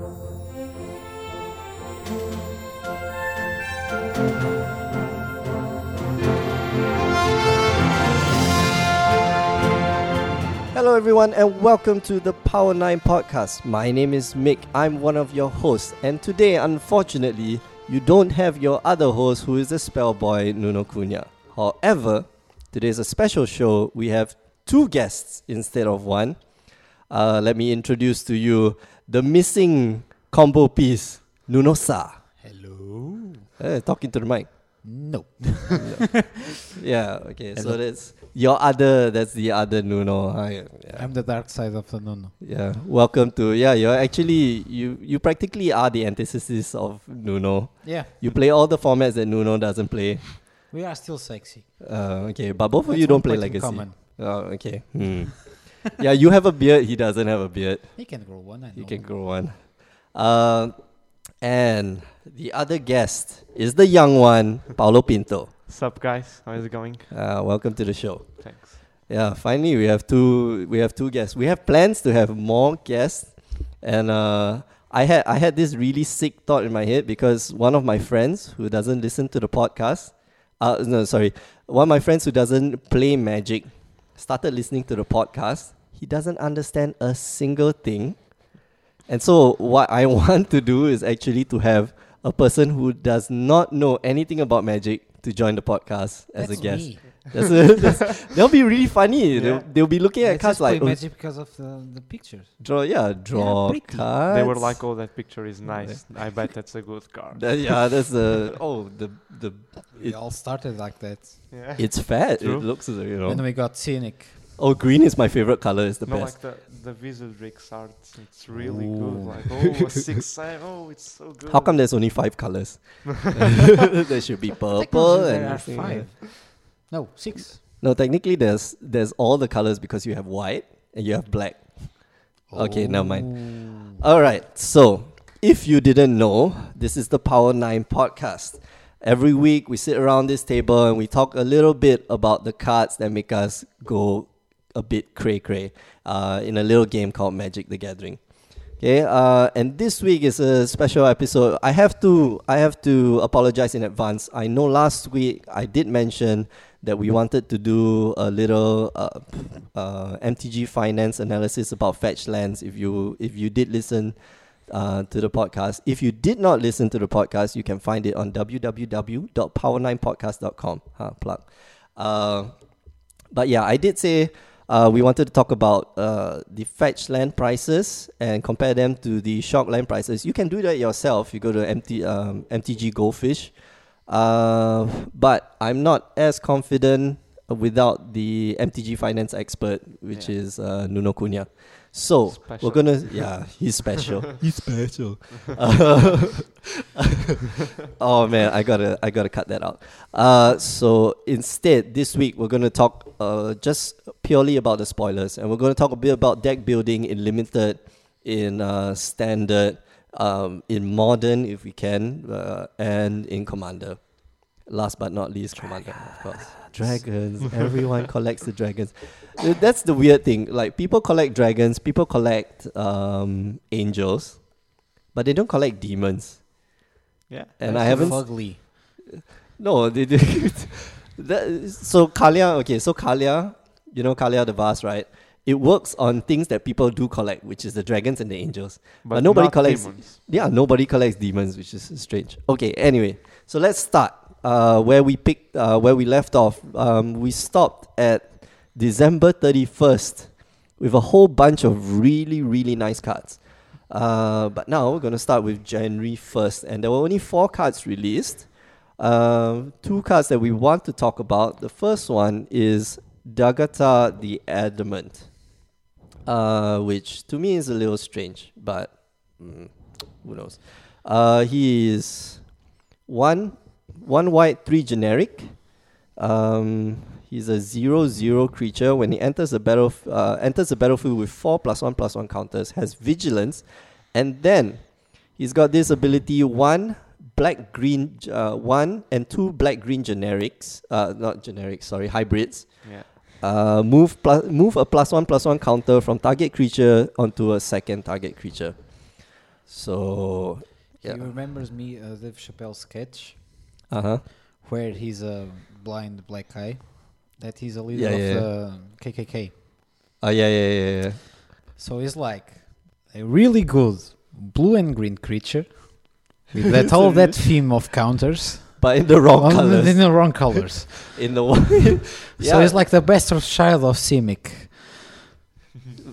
[0.00, 0.14] Hello,
[10.94, 13.66] everyone, and welcome to the Power 9 podcast.
[13.66, 14.58] My name is Mick.
[14.74, 17.60] I'm one of your hosts, and today, unfortunately,
[17.90, 21.26] you don't have your other host who is the spell boy, Nuno Cunha.
[21.54, 22.24] However,
[22.72, 23.92] today's a special show.
[23.94, 26.36] We have two guests instead of one.
[27.10, 28.78] Uh, let me introduce to you
[29.10, 32.22] the missing combo piece, Nuno Sa.
[32.42, 33.18] Hello.
[33.58, 34.46] Eh, talking to the mic.
[34.84, 35.26] No.
[36.82, 40.30] Yeah, okay, so that's your other, that's the other Nuno.
[40.30, 40.96] Hi, yeah.
[41.02, 42.30] I'm the dark side of the Nuno.
[42.40, 43.74] Yeah, welcome to yeah.
[43.74, 47.68] You're actually you you practically are the antithesis of Nuno.
[47.84, 48.04] Yeah.
[48.20, 50.18] You play all the formats that Nuno doesn't play.
[50.72, 51.64] We are still sexy.
[51.82, 53.60] Uh, okay, but both of That's you don't play Legacy.
[53.60, 53.92] common.
[54.18, 54.82] Oh, okay.
[54.92, 55.24] Hmm.
[56.00, 56.84] yeah, you have a beard.
[56.84, 57.80] He doesn't have a beard.
[57.96, 58.64] He can grow one.
[58.64, 58.72] I know.
[58.76, 59.52] He can grow one.
[60.14, 60.70] Uh,
[61.40, 65.48] and the other guest is the young one, Paulo Pinto.
[65.68, 66.96] Sup guys, how is it going?
[67.14, 68.26] Uh, welcome to the show.
[68.42, 68.76] Thanks.
[69.08, 71.36] Yeah, finally we have two we have two guests.
[71.36, 73.30] We have plans to have more guests,
[73.82, 77.74] and uh, I had I had this really sick thought in my head because one
[77.74, 80.12] of my friends who doesn't listen to the podcast,
[80.60, 81.32] uh, no sorry,
[81.66, 83.64] one of my friends who doesn't play Magic,
[84.20, 85.72] started listening to the podcast.
[85.92, 88.16] He doesn't understand a single thing,
[89.08, 93.30] and so what I want to do is actually to have a person who does
[93.30, 96.88] not know anything about Magic to join the podcast as That's a guest.
[96.88, 96.98] Me.
[97.34, 99.34] That's a, that's, they'll be really funny.
[99.34, 99.40] Yeah.
[99.40, 101.86] They'll, they'll be looking at I cards just play like oh, magic because of the,
[101.92, 102.46] the pictures.
[102.62, 103.86] draw, yeah, draw pretty.
[103.86, 104.36] cards.
[104.36, 106.06] They were like, "Oh, that picture is nice.
[106.16, 109.52] I bet that's a good card." That- yeah, that's the oh the the
[110.00, 111.18] We It- all started like that.
[111.52, 111.76] yeah.
[111.78, 112.40] it's fat.
[112.40, 112.56] True.
[112.56, 113.44] It looks uh, you Then know.
[113.44, 114.26] we got cynic.
[114.58, 115.86] Oh, green is my favorite color.
[115.86, 116.42] It's the no, best.
[116.42, 117.92] like the the Wizardrix art.
[118.22, 118.98] It's really Ooh.
[118.98, 119.24] good.
[119.26, 119.44] Like,
[119.82, 120.38] oh, a six.
[120.38, 121.50] Oh, it's so good.
[121.52, 122.78] How come there's only five colors?
[123.04, 126.08] there should be purple and there are five.
[126.90, 127.60] No, six.
[127.82, 130.64] No, technically there's there's all the colors because you have white
[130.94, 131.56] and you have black.
[132.52, 133.98] Okay, never mind.
[134.02, 134.44] All right.
[134.58, 135.04] So,
[135.40, 138.58] if you didn't know, this is the Power 9 podcast.
[139.02, 142.52] Every week we sit around this table and we talk a little bit about the
[142.52, 144.26] cards that make us go
[144.74, 145.72] a bit cray cray
[146.04, 148.18] uh, in a little game called Magic the Gathering.
[148.78, 151.58] Okay, uh, and this week is a special episode.
[151.62, 154.28] I have to I have to apologize in advance.
[154.32, 156.48] I know last week I did mention
[156.82, 159.20] that we wanted to do a little uh,
[159.74, 162.62] uh, MTG finance analysis about fetch lands.
[162.62, 164.14] If you if you did listen
[164.70, 168.06] uh, to the podcast, if you did not listen to the podcast, you can find
[168.06, 170.82] it on www.power9podcast.com.
[170.94, 171.42] Huh, plug.
[171.96, 172.44] Uh,
[173.32, 174.30] but yeah, I did say
[174.70, 179.20] uh, we wanted to talk about uh, the fetch land prices and compare them to
[179.20, 180.24] the shock land prices.
[180.24, 181.34] You can do that yourself.
[181.34, 183.52] You go to MT, um, MTG Goldfish.
[184.10, 190.36] Uh, but I'm not as confident without the MTG finance expert, which Yeah.
[190.36, 191.46] is uh, Nuno Cunha.
[191.92, 192.68] So Special.
[192.68, 194.22] we're gonna, yeah, he's special.
[194.40, 195.18] he's special.
[195.48, 196.26] Uh,
[198.00, 199.82] oh man, I gotta, I gotta cut that out.
[200.14, 205.50] Uh, so instead, this week we're gonna talk uh, just purely about the spoilers, and
[205.50, 207.78] we're gonna talk a bit about deck building in limited,
[208.24, 209.78] in uh, standard,
[210.14, 213.98] um, in modern if we can, uh, and in commander.
[214.68, 216.46] Last but not least, commander, of course.
[216.72, 217.52] Dragons.
[217.54, 218.94] Everyone collects the dragons.
[219.42, 220.46] That's the weird thing.
[220.46, 224.38] Like people collect dragons, people collect um, angels,
[225.14, 226.40] but they don't collect demons.
[227.28, 227.44] Yeah.
[227.58, 228.10] And I haven't.
[228.10, 228.56] Fugly.
[229.58, 230.16] No, they, they
[231.18, 233.54] that, so Kaalia, okay, so Kaalia,
[233.92, 235.06] you know Kaalia the Vast, right?
[235.46, 238.78] It works on things that people do collect, which is the dragons and the angels.
[239.04, 240.20] But nobody not collects- demons.
[240.28, 242.38] Yeah, nobody collects demons, which is strange.
[242.48, 244.12] Okay, anyway, so let's start
[244.44, 246.60] uh, where we picked, uh, where we left off.
[246.74, 248.30] Um, we stopped at
[248.76, 250.28] December thirty first
[250.78, 253.38] with a whole bunch of really, really nice cards.
[253.90, 257.86] Uh, but now we're gonna start with January first, and there were only four cards
[257.86, 258.46] released.
[258.98, 261.60] Um, two cards that we want to talk about.
[261.62, 265.29] The first one is Daghatar the Adamant,
[266.30, 268.94] uh, which to me is a little strange, but
[269.42, 269.68] mm,
[270.24, 270.60] who knows?
[271.04, 272.40] Uh, he is
[273.06, 273.56] one
[273.98, 275.42] one white, three generic.
[276.16, 278.94] Um, he's a zero zero creature.
[278.94, 282.28] When he enters the battle, uh, enters the battlefield with four plus one plus one
[282.28, 283.64] counters, has vigilance,
[284.14, 284.78] and then
[285.36, 286.94] he's got this ability one
[287.34, 290.82] black green uh, one and two black green generics.
[290.92, 292.66] Uh, not generics, sorry, hybrids.
[293.42, 297.60] Uh, move plus move a plus one plus one counter from target creature onto a
[297.60, 298.74] second target creature.
[299.66, 300.60] So
[301.02, 301.14] yeah.
[301.14, 303.36] He remembers me uh, Dave Chappelle sketch
[303.90, 304.18] Uh huh.
[304.68, 305.48] where he's a
[305.82, 306.78] blind black guy.
[307.38, 308.40] That he's a leader Yeah, of yeah, yeah.
[308.40, 308.80] the
[309.12, 309.50] KKK.
[310.22, 311.12] Oh yeah, yeah, yeah, yeah.
[311.78, 312.52] So he's like
[313.14, 313.98] a really good
[314.32, 315.64] blue and green creature
[316.52, 319.86] with that all that theme of counters But in the wrong on- colors.
[319.86, 320.86] in the wrong colors.
[321.18, 321.66] in the one.
[321.70, 321.98] yeah.
[322.40, 322.62] So Yeah.
[322.62, 324.50] he's like the best of child of Simic.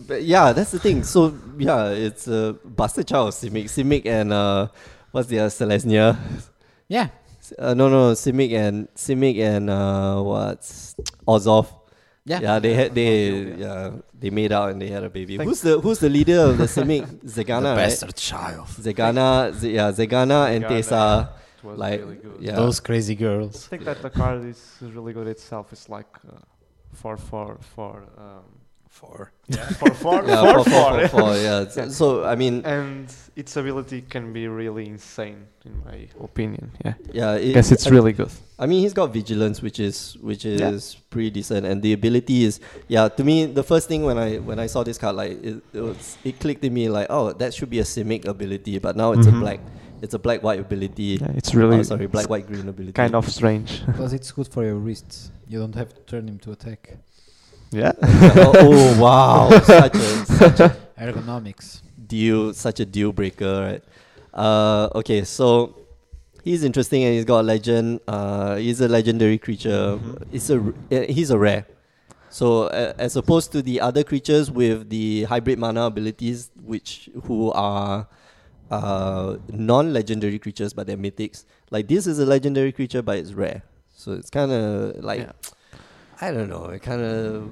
[0.08, 1.04] But yeah, that's the thing.
[1.04, 3.66] So yeah, it's a uh, bastard child of Simic.
[3.66, 4.68] Simic and uh,
[5.12, 6.18] what's the other Selesnya?
[6.88, 7.10] Yeah.
[7.58, 10.96] Uh, no, no, Simic and Simic and uh, what's
[11.28, 11.68] Orzhov.
[12.26, 12.42] Yeah.
[12.42, 15.38] Yeah, they had they yeah they made out and they had a baby.
[15.38, 17.06] Thank- Who's the who's the leader of the Simic?
[17.24, 17.88] Zegana, right?
[17.88, 18.68] bastard child.
[18.68, 21.30] Zegana, Z- yeah, Zegana and Zegana, Teysa.
[21.30, 21.30] It
[21.68, 22.38] was Like, really good.
[22.48, 22.56] yeah.
[22.62, 23.50] Those crazy girls.
[23.50, 23.68] I girls.
[23.72, 24.62] think that the card is
[24.98, 25.66] really good itself.
[25.76, 26.40] It's like uh,
[27.02, 27.96] four four four.
[28.26, 28.46] Um,
[29.06, 29.32] Four.
[29.48, 31.08] yeah, four four Yeah, four four, four, four.
[31.08, 31.68] four, four, yeah.
[31.70, 31.90] So, Yeah.
[32.00, 33.06] so I mean, and
[33.36, 35.98] its ability can be really insane, in my
[36.30, 36.72] opinion.
[36.84, 38.32] Yeah, yeah, it, guess it's I- really good.
[38.58, 40.70] I mean, he's got vigilance, which is which Yeah.
[40.74, 40.84] is
[41.14, 43.06] pretty decent, and the ability is yeah.
[43.18, 45.82] To me, the first thing when I when I saw this card, like it, it
[45.90, 49.12] was it clicked in me like, oh, that should be a Simic ability, but now
[49.12, 49.38] it's Mhm.
[49.38, 49.60] a black,
[50.02, 51.18] it's a black white ability.
[51.22, 52.94] Yeah, it's really oh, sorry, black white green ability.
[52.94, 53.82] kind of strange.
[53.88, 55.32] Because it's good for your wrists.
[55.48, 56.98] You don't have to turn him to attack.
[57.72, 57.92] yeah.
[58.04, 61.82] oh, oh, wow, such a such a Ergonomics.
[62.08, 63.84] deal, such a deal breaker, right?
[64.34, 65.76] Uh, okay, so
[66.44, 68.00] he's interesting and he's got a legend.
[68.08, 69.98] Uh, he's a legendary creature.
[70.00, 70.24] Mhm.
[70.32, 71.66] It's a r- uh, he's a rare.
[72.30, 77.52] So uh, as opposed to the other creatures with the hybrid mana abilities, which who
[77.52, 78.08] are
[78.72, 83.62] uh, non-legendary creatures but they're mythics, like this is a legendary creature but it's rare.
[83.96, 85.32] So it's kind of like Yeah.
[86.22, 86.66] I don't know.
[86.66, 87.50] It kind of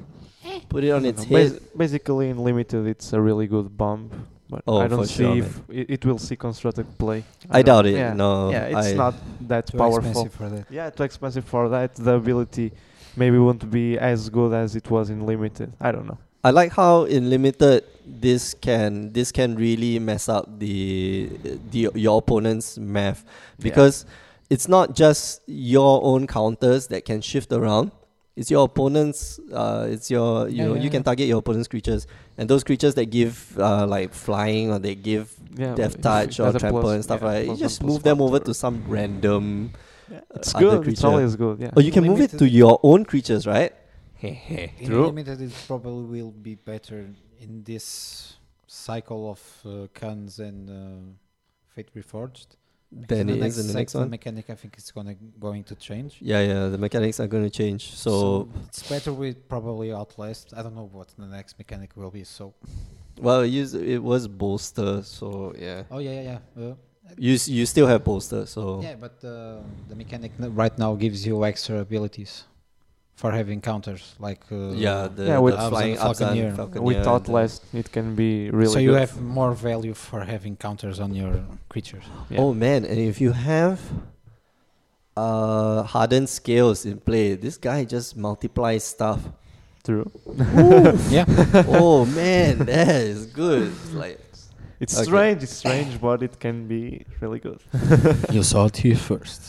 [0.69, 1.51] put it on its No, head.
[1.53, 4.13] bas- basically, in limited, it's a really good bump.
[4.49, 7.23] But Oh, I don't see sure, if it, it will see constructed play.
[7.49, 7.93] I don't- doubt it.
[7.95, 8.13] Yeah.
[8.13, 9.15] No, yeah, it's I- not
[9.47, 9.97] that Too powerful.
[10.09, 10.65] expensive for that.
[10.71, 11.95] Yeah, too expensive for that.
[11.95, 12.71] The ability
[13.15, 15.73] maybe won't be as good as it was in limited.
[15.79, 16.17] I don't know.
[16.45, 21.29] I like how in limited this can this can really mess up the
[21.71, 23.25] the your opponent's math
[23.67, 24.05] because
[24.53, 27.91] it's not just your own counters that can shift around.
[28.39, 29.39] It's your opponent's.
[29.61, 32.05] Uh, it's your you Yeah, know yeah, you can target your opponent's creatures
[32.37, 36.51] and those creatures that give uh, like flying or they give Yeah, death touch or
[36.53, 37.51] trample plus- and stuff yeah, like that.
[37.53, 39.71] You just move them over to- some random.
[40.11, 40.77] Yeah, uh, It's other good.
[40.89, 41.07] It's creature.
[41.07, 41.57] always good.
[41.59, 41.71] Yeah.
[41.77, 43.73] Oh, you can move it to your own creatures, right?
[44.79, 45.05] In True.
[45.07, 48.37] limited, it probably will be better in this
[48.67, 51.13] cycle of uh, Khans and uh,
[51.73, 52.47] Fate Reforged.
[52.91, 54.09] Then In the is the next one.
[54.09, 56.17] mechanic, I think it's gonna going to change.
[56.21, 56.67] Yeah, yeah.
[56.67, 57.93] The mechanics are going to change.
[57.95, 60.53] So it's better with probably Outlast.
[60.55, 62.23] I don't know what the next mechanic will be.
[62.23, 62.53] So
[63.19, 65.83] Well, it, used, it was bolster, so yeah.
[65.91, 66.63] oh yeah yeah yeah.
[66.63, 66.75] Uh,
[67.17, 71.43] You you still have bolster, so Yeah, but uh, the mechanic right now gives you
[71.45, 72.45] extra abilities
[73.15, 76.31] for having counters like uh, yeah, the, Yeah, with Abzan flying Falconer.
[76.51, 78.99] Abzan, Falconer, With and Outlast, it can be really so you good.
[78.99, 81.33] have more value for having counters on your
[81.69, 82.03] creatures.
[82.29, 82.39] Yeah.
[82.41, 83.79] Oh man, and if you have
[85.17, 89.21] uh hardened scales in play, this guy just multiplies stuff.
[89.85, 90.11] True.
[91.09, 91.25] yeah,
[91.81, 93.71] oh man, that is good.
[93.71, 94.19] It's like
[94.83, 95.05] It's Okay.
[95.05, 95.41] strange.
[95.43, 97.59] It's strange, but it can be really good.
[98.35, 99.41] you saw it here first.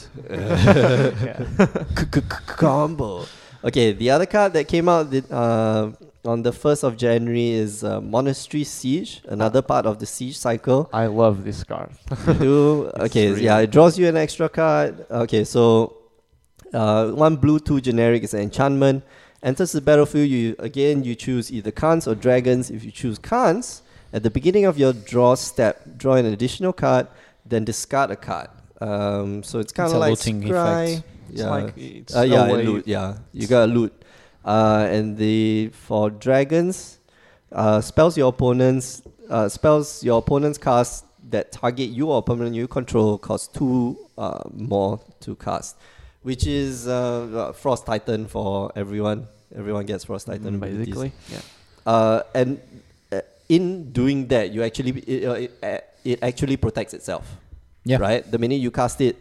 [2.47, 3.27] combo.
[3.65, 5.93] Okay, the other card that came out the- uh,
[6.29, 10.89] on the first of January is uh, Monastery Siege, another part of the siege cycle.
[10.93, 11.91] I love this card.
[12.27, 15.07] You do okay, really yeah, it draws you an extra card.
[15.11, 15.97] Okay, so
[16.73, 19.05] uh, one blue, two generic is an enchantment.
[19.43, 22.71] Enters the battlefield, you again you choose either Khans or dragons.
[22.71, 23.83] If you choose Khans,
[24.13, 27.07] at the beginning of your draw step, draw an additional card,
[27.45, 28.49] then discard a card.
[28.81, 30.95] Um, so it's kind of like looting scry.
[30.95, 31.07] effect.
[31.31, 32.87] It's Yeah, like it's uh, yeah, loot.
[32.87, 33.93] Yeah, you got loot.
[34.45, 36.99] Uh, and the for dragons,
[37.53, 42.69] uh, spells your opponents uh, spells your opponent's cast that target you or permanent you
[42.69, 45.77] control cost two uh, more to cast,
[46.23, 46.93] which is uh,
[47.49, 49.27] uh, Frost Titan for everyone.
[49.57, 51.13] Everyone gets Frost Titan Mm, basically.
[51.29, 51.41] Yeah.
[51.85, 52.61] Uh, and
[53.13, 57.27] uh, in doing that, you actually it, uh, it, it actually protects itself.
[57.85, 57.99] Yeah.
[57.99, 58.29] Right.
[58.29, 59.17] The minute you cast it,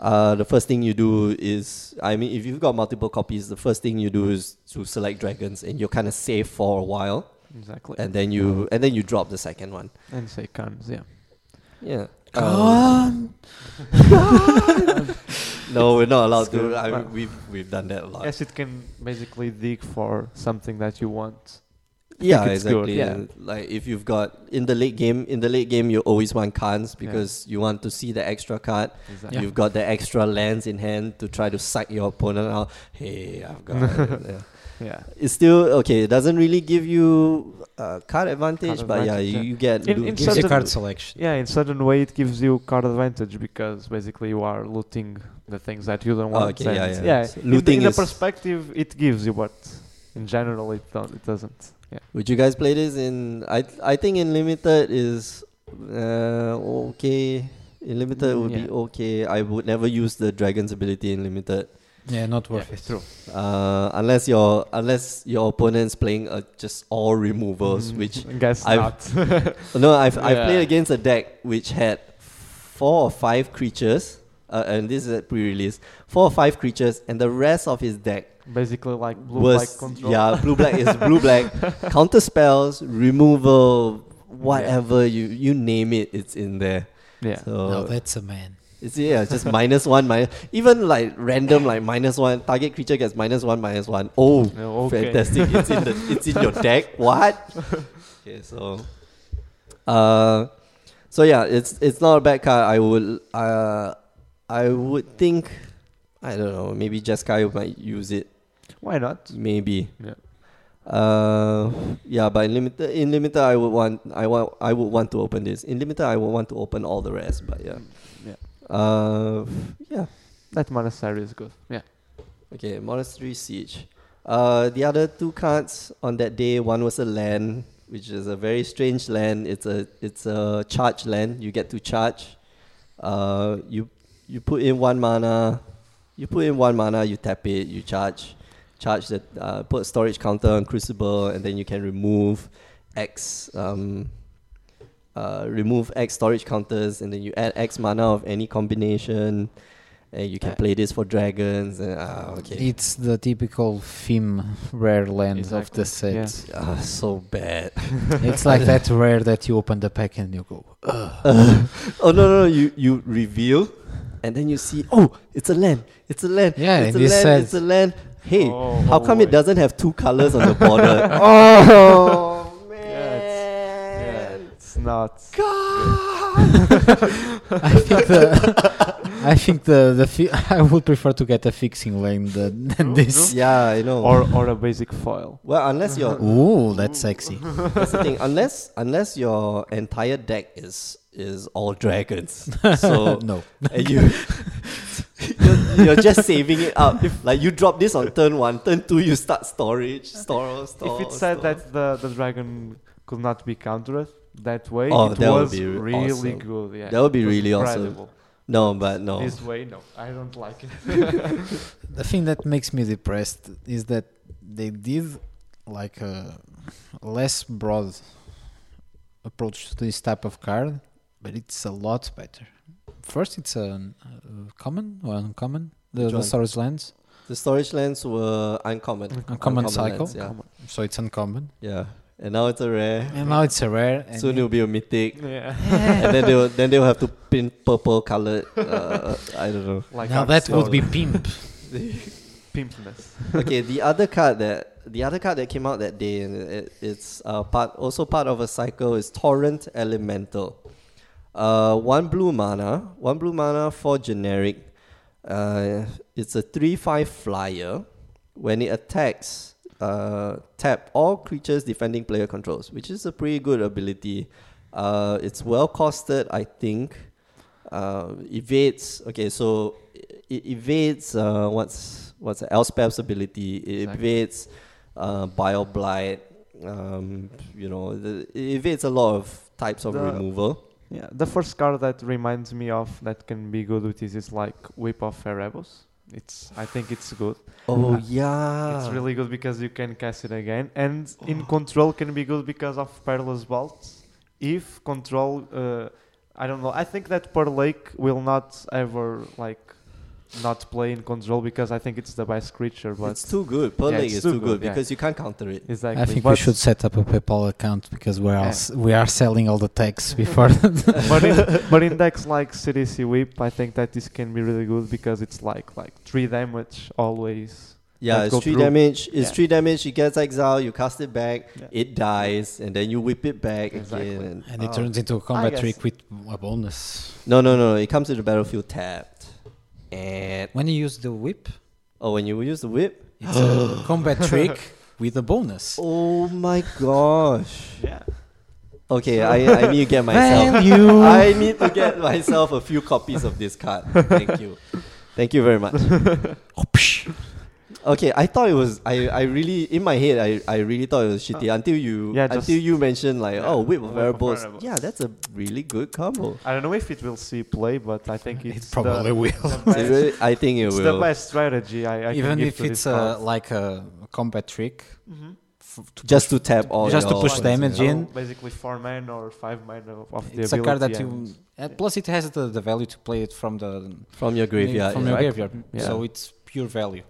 [0.00, 3.56] uh, the first thing you do is, I mean, if you've got multiple copies, the
[3.56, 6.82] first thing you do is to select dragons, and you're kind of safe for a
[6.84, 7.96] while, Exactly.
[7.98, 9.90] and then you and then you drop the second one.
[10.12, 10.88] And say Khans.
[10.88, 11.04] Yeah.
[11.82, 12.06] Yeah.
[12.32, 13.34] Come Um,
[15.72, 16.76] no, we're not allowed It's to.
[16.76, 18.24] I mean, we've we've done that a lot.
[18.24, 21.60] Yes, it can basically dig for something that you want.
[22.20, 22.98] Yeah, it's good, exactly.
[22.98, 23.16] yeah.
[23.38, 26.54] Like if you've got in the late game, in the late game, you always want
[26.54, 28.90] Khans because you want to see the extra card.
[29.12, 29.40] Exactly.
[29.40, 32.70] You've got the extra lands in hand to try to psych your opponent out.
[32.92, 33.82] Hey, I've got.
[33.82, 34.20] it.
[34.28, 34.40] yeah.
[34.82, 35.02] Yeah.
[35.18, 36.04] It's still okay.
[36.04, 39.42] It doesn't really give you uh, card advantage, Card but advantage, yeah, yeah.
[39.42, 39.86] you, you get.
[39.86, 41.20] In- in Gives you certain- card selection.
[41.20, 45.58] Yeah, in certain way it gives you card advantage because basically you are looting the
[45.58, 46.60] things that you don't Oh, want.
[46.60, 47.02] okay, yeah, yeah.
[47.02, 47.22] yeah.
[47.24, 49.52] So in, looting the, in is- the perspective it gives you, but
[50.14, 51.72] in general it don't, it doesn't.
[51.92, 51.98] Yeah.
[52.14, 53.44] Would you guys play this in?
[53.48, 55.44] I I think in limited is
[55.90, 56.56] uh,
[56.94, 57.48] okay.
[57.80, 59.24] In limited Mm, would be okay.
[59.26, 61.68] I would never use the dragon's ability in limited.
[62.08, 62.82] Yeah, not worth Yeah, it.
[62.86, 63.02] true.
[63.34, 68.80] Uh, unless your unless your opponent's playing uh, just all removals, Mm, which guess I've-
[69.16, 69.54] not.
[69.74, 74.18] no, I've I've played against a deck which had four or five creatures,
[74.48, 75.80] uh, and this is a pre-release.
[76.08, 79.78] Four or five creatures, and the rest of his deck basically like blue was black
[79.78, 80.12] control.
[80.12, 81.52] yeah blue black is blue black.
[81.90, 86.86] Counter spells removal whatever you you name it it's in there.
[87.20, 87.36] Yeah.
[87.44, 88.56] so No, that's a man.
[88.80, 93.14] it's yeah just minus one minus even like random like minus one target creature gets
[93.14, 94.08] minus one minus one.
[94.16, 95.12] Oh No, okay.
[95.12, 95.48] fantastic.
[95.52, 96.94] It's in the it's in your deck?
[96.96, 97.36] What?
[98.24, 98.80] Okay so
[99.86, 100.46] uh
[101.10, 102.64] so yeah it's it's not a bad card.
[102.64, 103.94] I would uh
[104.48, 105.50] i would think
[106.22, 108.26] i don't know maybe jeskai might use it
[108.80, 109.30] Why not?
[109.32, 110.14] maybe Yeah.
[110.86, 111.70] uh
[112.04, 115.20] yeah but in limited in limited i would want i want i would want to
[115.20, 117.78] open this in limited i would want to open all the rest but yeah
[118.26, 118.36] Yeah.
[118.68, 119.44] uh
[119.88, 120.06] yeah
[120.52, 121.52] That monastery is good.
[121.70, 121.82] Yeah.
[122.54, 123.86] Okay, Monastery Siege.
[124.26, 128.34] Uh, the other two cards on that day, one was a land, which is a
[128.34, 129.46] very strange land.
[129.46, 131.38] It's a it's a charge land.
[131.38, 132.34] You get to charge.
[132.98, 133.86] Uh, you
[134.26, 135.62] you put in one mana.
[136.20, 137.02] You put in one mana.
[137.04, 137.66] You tap it.
[137.66, 138.36] You charge.
[138.78, 142.50] Charge the uh, put storage counter on Crucible, and then you can remove
[142.94, 143.48] X.
[143.54, 144.10] Um,
[145.16, 149.48] uh, remove X storage counters, and then you add X mana of any combination.
[150.12, 150.54] And you can Yeah.
[150.56, 151.78] play this for dragons.
[151.78, 152.56] And, ah, okay.
[152.68, 156.44] It's the typical theme rare land of the set.
[156.48, 156.54] yeah.
[156.60, 157.70] Ah, so bad.
[158.28, 162.26] it's like that rare that you open the pack and you go, oh no, no,
[162.42, 162.44] no!
[162.44, 163.68] You you reveal,
[164.22, 165.84] and then you see, oh, it's a land.
[166.08, 166.54] It's a land.
[166.56, 167.22] Yeah, it's and a land.
[167.22, 167.94] says- It's a land.
[168.22, 169.30] Hey, Oh, how oh come it boy.
[169.32, 171.08] doesn't have two colors on the border?
[171.22, 172.80] oh man!
[172.80, 175.22] Yeah, It's not.
[176.42, 178.20] I think the
[179.22, 182.94] I think the the fi- I would prefer to get a fixing lane than, than
[182.94, 183.32] this.
[183.34, 184.02] Yeah, I know.
[184.04, 185.40] Or or a basic foil.
[185.42, 187.36] well, unless your Ooh, that's sexy.
[187.74, 188.16] that's the thing.
[188.20, 192.48] Unless unless your entire deck is is all dragons.
[192.76, 193.42] So no.
[193.72, 194.10] and you
[195.38, 197.02] you're, you're just saving it up.
[197.24, 201.00] like you drop this on turn one, turn two you start storage, store, store.
[201.02, 201.54] if it said store.
[201.54, 202.76] that the, the dragon
[203.06, 204.08] could not be countered
[204.42, 206.38] that way, Oh, it that would be really awesome.
[206.38, 206.74] good.
[206.74, 208.08] Yeah, That would be It was really awesome.
[208.48, 209.20] no, but no.
[209.20, 210.70] This way, no, I don't like it.
[211.90, 214.04] The thing that makes me depressed is that
[214.40, 215.18] they did
[215.66, 216.38] like a
[217.02, 217.94] less broad
[219.24, 220.80] approach to this type of card,
[221.22, 222.46] but it's a lot better.
[223.02, 225.72] First, it's a uh, common or uncommon.
[225.92, 226.92] The, the storage lands,
[227.28, 229.24] The storage lands were uncommon.
[229.28, 230.06] Uncommon cycle?
[230.06, 230.32] lands, yeah.
[230.66, 231.50] so it's uncommon.
[231.60, 231.86] yeah.
[232.22, 233.10] And now it's a rare.
[233.14, 234.04] And now it's a rare.
[234.06, 235.16] And Soon it'll be a mythic.
[235.22, 235.56] yeah,
[236.04, 238.44] and then they'll then they'll have to pin purple colored.
[238.54, 239.84] Uh, I don't know.
[239.90, 240.90] like now that would be soul.
[240.90, 241.24] pimp.
[242.52, 243.34] pimpness.
[243.34, 246.72] okay, the other card that the other card that came out that day, and it,
[246.82, 250.58] it's uh, part also part of a cycle is Torrent Elemental.
[251.34, 254.56] Uh, one blue mana, one blue mana for generic.
[255.24, 255.84] Uh,
[256.16, 257.84] it's a three-five flyer.
[258.34, 263.60] When it attacks, uh, tap all creatures defending player controls, which is a pretty good
[263.60, 264.28] ability.
[264.72, 266.96] Uh, it's well costed, I think.
[267.70, 269.02] Uh, evades.
[269.06, 269.76] Okay, so
[270.28, 271.14] it evades.
[271.14, 273.56] Uh, what's what's Elspeth's ability?
[273.58, 274.08] It Exactly.
[274.08, 274.48] evades
[274.96, 276.20] uh, Bile Blight.
[276.64, 280.64] Um, you know, the, it evades a lot of types of The- removal.
[280.90, 284.32] Yeah, the first card that reminds me of that can be good with this is
[284.32, 285.70] like Whip of Erebos.
[286.12, 287.36] It's I think it's good.
[287.68, 291.92] Oh Uh, yeah, It's really good because you can cast it again, and in control
[291.92, 294.02] can be good because of Perilous Vaults.
[294.40, 295.90] If control, uh,
[296.34, 296.72] I don't know.
[296.74, 299.74] I think that Pearl Lake will not ever like
[300.42, 302.94] not play in control because I think it's the best creature.
[302.94, 303.76] But it's too good.
[303.76, 304.70] Pearl Yeah, it's is too too good, good, yeah.
[304.70, 305.64] because you can't counter it.
[305.68, 306.02] exactly.
[306.02, 308.48] I think but we should set up a PayPal account because we're all Yeah.
[308.50, 310.48] s- we are selling all the tags before.
[311.12, 311.36] but in
[311.70, 315.20] but in decks like CDC Whip, I think that this can be really good because
[315.22, 318.62] it's like like three damage always Yeah, it's three through.
[318.64, 319.08] damage.
[319.12, 319.34] It's Yeah.
[319.36, 319.84] three damage.
[319.84, 320.64] It gets exiled.
[320.64, 321.40] You cast it back.
[321.60, 321.66] Yeah.
[321.82, 324.14] It dies, and then you whip it back Exactly.
[324.16, 324.24] again.
[324.30, 324.72] And, And it ah.
[324.78, 325.98] turns into a combat trick with
[326.34, 327.12] a bonus.
[327.26, 327.74] No, no, no.
[327.74, 329.26] It comes to the battlefield tapped,
[329.92, 331.48] and When you use the whip,
[332.00, 333.04] oh, when you use the whip.
[333.20, 334.58] it's a combat trick
[334.98, 335.78] with a bonus.
[335.80, 337.78] Oh my gosh.
[337.82, 338.02] Yeah.
[338.90, 340.52] Okay, I, I need to get myself.
[340.52, 341.02] Value.
[341.06, 343.84] I need to get myself a few copies of this card.
[343.92, 344.58] Thank you.
[345.14, 345.74] Thank you very much.
[347.84, 351.04] Okay, I thought it was I, I really in my head I, I really thought
[351.06, 353.84] it was shitty until you Yeah, until just- you mentioned like yeah, oh whip of
[353.84, 354.38] whip variables.
[354.40, 354.62] variables.
[354.64, 356.38] Yeah, that's a really good combo.
[356.44, 359.14] I don't know if it will see play, but I think it's It probably the,
[359.14, 359.30] will.
[359.32, 360.92] the best, really- I think it it's will.
[360.94, 361.86] the best strategy.
[361.86, 365.36] I, I Even give if to it's this uh, like a combat trick, Mhm.
[365.96, 367.90] to Just to tap all Just to push points, damage yeah.
[367.92, 368.06] in.
[368.08, 371.06] So basically four mana or five mana of, of the it's a card that you.
[371.08, 373.70] and- Uh, plus, it has the, the value to play it from the
[374.20, 374.92] from your graveyard.
[374.94, 375.08] From yeah.
[375.10, 375.26] your Right.
[375.26, 375.52] graveyard.
[375.72, 375.88] Yeah.
[375.88, 377.02] So it's pure value.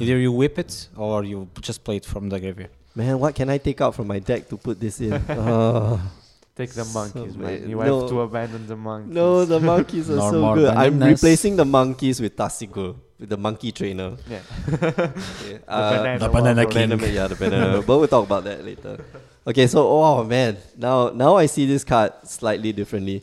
[0.00, 2.70] Either you whip it or you just play it from the graveyard.
[2.94, 5.12] Man, what can I take out from my deck to put this in?
[5.28, 6.00] Oh.
[6.56, 7.68] Take the So monkeys, man.
[7.68, 8.00] You No.
[8.00, 9.12] have to abandon the monkeys.
[9.12, 10.72] No, the monkeys are so good.
[10.72, 11.20] I'm bananas.
[11.22, 14.16] replacing the monkeys with Tasigur, with the monkey trainer.
[14.26, 14.40] Yeah.
[14.72, 14.78] Okay,
[15.66, 16.88] The uh, banana the banana king.
[16.88, 17.82] Banana, yeah, the banana.
[17.86, 18.96] but we'll talk about that later.
[19.46, 23.20] Okay, so oh man, now now I see this card slightly differently.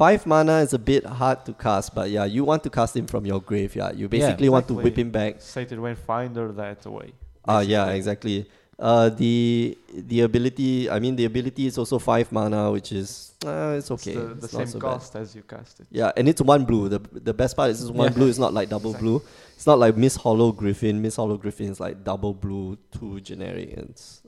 [0.00, 0.06] Yeah.
[0.06, 3.06] Five mana is a bit hard to cast, but yeah, you want to cast him
[3.06, 3.96] from your graveyard.
[3.98, 5.40] You basically want to whip him back.
[5.40, 7.12] Satyr Wayfinder that away.
[7.46, 8.46] Ah, yeah, exactly.
[8.78, 10.88] Uh, the the ability.
[10.88, 14.12] I mean, the ability is also five mana, which is uh, it's okay.
[14.12, 14.86] It's the, the It's same so bad.
[14.92, 15.86] cost as you cast it.
[15.90, 16.88] Yeah, and it's one blue.
[16.88, 17.00] The
[17.30, 18.14] the best part is it's one Yeah.
[18.18, 18.28] blue.
[18.28, 19.08] It's not like double Exactly.
[19.18, 19.22] blue.
[19.56, 21.02] It's not like Misthollow Griffin.
[21.02, 23.70] Misthollow Griffin is like double blue, two generic.
[23.70, 24.22] It's,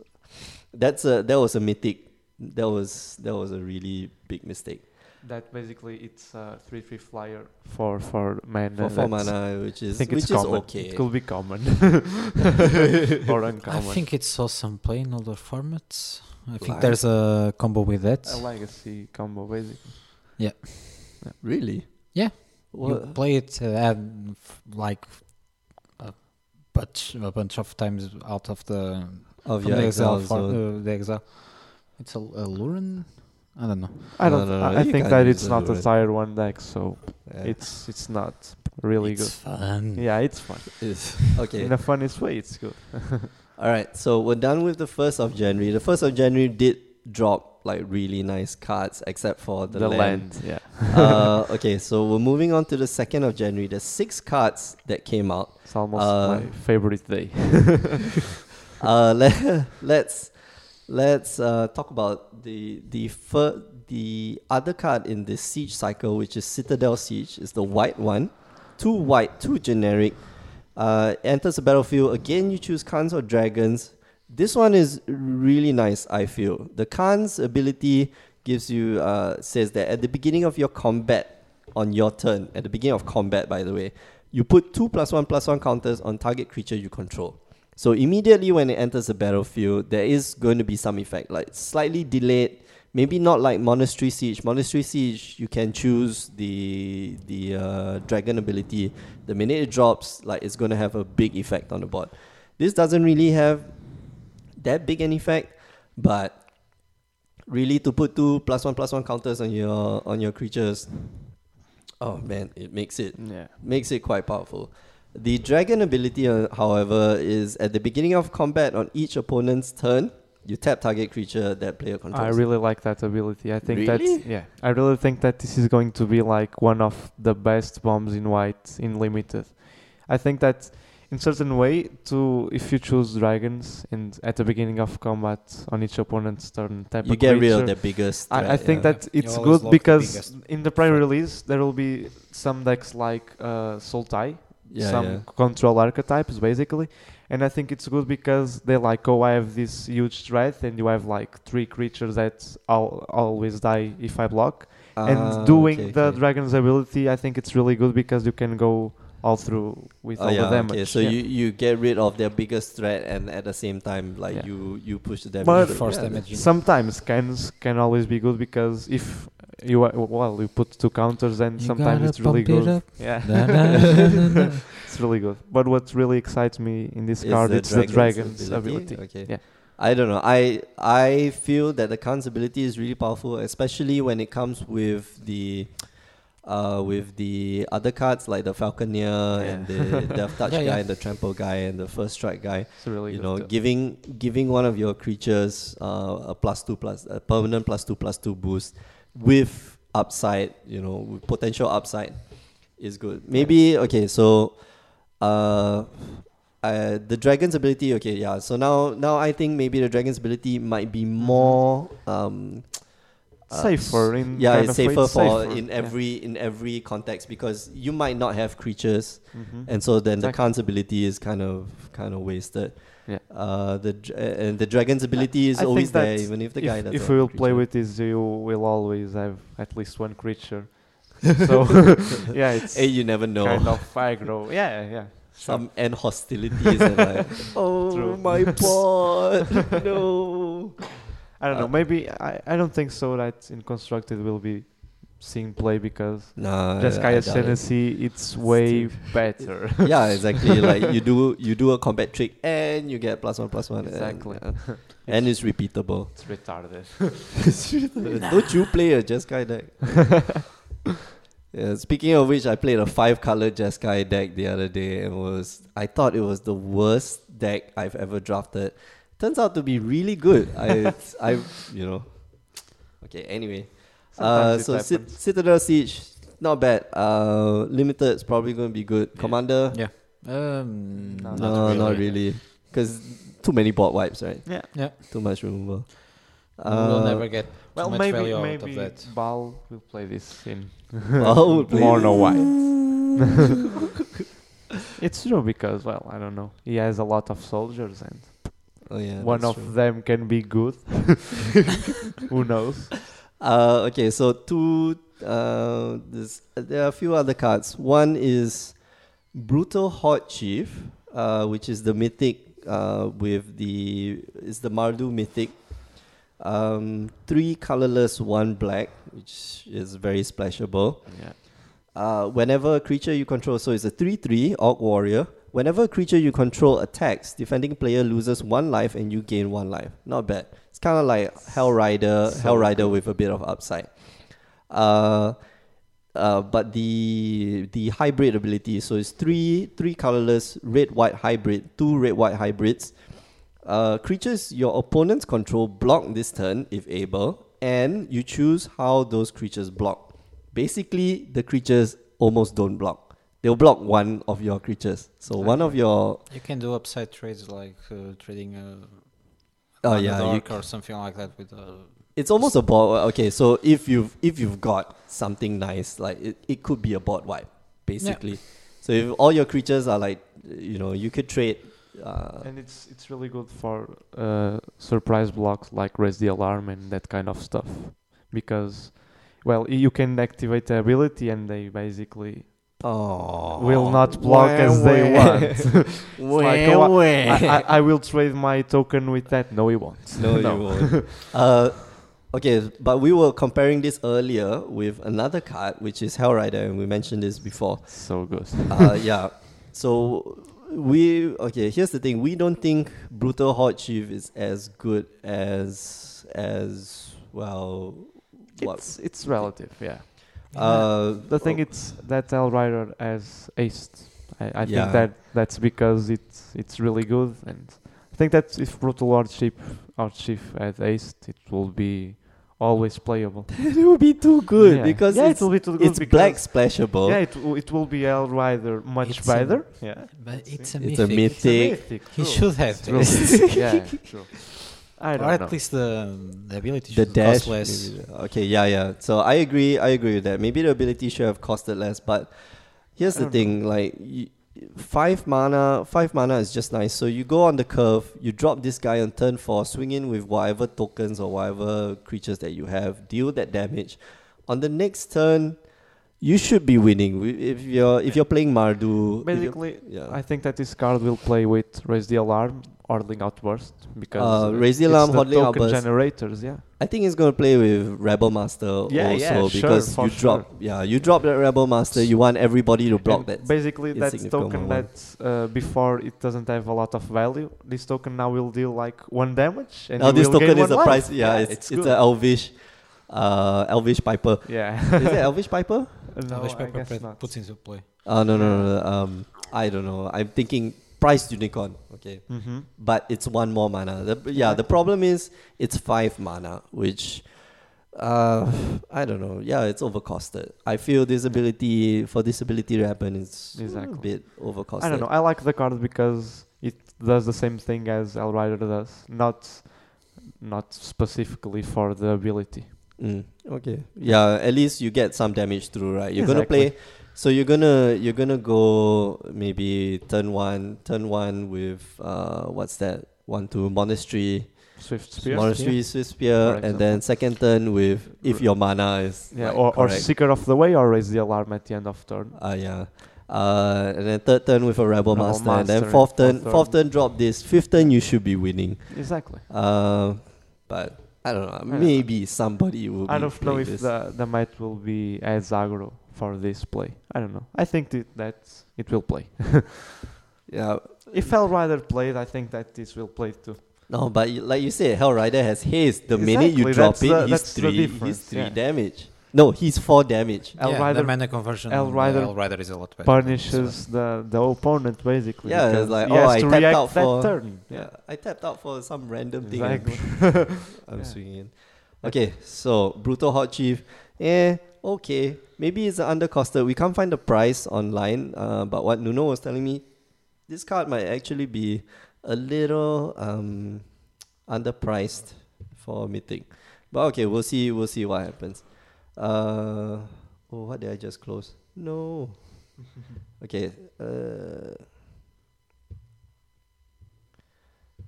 [0.74, 1.98] that's a that was a mythic.
[2.40, 4.82] That was that was a really big mistake.
[5.28, 7.46] That basically it's a three three flyer
[7.76, 8.76] for for mana.
[8.76, 10.54] For four that's- mana, which I is think which it's is common.
[10.62, 10.80] okay.
[10.88, 11.60] It could be common
[13.28, 16.22] or I think it saw some play in other formats.
[16.50, 18.26] I think there's a combo with that.
[18.32, 19.92] a legacy combo basically.
[20.38, 20.52] Yeah.
[21.42, 21.86] Really?
[22.14, 22.30] Yeah.
[22.72, 22.88] What?
[22.88, 25.04] You play it uh, and f- like
[25.98, 26.12] a
[26.72, 29.06] bunch, a bunch of times out of the,
[29.44, 30.16] of your the exile.
[30.20, 31.22] exile For, uh, the exile.
[31.98, 33.04] It's a, a Luren?
[33.58, 33.90] I don't know.
[34.18, 34.48] I don't.
[34.48, 35.82] no, no, I, I think that it's not a Luren.
[35.82, 36.96] tier one deck, so
[37.34, 37.42] Yeah.
[37.52, 38.34] it's it's not
[38.82, 39.26] really good.
[39.26, 39.58] it's good.
[39.58, 39.94] fun.
[39.98, 40.58] Yeah, it's fun.
[40.80, 41.64] It's- okay.
[41.64, 42.74] In a funniest way, it's good.
[43.58, 45.70] All right, so we're done with the first of January.
[45.72, 46.78] The first of January did
[47.10, 50.34] drop like really nice cards, except for the, The, land.
[50.36, 50.42] land.
[50.44, 50.58] yeah.
[50.96, 53.66] uh, okay, so we're moving on to the second of January.
[53.68, 55.58] There's six cards that came out.
[55.64, 57.28] It's almost Uh, my favorite day.
[58.82, 60.30] Uh, let, let's
[60.90, 66.36] let's uh, talk about the the fir- the other card in this siege cycle, which
[66.36, 67.38] is Citadel Siege.
[67.38, 68.30] Is the white one,
[68.76, 70.14] two white, two generic.
[70.76, 72.50] Uh, enters the battlefield again.
[72.50, 73.94] You choose Khans or dragons.
[74.28, 76.06] This one is really nice.
[76.08, 78.12] I feel the Khan's ability
[78.44, 81.44] gives you uh, says that at the beginning of your combat
[81.76, 83.92] on your turn, at the beginning of combat, by the way,
[84.30, 87.38] you put two plus one plus one counters on target creature you control.
[87.76, 91.48] So immediately when it enters the battlefield, there is going to be some effect, like
[91.52, 92.58] slightly delayed.
[92.92, 94.42] Maybe not like Monastery Siege.
[94.42, 98.92] Monastery Siege, you can choose the the uh, dragon ability.
[99.26, 102.10] The minute it drops, like it's going to have a big effect on the board.
[102.58, 103.64] This doesn't really have
[104.62, 105.56] that big an effect,
[105.96, 106.50] but
[107.46, 110.88] really to put two plus one plus one counters on your on your creatures,
[112.00, 113.46] oh man, it makes it yeah.
[113.62, 114.72] makes it quite powerful.
[115.14, 120.12] The dragon ability, uh, however, is at the beginning of combat on each opponent's turn,
[120.46, 122.24] you tap target creature that player controls.
[122.24, 123.52] I really like that ability.
[123.52, 124.16] I think Really?
[124.18, 127.34] that yeah, I really think that this is going to be like one of the
[127.34, 129.44] best bombs in white in limited.
[130.08, 130.70] I think that
[131.10, 135.82] in certain way to if you choose dragons and at the beginning of combat on
[135.82, 138.32] each opponent's turn tap you a get rid of the biggest.
[138.32, 138.92] I, I think yeah.
[138.92, 143.34] that it's good lock the because in the pre-release there will be some decks like
[143.40, 144.38] uh, Sultai,
[144.72, 145.18] Yeah, some yeah.
[145.36, 146.88] control archetypes basically,
[147.28, 150.78] and I think it's good because they like oh I have this huge threat and
[150.78, 152.36] you have like three creatures that
[152.68, 156.18] al- always die if I block, Ah, and doing okay, the okay.
[156.18, 160.24] dragon's ability I think it's really good because you can go all through with Oh,
[160.24, 160.72] all yeah, the damage.
[160.72, 161.10] Okay, so yeah.
[161.10, 164.46] you, you get rid of their biggest threat, and at the same time, like Yeah.
[164.46, 165.46] you you push the damage.
[165.46, 165.76] But- through.
[165.76, 169.28] Force Yeah, damage sometimes cans can always be good because if
[169.64, 172.82] you uh, well you put two counters and You sometimes it's really pump it good.
[172.98, 173.18] Yeah.
[173.26, 174.56] Da, da, da, da, da.
[174.86, 175.36] It's really good.
[175.50, 178.96] But what really excites me in this Is card the it's the dragon's dragon's ability.
[179.04, 179.26] Okay.
[179.28, 179.36] Yeah.
[179.78, 180.20] I don't know.
[180.22, 185.24] I I feel that the Khan's ability is really powerful, especially when it comes with
[185.24, 185.66] the
[186.44, 190.76] uh, with the other cards like the Falconer and the Death Touch Yeah, guy yeah.
[190.78, 192.66] and the Trample guy and the First Strike guy.
[192.76, 193.46] It's really you good know, too.
[193.46, 197.94] giving giving one of your creatures uh, a plus two plus a permanent plus two
[197.96, 198.76] plus two boost
[199.18, 202.14] with upside, you know, with potential upside
[202.78, 203.22] is good.
[203.28, 204.54] Maybe okay, so
[205.20, 205.84] uh,
[206.62, 208.38] uh the dragon's ability, okay, yeah.
[208.38, 212.62] So now now I think maybe the dragon's ability might be more um
[213.50, 215.74] uh, safer in yeah, kind it's of safer for safer, in yeah.
[215.74, 219.64] every in every context because you might not have creatures Mhm.
[219.66, 220.36] and so then the Exactly.
[220.36, 222.72] Khan's ability is kind of kind of wasted.
[223.06, 223.18] Yeah.
[223.30, 226.66] Uh, the uh, and the dragon's ability is I always there, even if the if,
[226.66, 226.94] guy doesn't.
[226.94, 230.68] if we will play with this, you will always have at least one creature.
[231.46, 231.62] so
[232.32, 233.44] yeah, it's hey, you never know.
[233.46, 234.50] kind of aggro.
[234.52, 234.90] Yeah, yeah.
[234.90, 235.06] sure.
[235.32, 238.16] Some end hostilities and like, oh True.
[238.16, 240.74] my god, no.
[241.40, 241.64] I don't know.
[241.64, 244.64] uh, Maybe I, I don't think so that in constructed will be
[245.20, 247.70] seeing play because Nah, just I Gaia doubt it.
[248.02, 249.70] It's way better.
[249.86, 250.60] yeah, exactly.
[250.72, 253.84] like you do you do a combat trick and you get plus one plus one.
[253.86, 254.38] and, Exactly.
[254.42, 254.74] yeah.
[255.06, 256.08] and it's repeatable.
[256.10, 256.86] it's retarded.
[258.30, 259.64] Don't you play a Jeskai deck?
[261.52, 265.16] yeah, speaking of which, I played a five color Jeskai deck the other day and
[265.16, 268.72] was I thought it was the worst deck I've ever drafted.
[269.18, 270.48] Turns out to be really good.
[270.56, 271.32] I I
[271.74, 272.04] you know.
[273.04, 273.66] Okay, anyway.
[274.18, 276.00] Uh, Sometimes it so Cit- Citadel Siege,
[276.40, 276.84] not bad.
[276.92, 279.10] Uh, limited is probably going to be good.
[279.14, 279.20] Yeah.
[279.20, 279.88] Commander, Yeah.
[280.26, 281.78] Um, No, not no, really.
[281.78, 282.34] not really,
[282.68, 283.00] because
[283.42, 284.40] too many board wipes, right?
[284.46, 284.62] yeah.
[284.74, 284.90] Yeah.
[285.10, 285.84] Too much removal.
[286.62, 289.06] we will Uh, never get Well, too much maybe value out maybe of that.
[289.14, 292.20] Bal will play this in Bal will play Mono this.
[292.20, 294.20] White.
[295.02, 296.52] It's true because well, I don't know.
[296.64, 298.20] He has a lot of soldiers and
[298.90, 299.72] Oh yeah, one of true.
[299.72, 300.74] them can be good.
[302.28, 302.88] Who knows?
[303.40, 304.98] Uh, okay, so two.
[305.24, 305.98] Uh,
[306.54, 307.78] there are a few other cards.
[307.78, 308.74] One is
[309.34, 310.68] Brutal Hordechief,
[311.12, 315.50] uh, which is the mythic uh, with the is the Mardu mythic.
[316.40, 321.00] Um, three colorless, one black, which is very splashable.
[321.20, 321.32] Yeah.
[321.94, 325.26] Uh, whenever a creature you control, so it's a 3 3 Orc Warrior.
[325.50, 329.68] Whenever a creature you control attacks, defending player loses one life and you gain one
[329.68, 329.90] life.
[330.06, 330.46] Not bad.
[330.80, 332.88] Kind of like Hellrider, So Hellrider good.
[332.88, 333.88] with a bit of upside.
[334.70, 335.34] Uh,
[336.14, 341.98] uh, but the the hybrid ability, so it's three three colorless red white hybrid, two
[341.98, 342.92] red white hybrids.
[343.64, 349.30] Uh, creatures your opponents control block this turn if able, and you choose how those
[349.30, 350.14] creatures block.
[350.54, 353.16] Basically, the creatures almost don't block.
[353.42, 355.08] They'll block one of your creatures.
[355.18, 358.78] So one of your You can do upside trades like uh, trading a
[359.84, 361.84] oh mana yeah, you, dark or something like that with a
[362.16, 366.36] it's almost a board Okay, so if you've if you've got something nice, like it,
[366.48, 367.48] it could be a board wipe,
[367.86, 368.38] basically.
[368.80, 371.58] So if all your creatures are like, you know, you could trade.
[372.02, 376.90] Uh, And it's it's really good for uh, surprise blocks like raise the alarm and
[376.90, 377.66] that kind of stuff
[378.32, 378.92] because
[379.44, 382.44] well you can activate the ability and they basically
[382.84, 385.42] oh, will not block as they want.
[386.18, 387.00] like, oh, wah.
[387.00, 389.52] I, I, I will trade my token with that.
[389.52, 390.18] No, he won't.
[390.20, 391.06] No, you won't.
[391.34, 391.70] uh,
[392.34, 396.86] okay, but we were comparing this earlier with another card, which is Hellrider, and we
[396.86, 397.80] mentioned this before.
[397.86, 398.48] So good.
[398.70, 399.30] uh, yeah.
[399.72, 401.70] So we okay.
[401.70, 407.94] Here's the thing: we don't think Brutal Hordechief is as good as as well.
[408.62, 408.78] What?
[408.78, 409.98] It's it's relative, yeah.
[410.56, 414.02] Uh, The thing it's that L Rider has aced.
[414.40, 414.82] I, I Yeah.
[414.82, 417.66] think that that's because it's it's really good, and
[418.12, 419.58] I think that if Brutal Lordship
[419.96, 422.16] Archchief had aced, it will be
[422.58, 423.46] always playable.
[423.58, 424.82] it will be too good yeah.
[424.84, 427.08] because yeah, it's it will be too good it's black splashable.
[427.10, 429.66] Yeah, it, w- it will be L Rider much It's a- better.
[429.80, 431.20] yeah, but it's a It's a mythic.
[431.26, 432.02] It's a mythic.
[432.16, 432.98] He should have True.
[432.98, 433.56] this.
[433.56, 434.26] yeah, true.
[435.00, 435.46] I or don't at know.
[435.50, 435.88] least the,
[436.48, 437.90] the ability the should dash cost less.
[437.90, 438.04] maybe.
[438.26, 438.92] okay yeah yeah.
[438.98, 440.40] So i agree i agree with that.
[440.40, 442.30] Maybe the ability should have costed less but
[442.94, 444.28] here's I the don't thing like y
[444.76, 446.92] five mana five mana is just nice.
[446.92, 450.08] So you go on the curve you drop this guy on turn four swing in
[450.08, 453.98] with whatever tokens or whatever creatures that you have deal that damage.
[454.48, 455.56] On the next turn
[456.22, 457.12] you should be winning.
[457.20, 460.08] Wi- if you're if you're playing mardu if you're- Basically, yeah.
[460.10, 462.60] I think that this card will play with Raise the Alarm,
[462.90, 465.74] Hordeling Outburst, because Uh, uh, Raise the it's Alarm, the token Outburst.
[465.78, 466.56] generators, yeah.
[466.84, 470.40] I think it's gonna play with Rabblemaster Yeah, also yeah, sure, because for you drop
[470.68, 474.12] yeah you drop that Rebel Master you want everybody to block And that Basically, that
[474.36, 477.48] token that uh, before it doesn't have a lot of value.
[477.72, 480.70] This token now will deal like one damage, and now this will token gain is
[480.70, 481.18] a one price life.
[481.22, 481.86] yeah, it's it's, good.
[481.86, 482.44] a Elvish
[483.20, 484.70] uh Elvish Piper yeah.
[485.04, 485.80] is it Elvish Piper
[486.16, 487.14] Uh, no, Elvish I Pepper guess Pet not.
[487.22, 487.80] puts into play.
[488.12, 488.76] Oh no, no, no, no.
[488.94, 489.10] Um,
[489.62, 490.02] I don't know.
[490.16, 490.64] I'm thinking
[491.00, 491.74] Prized Unicorn.
[491.94, 492.58] Okay, Mm-hmm.
[492.78, 494.04] but it's one more mana.
[494.04, 497.22] The, yeah, the problem is it's five mana, which
[497.96, 498.50] uh,
[498.90, 499.40] I don't know.
[499.42, 500.52] Yeah, it's overcosted.
[500.66, 503.94] I feel this ability for this ability to happen is Exactly.
[503.94, 504.84] a bit overcosted.
[504.84, 505.06] I don't know.
[505.06, 509.48] I like the card because it does the same thing as El Rider does, not
[510.40, 512.64] not specifically for the ability.
[513.02, 513.82] Mm, okay.
[513.96, 516.12] Yeah, at least you get some damage through, right?
[516.14, 516.76] You're gonna play.
[517.20, 523.04] So you're gonna you're gonna go maybe turn one, turn one with uh, what's that?
[523.26, 524.48] One two monastery,
[524.80, 525.36] Swiftspear.
[525.36, 529.56] monastery swift For spear, and then second turn with if your mana is Yeah, like,
[529.58, 530.00] or, or correct.
[530.00, 532.32] Seeker of the Way, or raise the alarm at the end of turn.
[532.40, 532.86] Uh, yeah.
[533.28, 536.52] Uh, and then third turn with a rebel, Rabblemaster, and then Master, fourth turn, fourth
[536.52, 536.84] fourth turn.
[536.84, 538.78] turn drop this, fifth turn you should be winning.
[538.96, 539.40] Exactly.
[539.50, 540.14] Uh,
[540.68, 541.58] but I don't know.
[541.58, 541.76] don't know.
[541.76, 543.10] Maybe somebody will.
[543.10, 543.82] I don't know if this.
[543.82, 546.90] the the might will be as aggro for this play.
[547.14, 547.46] I don't know.
[547.62, 548.38] I think that, that
[548.80, 549.24] it will play.
[550.58, 550.76] yeah.
[551.20, 553.56] if El Rider played, I think that this will play too.
[553.94, 556.02] No, but y- like you said, Hell Rider has haste.
[556.12, 557.86] The minute you drop that's it, the- he's that's the three.
[558.06, 558.64] he's three yeah.
[558.64, 558.98] damage.
[559.32, 560.46] No, he's four damage.
[560.58, 561.72] El yeah, Rider the mana conversion.
[561.72, 563.06] El Rider El Rider is a lot better.
[563.10, 565.50] than Punishes the the opponent basically.
[565.54, 567.60] Yeah, it's like, he oh, has I to tapped react out that for- turn.
[567.76, 569.62] Yeah, I tapped out for some random thing.
[570.90, 571.10] I'm Yeah.
[571.12, 571.48] swinging in.
[572.08, 572.72] Okay, so
[573.04, 573.76] Brutal Hordechief.
[574.18, 574.56] Eh,
[574.94, 575.26] okay.
[575.60, 576.64] Maybe it's undercosted.
[576.64, 578.32] We can't find the price online.
[578.34, 579.84] Uh, but what Nuno was telling me,
[580.48, 581.82] this card might actually be
[582.24, 583.82] a little um
[584.48, 585.34] underpriced
[585.76, 586.44] for mythic.
[586.90, 587.70] But okay, we'll see.
[587.70, 588.64] We'll see what happens.
[589.18, 589.98] Uh,
[590.50, 591.52] oh, what did I just close?
[591.76, 592.30] No.
[593.44, 593.70] okay.
[594.00, 594.80] Uh.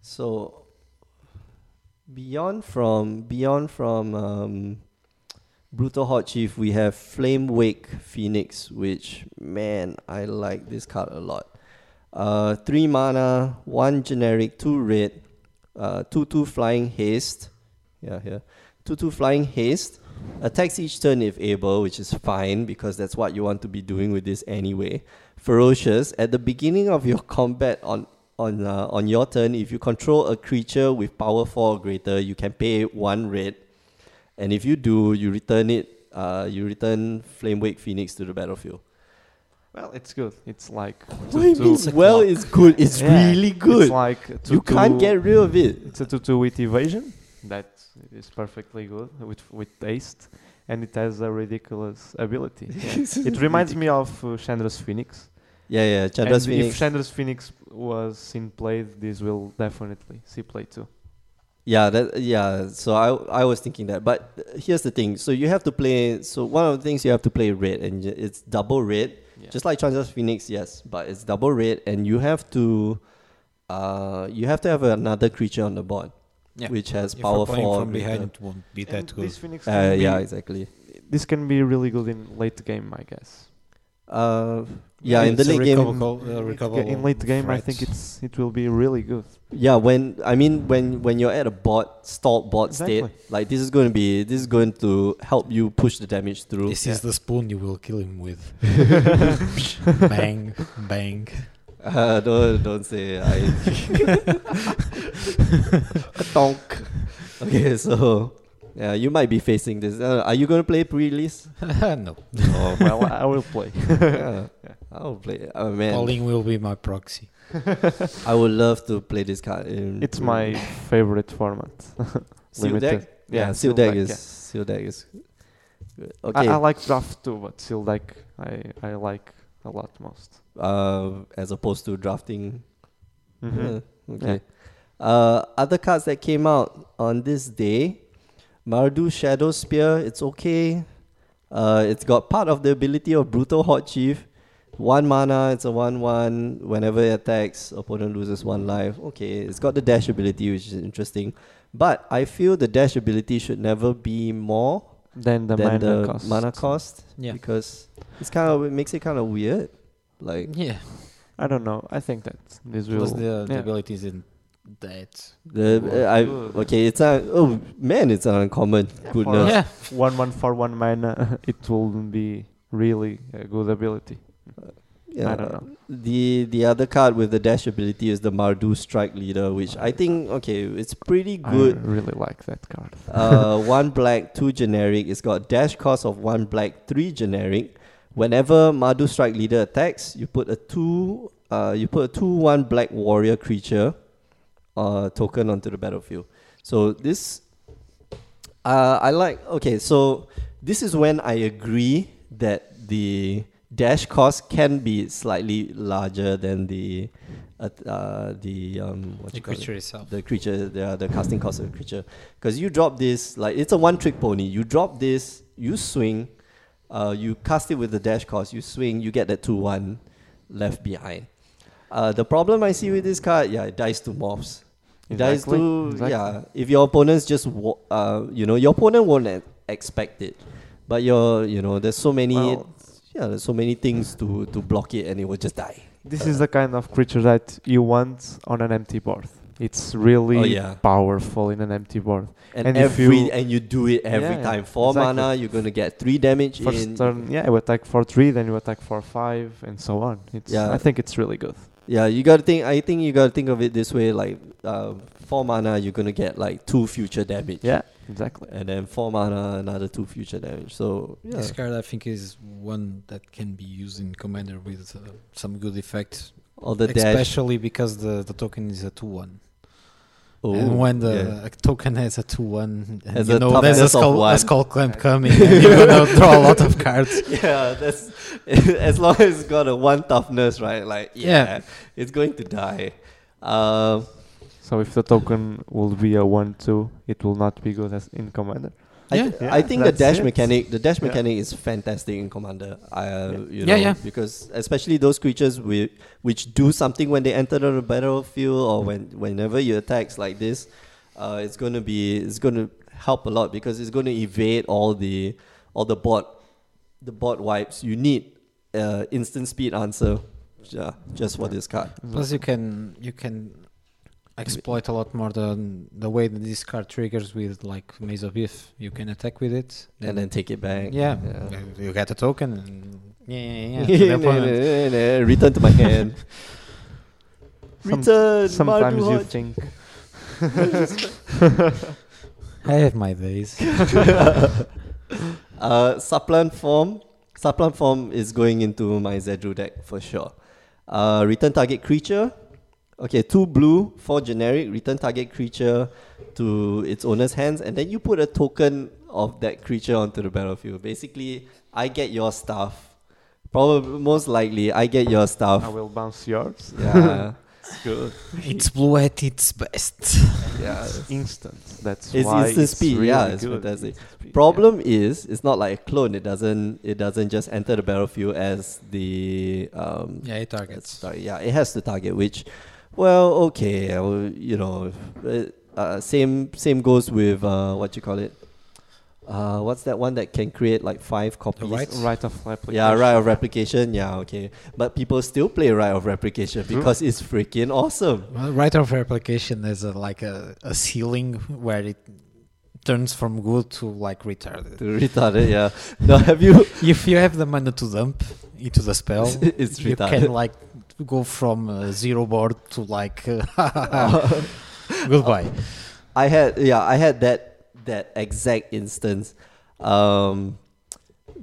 [0.01, 0.65] So
[2.15, 4.79] beyond from beyond from um,
[5.75, 11.47] Brutal Hordechief we have Flamewake Phoenix which man i like this card a lot.
[12.13, 15.23] Uh, three mana one generic two red
[15.75, 17.49] uh, two two flying haste.
[18.03, 18.43] Yeah here
[18.85, 19.99] two two flying haste.
[20.43, 23.81] Attacks each turn if able which is fine because that's what you want to be
[23.81, 25.03] doing with this anyway.
[25.39, 26.13] Ferocious.
[26.19, 28.07] At the beginning of your combat on
[28.39, 32.21] on uh, on your turn if you control a creature with power 4 or greater
[32.21, 33.55] you can pay one red
[34.43, 35.87] and if you do you return it
[36.23, 37.01] uh, you return
[37.41, 38.81] Flamewake Phoenix to the battlefield
[39.77, 40.35] Well, it's good.
[40.53, 40.99] It's like
[41.33, 42.33] what do you two- It's well clock.
[42.33, 44.23] it's good it's Yeah, really good It's like
[44.55, 47.05] you can't get rid of it It's a two-two with evasion
[47.53, 47.71] that
[48.21, 50.21] is perfectly good with with haste,
[50.71, 52.67] and it has a ridiculous ability.
[52.71, 53.29] Yeah.
[53.31, 55.09] it reminds me of uh, Chandra's Phoenix.
[55.77, 57.39] yeah yeah Chandra's and phoenix if Chandra's Phoenix
[57.91, 60.87] was in play, this will definitely see play too.
[61.65, 62.67] Yeah, that yeah.
[62.69, 65.17] So I I was thinking that, but uh, here's the thing.
[65.17, 66.23] So you have to play.
[66.23, 69.51] So one of the things you have to play red, and it's double red, Yeah.
[69.51, 70.51] just like Chandra's Phoenix.
[70.51, 72.99] Yes, but it's double red, and you have to,
[73.71, 76.11] uh, you have to have another creature on the board,
[76.57, 76.69] Yeah.
[76.69, 77.81] which has If power you're four.
[77.81, 79.25] from behind, it won't be And that good.
[79.27, 80.67] This Phoenix Uh, can yeah, exactly.
[81.09, 83.47] this can be really good in late game, I guess.
[84.09, 84.65] Uh,
[85.05, 85.79] yeah, in the late game.
[85.79, 89.03] recoverable- uh, Late ga- recoverable in late game, I think it's it will be really
[89.03, 89.25] good.
[89.51, 93.61] Yeah, when I mean when when you're at a bot stalled board state, like this
[93.61, 96.69] is going to be this is going to help you push the damage through.
[96.69, 98.53] This is the spoon you will kill him with.
[100.09, 101.29] bang, bang.
[101.85, 103.41] Uh, don't don't say I.
[106.33, 106.83] Donk.
[107.43, 108.33] Okay, so
[108.75, 110.01] yeah, you might be facing this.
[110.01, 111.49] Uh, are you gonna play pre-release?
[111.63, 112.17] no.
[112.39, 113.71] oh, well, I will play.
[113.89, 114.49] yeah,
[114.91, 115.51] I'll play.
[115.55, 117.29] Oh man, Pauling will be my proxy.
[118.27, 119.67] I would love to play this card.
[119.67, 120.55] In It's my
[120.89, 121.71] favorite format.
[122.53, 123.01] seal limited.
[123.01, 123.09] deck.
[123.29, 124.15] Yeah, Yeah, seal seal deck deck, is yeah.
[124.17, 125.07] seal deck is
[125.97, 126.13] good.
[126.25, 129.33] I, Okay, I like draft too, but seal deck I, I like
[129.65, 130.41] a lot most.
[130.59, 132.63] uh, as opposed to drafting.
[133.43, 133.83] Mhm.
[134.09, 134.41] Yeah, okay.
[135.01, 138.02] Uh, other cards that came out on this day,
[138.67, 140.05] Mardu Shadowspear.
[140.05, 140.85] It's okay.
[141.51, 144.19] Uh, it's got part of the ability of Brutal Hordechief.
[144.79, 146.61] One mana, it's a one-one.
[146.63, 148.99] Whenever it attacks, opponent loses one life.
[148.99, 151.35] Okay, it's got the dash ability, which is interesting.
[151.75, 154.83] But I feel the dash ability should never be more
[155.15, 156.29] Then the than mana the cost.
[156.29, 157.05] mana cost.
[157.19, 157.33] Yeah.
[157.33, 159.69] Because it's kind of it makes it kind of weird.
[160.21, 160.79] Like Yeah.
[161.39, 161.87] I don't know.
[161.91, 162.99] I think that this will.
[162.99, 163.59] Plus the, the yeah.
[163.59, 164.25] ability isn't
[164.81, 165.33] that.
[165.45, 166.25] the uh, I
[166.61, 168.89] okay, it's a oh man, it's an uncommon.
[169.13, 169.51] Goodness.
[169.51, 169.65] Yeah.
[169.97, 174.19] one one for one mana, it will be really a good ability.
[175.15, 175.33] Yeah.
[175.33, 175.77] I don't know.
[175.89, 180.31] The the other card with the dash ability is the Mardu Strikeleader, which I think
[180.31, 181.77] okay, it's pretty good.
[181.77, 182.95] I really like that card.
[183.11, 185.09] uh, one black, two generic.
[185.09, 187.77] It's got dash cost of one black, three generic.
[188.15, 191.31] Whenever Mardu Strikeleader attacks, you put a two.
[191.51, 193.95] Uh, you put a two one black warrior creature,
[194.77, 196.27] uh, token onto the battlefield.
[196.63, 197.43] So this,
[198.65, 199.45] uh, I like.
[199.47, 200.29] Okay, so
[200.63, 207.09] this is when I agree that the dash cost can be slightly larger than the,
[207.59, 209.57] uh, uh the um what The you call it?
[209.57, 210.11] creature itself.
[210.11, 212.05] the creature, the, the casting cost of the creature.
[212.39, 214.45] Because you drop this, like it's a one trick pony.
[214.45, 216.29] You drop this, you swing,
[216.91, 219.99] uh, you cast it with the dash cost, you swing, you get that 2 1
[220.51, 221.27] left behind.
[221.93, 224.65] Uh, the problem I see with this card, yeah, it dies to morphs.
[225.11, 226.11] It dies to, exactly.
[226.11, 230.37] yeah, if your opponents just, wa- uh, you know, your opponent won't expect it.
[230.89, 232.67] But your, you know, there's so many, Well,
[233.15, 235.83] yeah, there's so many things to, to block it and it will just die.
[236.05, 239.29] This is the kind of creature that you want on an empty board.
[239.61, 240.75] It's really Oh, yeah.
[240.83, 242.27] powerful in an empty board.
[242.55, 244.65] And, And if every you- and you do it every yeah, time.
[244.65, 245.15] Four exactly.
[245.15, 246.97] mana, you're gonna get three damage First in.
[246.97, 250.21] turn, yeah, you attack for three, then you attack for five, and so on.
[250.33, 250.73] It's, Yeah.
[250.73, 251.55] I think it's really good.
[251.93, 252.65] Yeah, you gotta think.
[252.65, 254.95] I think you gotta think of it this way: like uh,
[255.29, 257.61] four mana, you're gonna get like two future damage.
[257.63, 258.49] Yeah, exactly.
[258.51, 260.73] And then four mana, another two future damage.
[260.81, 264.97] So yeah, This card, I think, is one that can be used in Commander with
[264.97, 267.05] uh, some good effect, all the dash.
[267.13, 269.41] especially because the, the token is a 2 1.
[270.45, 271.49] Oh, and when the yeah.
[271.63, 274.99] token has a 2 1, Has you a know there's a skull, a skull clamp
[275.07, 277.23] coming, and you're gonna draw a lot of cards.
[277.29, 278.11] yeah, that's
[278.49, 280.85] as long as it's got a one toughness, right?
[280.85, 281.61] Like yeah, Yeah.
[281.95, 282.93] it's going to die.
[283.41, 284.07] Um,
[284.61, 288.31] So if the token will be a one-two, it will not be good as in
[288.31, 288.73] Commander.
[289.13, 289.31] I, Yeah.
[289.31, 290.25] th- Yeah, I think the dash it.
[290.25, 291.07] mechanic, the dash Yeah.
[291.09, 292.79] mechanic is fantastic in Commander.
[292.91, 293.39] Uh, Yeah.
[293.39, 293.95] you Yeah, know, yeah.
[294.05, 295.91] because especially those creatures with
[296.23, 300.67] which do something when they enter the battlefield or when whenever you attacks like this,
[301.17, 302.69] uh, it's going to be it's going to
[303.07, 305.35] help a lot because it's going to evade all the
[305.75, 306.25] all the bot
[307.03, 307.83] the bot wipes.
[307.83, 308.23] You need
[308.75, 310.19] uh, instant speed answer,
[310.71, 311.91] yeah, just for this card.
[312.13, 313.51] Plus, you can you can
[314.43, 315.49] exploit a lot more the
[316.05, 318.57] the way that this card triggers with like Maze of Ith.
[318.85, 320.85] You can attack with it, And then take it back.
[321.03, 321.15] yeah,
[321.53, 321.61] Yeah.
[321.85, 322.73] you get a token, and
[323.27, 323.87] yeah, yeah, yeah.
[323.87, 325.29] to the opponent.
[325.33, 326.11] Return to my hand.
[327.85, 328.49] Some- Return.
[328.49, 329.33] Sometimes Mardu you Hodge.
[329.37, 329.53] think
[332.65, 333.61] I have my days.
[335.59, 337.01] Uh, supplant form.
[337.37, 340.33] Supplant form is going into my Zedruu deck for sure.
[340.89, 342.33] Uh, return target creature.
[343.03, 344.71] Okay, two blue, four generic.
[344.71, 345.89] Return target creature
[346.37, 350.31] to its owner's hands, and then you put a token of that creature onto the
[350.31, 350.81] battlefield.
[350.83, 352.95] Basically, I get your stuff.
[353.51, 355.65] Probably, most likely, I get your stuff.
[355.65, 356.73] I will bounce yours.
[356.79, 357.33] Yeah,
[357.65, 358.13] it's good.
[358.39, 360.17] it's blue at its best.
[360.61, 361.59] Yeah, Instant.
[361.83, 363.61] That's It's why instant it's speed, Really yeah, it's good.
[363.63, 363.89] fantastic.
[363.97, 364.33] Instant speed, yeah.
[364.33, 366.15] Problem is, it's not like a clone.
[366.15, 366.81] It doesn't.
[366.85, 370.21] It doesn't just enter the battlefield as the um.
[370.23, 371.01] Yeah, it targets.
[371.01, 372.15] tar- yeah, it has to target.
[372.17, 372.45] Which,
[372.97, 374.93] well, okay, I will- you know,
[375.27, 375.45] uh,
[375.79, 378.33] uh, same same goes with uh, what you call it.
[379.27, 381.69] Uh, what's that one that can create like five copies?
[381.71, 381.89] right?
[381.99, 382.75] Rite of replication.
[382.75, 383.95] Yeah, rite of replication.
[383.95, 384.51] Yeah, okay.
[384.77, 386.77] But people still play rite of replication True.
[386.79, 388.25] because it's freaking awesome.
[388.35, 391.99] Well, rite of replication is a, like a, a ceiling where it
[392.85, 394.79] turns from good to like retarded.
[394.79, 395.71] To retarded, yeah.
[396.01, 396.67] No, have you?
[396.83, 398.25] if you have the mana to dump
[398.59, 400.11] into the spell, it's you retarded.
[400.11, 400.53] can like
[401.07, 403.43] go from uh, zero board to like uh,
[405.09, 405.51] goodbye.
[406.15, 409.35] I had yeah, I had that that exact instance.
[409.81, 410.59] Um,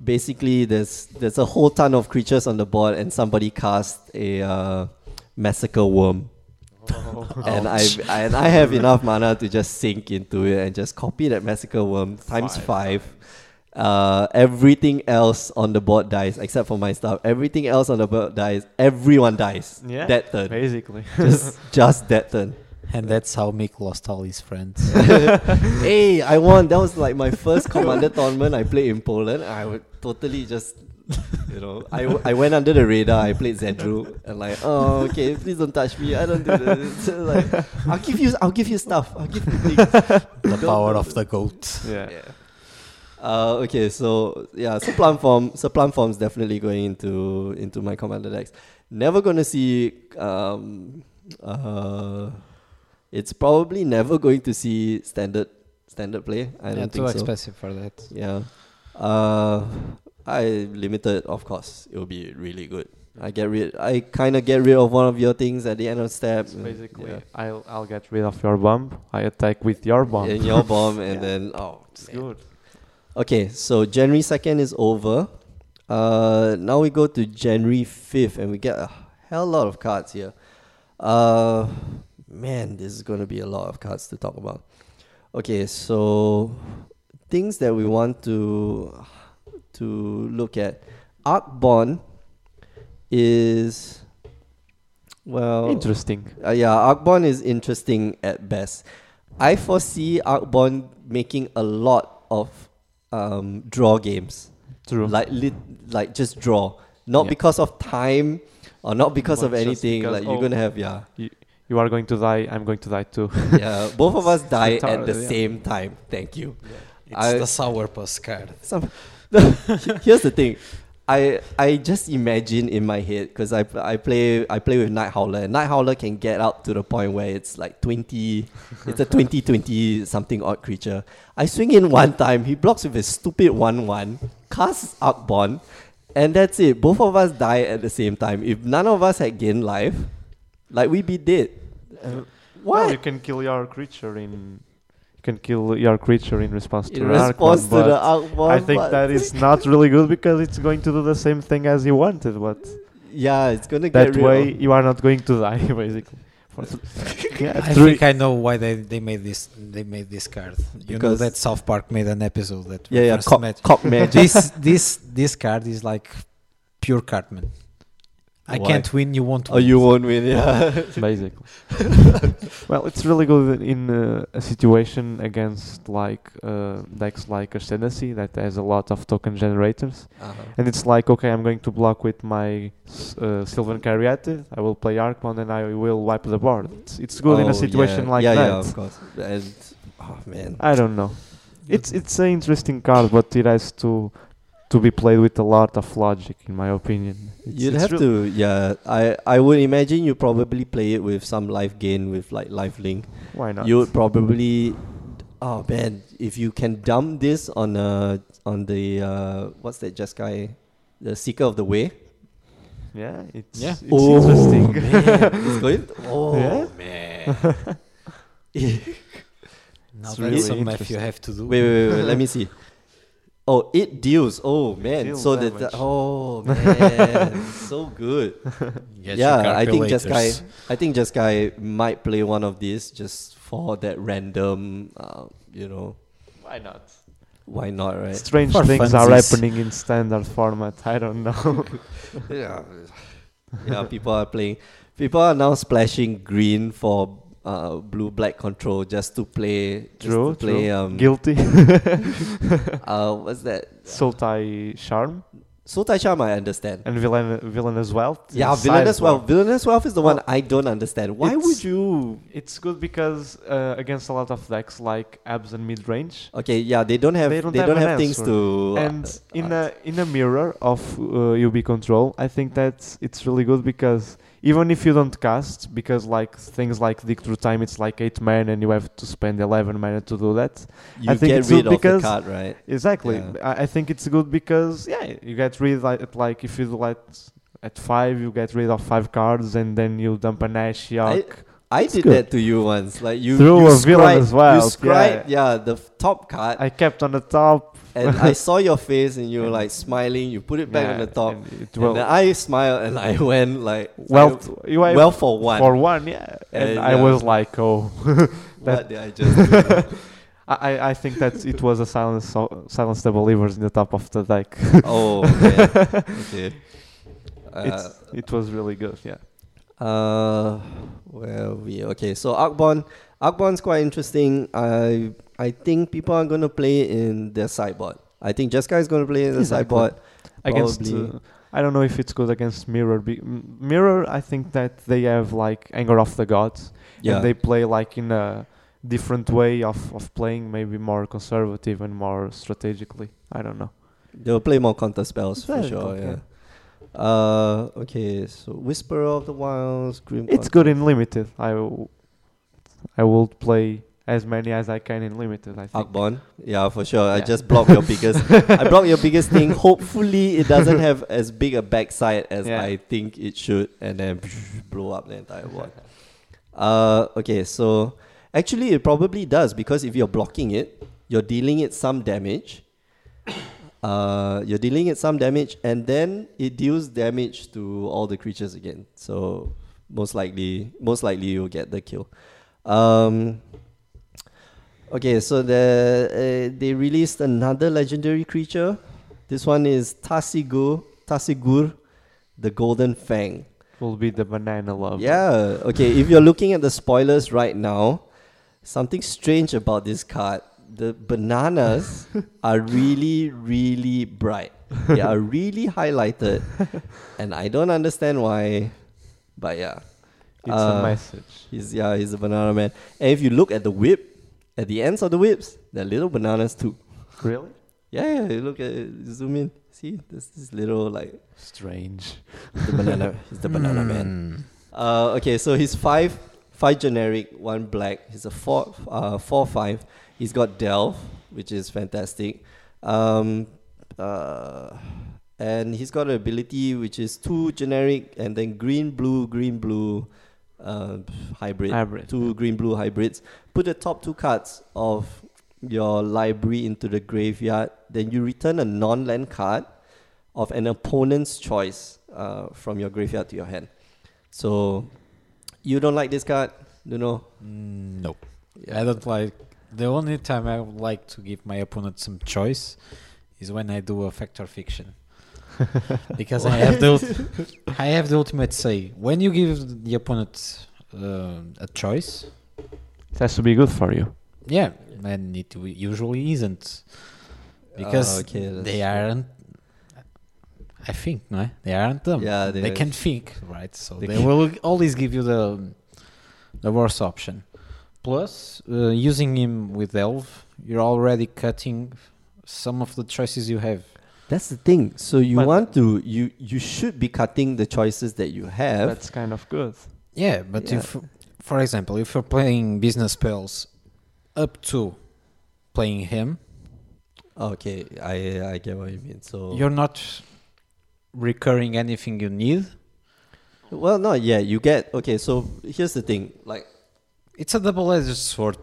[0.04, 4.42] basically, there's there's a whole ton of creatures on the board, and somebody cast a
[4.42, 4.88] uh,
[5.36, 6.30] massacre wurm,
[6.92, 7.28] Oh.
[7.46, 11.28] and I and I have enough mana to just sink into it and just copy
[11.30, 12.66] that massacre wurm times Five.
[12.66, 13.16] five.
[13.74, 17.22] Uh, everything else on the board dies except for my stuff.
[17.24, 18.66] Everything else on the board dies.
[18.80, 19.82] Everyone dies.
[19.86, 20.50] Yeah, that turn.
[20.50, 21.04] Basically.
[21.18, 22.56] Just just that turn.
[22.92, 24.92] And that's how Mick lost all his friends.
[25.86, 26.68] hey, I won.
[26.68, 29.44] That was like my first commander tournament I played in Poland.
[29.44, 30.76] I would totally just,
[31.54, 33.24] you know, I, w- I went under the radar.
[33.24, 36.16] I played Zedruu and like, oh, okay, please don't touch me.
[36.16, 37.06] I don't do this.
[37.06, 37.46] So like,
[37.88, 39.14] I'll give you, I'll give you stuff.
[39.16, 39.76] I'll give you things.
[40.42, 41.82] the power of the goat.
[41.88, 42.10] yeah.
[42.10, 42.22] Yeah.
[43.22, 48.52] Uh, okay, so yeah, supplant form, supplant form's definitely going into into my commander decks.
[48.90, 49.94] Never gonna see.
[50.18, 51.04] Um,
[51.44, 52.32] uh,
[53.12, 55.50] it's probably never going to see standard
[55.88, 56.52] standard play.
[56.62, 57.14] I yeah, don't too think so.
[57.20, 58.08] expensive for that.
[58.12, 58.42] Yeah.
[58.96, 59.66] Uh,
[60.26, 61.88] I limited, of course.
[61.92, 62.88] It will be really good.
[63.20, 63.76] I get rid.
[63.76, 66.46] I kind of get rid of one of your things at the end of step.
[66.46, 67.20] It's basically, yeah.
[67.36, 68.98] I'll I'll get rid of your bomb.
[69.12, 70.30] I attack with your bomb.
[70.30, 71.28] And your bomb, and Yeah.
[71.28, 72.22] then oh, it's man.
[72.22, 72.38] good.
[73.20, 75.28] Okay, so January second is over.
[75.90, 78.90] Uh, now we go to January fifth, and we get a
[79.28, 80.32] hell lot of cards here.
[80.98, 81.68] Uh,
[82.30, 84.64] man, this is gonna be a lot of cards to talk about.
[85.36, 86.56] Okay, so
[87.30, 89.04] things that we want to
[89.74, 90.82] to look at.
[91.26, 92.00] Arcbond
[93.12, 94.00] is
[95.26, 96.24] well Interesting.
[96.42, 98.86] uh, yeah, Arcbond is interesting at best.
[99.38, 102.69] I foresee Arcbond making a lot of
[103.12, 104.52] um, draw games,
[104.88, 105.08] True.
[105.08, 105.54] like lit,
[105.90, 106.76] like just draw,
[107.08, 107.30] not Yeah.
[107.30, 108.42] because of time
[108.84, 110.02] or not because But of anything.
[110.02, 110.42] because, like you're oh.
[110.42, 111.30] gonna have yeah, You
[111.68, 112.48] you are going to die.
[112.50, 113.30] I'm going to die too.
[113.58, 113.90] yeah.
[113.96, 115.28] Both of us die at the yeah.
[115.28, 115.98] same time.
[116.10, 116.56] Thank you.
[117.08, 118.54] It's I- the sourpuss card.
[118.62, 118.90] Some,
[120.04, 120.56] here's the thing.
[121.10, 125.44] I I just imagine in my head because I I play I play with Nighthowler
[125.46, 128.46] and Nighthowler can get up to the point where it's like twenty,
[128.86, 131.04] it's a 20, 20 something odd creature.
[131.36, 134.20] I swing in one time, he blocks with his stupid one one,
[134.52, 135.62] casts Arcbond,
[136.16, 136.80] and that's it.
[136.80, 138.44] Both of us die at the same time.
[138.44, 139.96] If none of us had gained life,
[140.70, 141.50] like we'd be dead.
[142.04, 142.22] Uh,
[142.64, 144.60] Well, you can kill your creature in.
[145.30, 148.00] You can kill your creature in response to in an Arcbond, response to but the
[148.14, 151.40] Arcbond, I think that is not really good because it's going to do the same
[151.42, 152.40] thing as you wanted.
[152.40, 152.58] But
[153.12, 156.18] yeah, it's gonna that get rid way, of- you are not going to die, basically.
[157.40, 160.56] Yeah, I three- think I know why they, they made this they made this card.
[160.58, 163.42] You know Because- that South Park made an episode that yeah, yeah, refers to cock,
[163.42, 163.64] magic.
[163.64, 164.12] cock magic.
[164.24, 164.34] this
[164.70, 164.86] this
[165.20, 166.08] this card is like
[166.82, 167.52] pure Cartman.
[168.56, 168.68] I Why?
[168.70, 169.54] can't win, you won't win.
[169.54, 169.68] Oh, win.
[169.70, 170.72] you won't win, yeah.
[171.10, 171.46] basically.
[172.68, 178.36] well, it's really good in uh, a situation against like uh, decks like Ascendancy that
[178.36, 180.34] has a lot of token generators, Uh-huh.
[180.58, 184.46] and it's like okay, I'm going to block with my s- uh, Sylvan Caryatid.
[184.58, 186.66] I will play Arcbond and I will wipe the board.
[186.82, 188.12] It's, it's good in Oh, a situation yeah.
[188.16, 188.48] like yeah, that.
[188.50, 188.98] Yeah, of course.
[189.36, 189.54] And
[190.02, 191.12] oh man, I don't know.
[191.68, 194.12] It's it's an interesting card, but it has to
[194.70, 197.16] to be played with a lot of logic, in my opinion.
[197.46, 198.26] It's- you'd it's have real- to.
[198.30, 202.50] Yeah, I I would imagine you probably play it with some life gain with like
[202.52, 203.06] life link.
[203.34, 203.68] Why not?
[203.68, 204.76] You would probably.
[205.42, 210.54] Oh man, if you can dump this on uh on the uh what's that Jeskai,
[211.02, 211.92] the Seeker of the Way.
[212.94, 213.72] yeah, it's Yeah.
[213.80, 214.74] it's oh interesting.
[214.74, 215.84] man, it's going.
[216.12, 216.68] Oh Yeah?
[216.78, 217.76] man.
[220.00, 221.48] Now It's that's really some math you have to do.
[221.48, 222.04] Wait, wait, wait, wait.
[222.04, 222.48] let me see.
[223.50, 224.40] Oh, it deals.
[224.44, 225.74] Oh man, Deal so that damage.
[225.74, 228.38] oh man, so good.
[229.02, 230.40] Get yeah, I think Jeskai.
[230.70, 234.94] I think Jeskai might play one of these just for that random.
[234.96, 235.96] Uh, you know,
[236.44, 236.94] Why not?
[237.50, 238.16] why not, right?
[238.16, 240.86] Strange For things are happening in standard format.
[240.86, 241.66] I don't know.
[242.30, 242.62] yeah,
[243.66, 243.84] yeah.
[243.86, 244.58] People are playing.
[244.96, 249.90] People are now splashing green for uh, blue black control just to play.
[250.00, 250.68] Just true, to play.
[250.68, 250.72] true.
[250.72, 251.36] Um, Guilty.
[252.84, 253.84] uh, what's that?
[253.84, 255.24] Sultai Charm
[255.70, 256.82] Sultai Charm, I understand.
[256.86, 258.22] and Villain Villainous Wealth.
[258.32, 259.00] Yeah, Villainous.
[259.00, 259.28] Wealth.
[259.28, 261.16] Villainous Wealth is the one I don't understand.
[261.16, 262.20] Why would you?
[262.34, 266.32] It's good because uh, against a lot of decks like abs and mid range.
[266.34, 267.30] Okay, yeah, they don't have.
[267.30, 268.32] They They don't, don't have have, things answer.
[268.32, 268.78] to.
[268.80, 273.28] and in uh, a in a mirror of uh, UB control, I think that it's
[273.28, 277.62] really good because even if you don't cast, because like things like Dig Through Time,
[277.62, 280.66] it's like eight mana and you have to spend eleven mana to do that.
[281.02, 282.58] you I think get it's rid good of the because- card, right?
[282.68, 283.18] Exactly.
[283.18, 283.34] Yeah.
[283.44, 286.78] I, I think it's good because yeah, you get rid like, like if you do
[286.78, 286.98] like
[287.62, 291.44] at five, you get rid of five cards and then you dump an Ashiok.
[291.72, 292.14] I It's did good.
[292.14, 293.00] that to you once.
[293.02, 297.04] Like you, threw you a Villainous Wealth, You scribe, yeah, the top card, I kept
[297.04, 297.78] on the top.
[297.94, 300.32] and I saw your face, and you were like smiling.
[300.32, 303.62] You put it back on the top, and and then I smiled, and I went
[303.62, 305.60] like, well, I- well for one.
[305.60, 306.38] for one, yeah.
[306.52, 307.04] And, And, I yeah.
[307.04, 307.82] was like, oh,
[308.66, 309.94] what did I just?
[310.48, 313.94] I, I- think that it was a silence so, silence the believers in the top
[313.94, 314.58] of the deck.
[314.84, 316.54] oh man, okay.
[317.54, 319.18] Uh, it's, it was really good, yeah.
[319.80, 320.60] Uh,
[321.06, 322.14] where are we okay.
[322.14, 322.86] So Arcbond,
[323.22, 324.50] Arcbond's quite interesting.
[324.54, 327.98] I I think people are gonna play in their sideboard.
[328.22, 329.94] I think Jeskai is gonna play in the sideboard.
[330.44, 331.20] Against, uh,
[331.52, 333.00] I don't know if it's good against Mirror.
[333.00, 336.72] Be- Mirror, I think that they have like Anger of the Gods,
[337.02, 338.46] Yeah, and they play like in a
[338.88, 343.10] different way of, of playing, maybe more conservative and more strategically.
[343.32, 343.72] I don't know.
[344.14, 345.96] they'll play more counter spells for sure.
[345.96, 346.16] good, Yeah.
[346.96, 348.26] Uh, okay.
[348.28, 350.28] So Whisper of the Wilds, Grim.
[350.30, 351.28] It's good in limited.
[351.38, 351.88] I, w-
[352.98, 355.60] I will play as many as I can in limited.
[355.60, 355.88] I think.
[355.92, 357.10] Arcbond, yeah, for sure.
[357.12, 358.20] I just block your biggest.
[358.50, 359.52] I block your biggest thing.
[359.52, 362.62] Hopefully, it doesn't have as big a backside as Yeah.
[362.62, 364.20] I think it should, and then
[364.72, 365.72] blow up the entire board.
[366.54, 367.94] Uh, okay, so
[368.34, 372.64] actually, it probably does because if you're blocking it, you're dealing it some damage.
[373.82, 378.54] Uh, you're dealing it some damage, and then it deals damage to all the creatures
[378.54, 378.86] again.
[378.96, 379.56] So
[379.90, 382.08] most likely, most likely you'll get the kill.
[382.66, 383.42] Um,
[384.92, 388.78] okay, so the uh, they released another legendary creature.
[389.28, 391.74] This one is Tasigur, Tasigur,
[392.38, 393.46] the Golden Fang.
[393.80, 395.00] Will be the banana love.
[395.00, 395.58] Yeah.
[395.64, 396.00] Okay.
[396.02, 398.02] If you're looking at the spoilers right now,
[398.62, 400.42] something strange about this card.
[400.76, 402.08] The bananas
[402.44, 404.52] are really, really bright.
[404.88, 406.42] They are really highlighted,
[407.18, 408.70] and I don't understand why.
[409.38, 409.80] But yeah,
[410.46, 411.48] It's Uh, a message.
[411.52, 412.72] he's yeah he's a banana man.
[413.00, 414.16] And if you look at the whip,
[414.58, 416.76] at the ends of the whips, they're little bananas too.
[417.24, 417.50] Really?
[417.92, 418.26] Yeah, yeah.
[418.30, 419.52] You look at it, zoom in.
[419.72, 422.16] See, there's this little like Strange.
[422.54, 423.16] the banana.
[423.30, 424.06] He's the banana man.
[424.06, 424.44] Mm.
[424.72, 426.14] Uh, okay, so he's five,
[426.52, 428.10] five generic, one black.
[428.12, 429.80] He's a four, uh, four five.
[430.20, 430.98] He's got Delve,
[431.32, 432.44] which is fantastic.
[432.84, 433.48] Um,
[433.98, 434.78] uh,
[435.40, 440.08] and he's got an ability which is two generic and then green blue green blue
[440.60, 440.98] uh,
[441.38, 441.72] hybrid.
[441.72, 442.10] Hybrid.
[442.10, 443.22] Two green blue hybrids.
[443.54, 445.24] Put the top two cards of
[445.62, 447.72] your library into the graveyard.
[447.90, 449.66] Then you return a non-land card
[450.36, 453.70] of an opponent's choice uh, from your graveyard to your hand.
[454.32, 454.90] So
[455.64, 456.52] you don't like this card,
[456.86, 457.24] you know?
[457.42, 458.18] Mm, no,
[458.74, 459.34] I don't like.
[459.72, 462.78] The only time I would like to give my opponent some choice
[463.40, 464.94] is when I do a factor fiction,
[466.18, 468.92] because I have the ult- I have the ultimate say.
[468.96, 472.26] When you give the opponent uh, a choice,
[473.14, 474.14] It has to be good for you.
[474.48, 474.72] yeah,
[475.04, 476.84] and it w- usually isn't,
[477.78, 479.26] because Ah, okay, they aren't.
[480.88, 482.24] I think no, they aren't dumb.
[482.24, 483.76] Yeah, they, they- can think, right?
[483.76, 485.74] So They they, will always give you the
[486.62, 487.44] the worst option.
[488.04, 491.92] Plus, uh, using him with Delve, you're already cutting
[492.46, 493.84] some of the choices you have.
[494.30, 494.94] That's the thing.
[494.96, 498.88] So you But- want to you you should be cutting the choices that you have.
[498.90, 499.74] That's kind of good.
[500.14, 500.80] Yeah, but Yeah.
[500.80, 500.96] if,
[501.42, 503.68] for example, if you're playing business spells
[504.36, 504.96] up to
[505.74, 506.38] playing him,
[507.38, 509.22] okay, I I get what you mean.
[509.22, 510.00] So you're not
[511.14, 512.66] recurring anything you need.
[513.72, 514.46] well, not yet.
[514.46, 515.18] You get okay.
[515.18, 516.34] So here's the thing.
[516.46, 516.66] Like
[517.42, 518.58] It's a double-edged sword,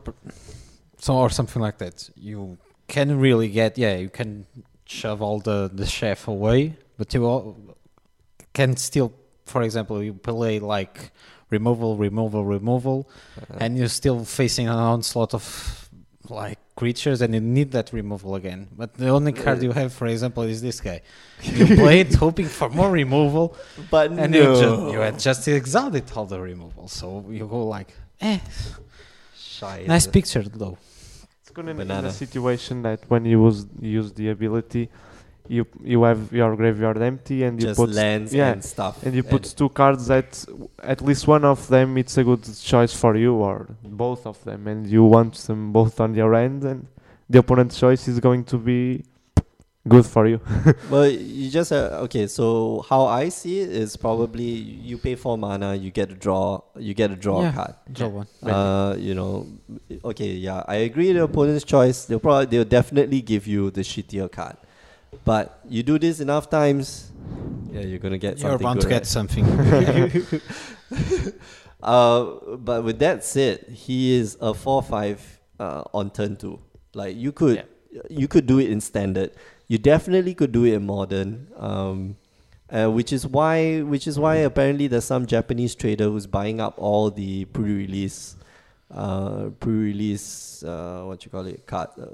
[0.98, 2.10] so or something like that.
[2.14, 2.58] You
[2.88, 4.46] can really get, yeah, you can
[4.84, 7.56] shove all the the chef away, but you all
[8.52, 9.08] can still,
[9.46, 10.96] for example, you play like
[11.50, 13.08] removal, removal, removal,
[13.40, 15.44] uh, and you're still facing an onslaught of
[16.28, 18.68] like creatures, and you need that removal again.
[18.76, 21.00] But the only card you have, for example, is this guy.
[21.42, 23.56] You play it hoping for more removal,
[23.90, 24.38] but and no.
[24.38, 28.38] you just you had just exhausted all the removal, so you go like, eh,
[29.36, 30.78] Shy nice picture though.
[31.40, 32.08] It's good in, in Banana.
[32.08, 34.88] a situation that when you use, use the ability,
[35.48, 39.02] you you have your graveyard empty and you just put lands yeah, and stuff.
[39.04, 40.44] and you put two cards that
[40.82, 44.66] at least one of them it's a good choice for you or both of them
[44.66, 46.86] and you want them both on your end and
[47.28, 49.04] the opponent's choice is going to be
[49.88, 50.40] good for you.
[50.90, 52.26] Well, you just uh, okay.
[52.26, 56.60] So how I see it is probably you pay four mana, you get a draw,
[56.76, 57.52] you get a draw Yeah.
[57.52, 57.74] card.
[57.92, 58.26] Draw one.
[58.42, 59.46] Uh, you know,
[60.04, 61.12] okay, yeah, I agree.
[61.12, 64.56] The opponent's choice, they'll probably they'll definitely give you the shittier card.
[65.24, 67.10] But you do this enough times,
[67.72, 68.88] yeah, you're gonna get You're something bound good.
[68.88, 69.06] to get right?
[69.06, 69.46] something.
[71.82, 75.20] Uh, but with that said, he is a four five
[75.60, 76.58] uh, on turn two.
[76.94, 77.64] Like you could,
[78.08, 79.30] you could do it in standard.
[79.68, 81.48] You definitely could do it in modern.
[81.56, 82.16] Um,
[82.68, 86.74] uh, which is why, which is why apparently there's some Japanese trader who's buying up
[86.78, 88.34] all the pre-release,
[88.90, 92.06] uh, pre-release, uh, what you call it, card uh,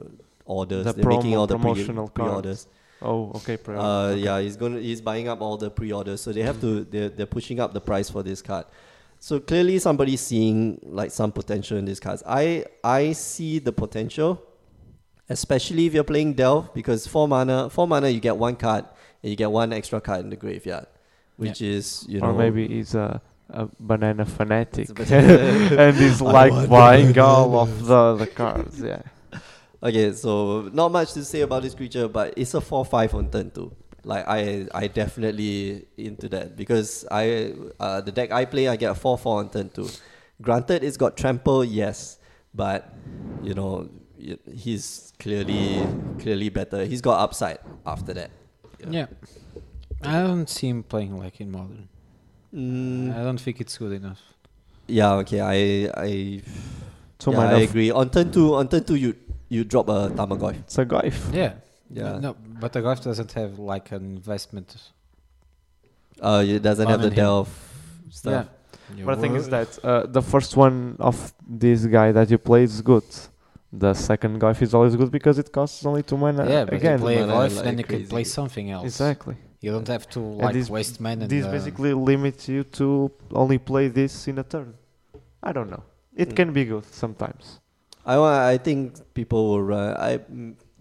[0.44, 0.84] orders.
[0.84, 2.28] The They're making promo- all the pre- promotional cards.
[2.30, 2.66] pre-orders.
[3.00, 3.56] oh, okay.
[3.56, 4.20] pre- Uh, okay.
[4.20, 7.26] yeah, he's gonna he's buying up all the pre-orders, so they have to they're they're
[7.26, 8.66] pushing up the price for this card.
[9.20, 12.22] So clearly, somebody's seeing like some potential in these cards.
[12.26, 14.42] I I see the potential,
[15.32, 18.84] especially if you're playing Delve, because four mana four mana you get one card
[19.22, 20.86] and you get one extra card in the graveyard,
[21.36, 23.20] which is you know or maybe he's a,
[23.50, 28.80] a banana fanatic a banana- and he's like buying all of the, the cards.
[28.80, 29.02] Yeah.
[29.84, 33.28] Okay, so not much to say about this creature, but it's a four five on
[33.30, 33.74] turn two.
[34.04, 38.92] Like I, I definitely into that because I, uh, the deck I play, I get
[38.92, 39.88] a four four on turn two.
[40.40, 42.18] Granted, it's got trample, yes,
[42.54, 42.94] but
[43.42, 43.90] you know
[44.52, 45.82] he's clearly
[46.18, 46.84] clearly better.
[46.84, 48.30] He's got upside after that.
[48.88, 49.06] Yeah.
[50.02, 51.88] I don't see him playing like in modern.
[52.54, 54.20] Mm, I don't think it's good enough.
[54.88, 55.12] yeah.
[55.22, 55.40] Okay.
[55.40, 56.42] I I
[57.22, 57.90] To yeah, my I knowledge, agree.
[57.90, 59.14] On turn two, on turn two, you
[59.48, 60.58] you drop a Tamagotchi.
[60.60, 61.10] it's a guy.
[61.32, 61.52] Yeah.
[61.90, 62.18] Yeah.
[62.18, 64.74] No, but the golf doesn't have like an investment.
[66.20, 67.16] Uh, it doesn't have the On him.
[67.24, 67.48] delve
[68.10, 68.46] stuff.
[68.96, 69.04] Yeah.
[69.06, 72.64] But the thing is that uh, the first one of this guy that you play
[72.64, 73.04] is good.
[73.72, 76.44] The second guy is always good because it costs only two mana.
[76.48, 76.98] yeah, but again.
[76.98, 78.84] you play mana golf, like then you can play something else.
[78.84, 79.36] Exactly.
[79.60, 81.26] You don't have to like this- waste mana.
[81.26, 84.74] This uh, basically limits you to only play this in a turn.
[85.42, 85.82] I don't know.
[86.14, 86.36] It Mm.
[86.36, 87.60] can be good sometimes
[88.04, 88.16] I
[88.54, 89.96] I think people will run.
[89.96, 90.20] I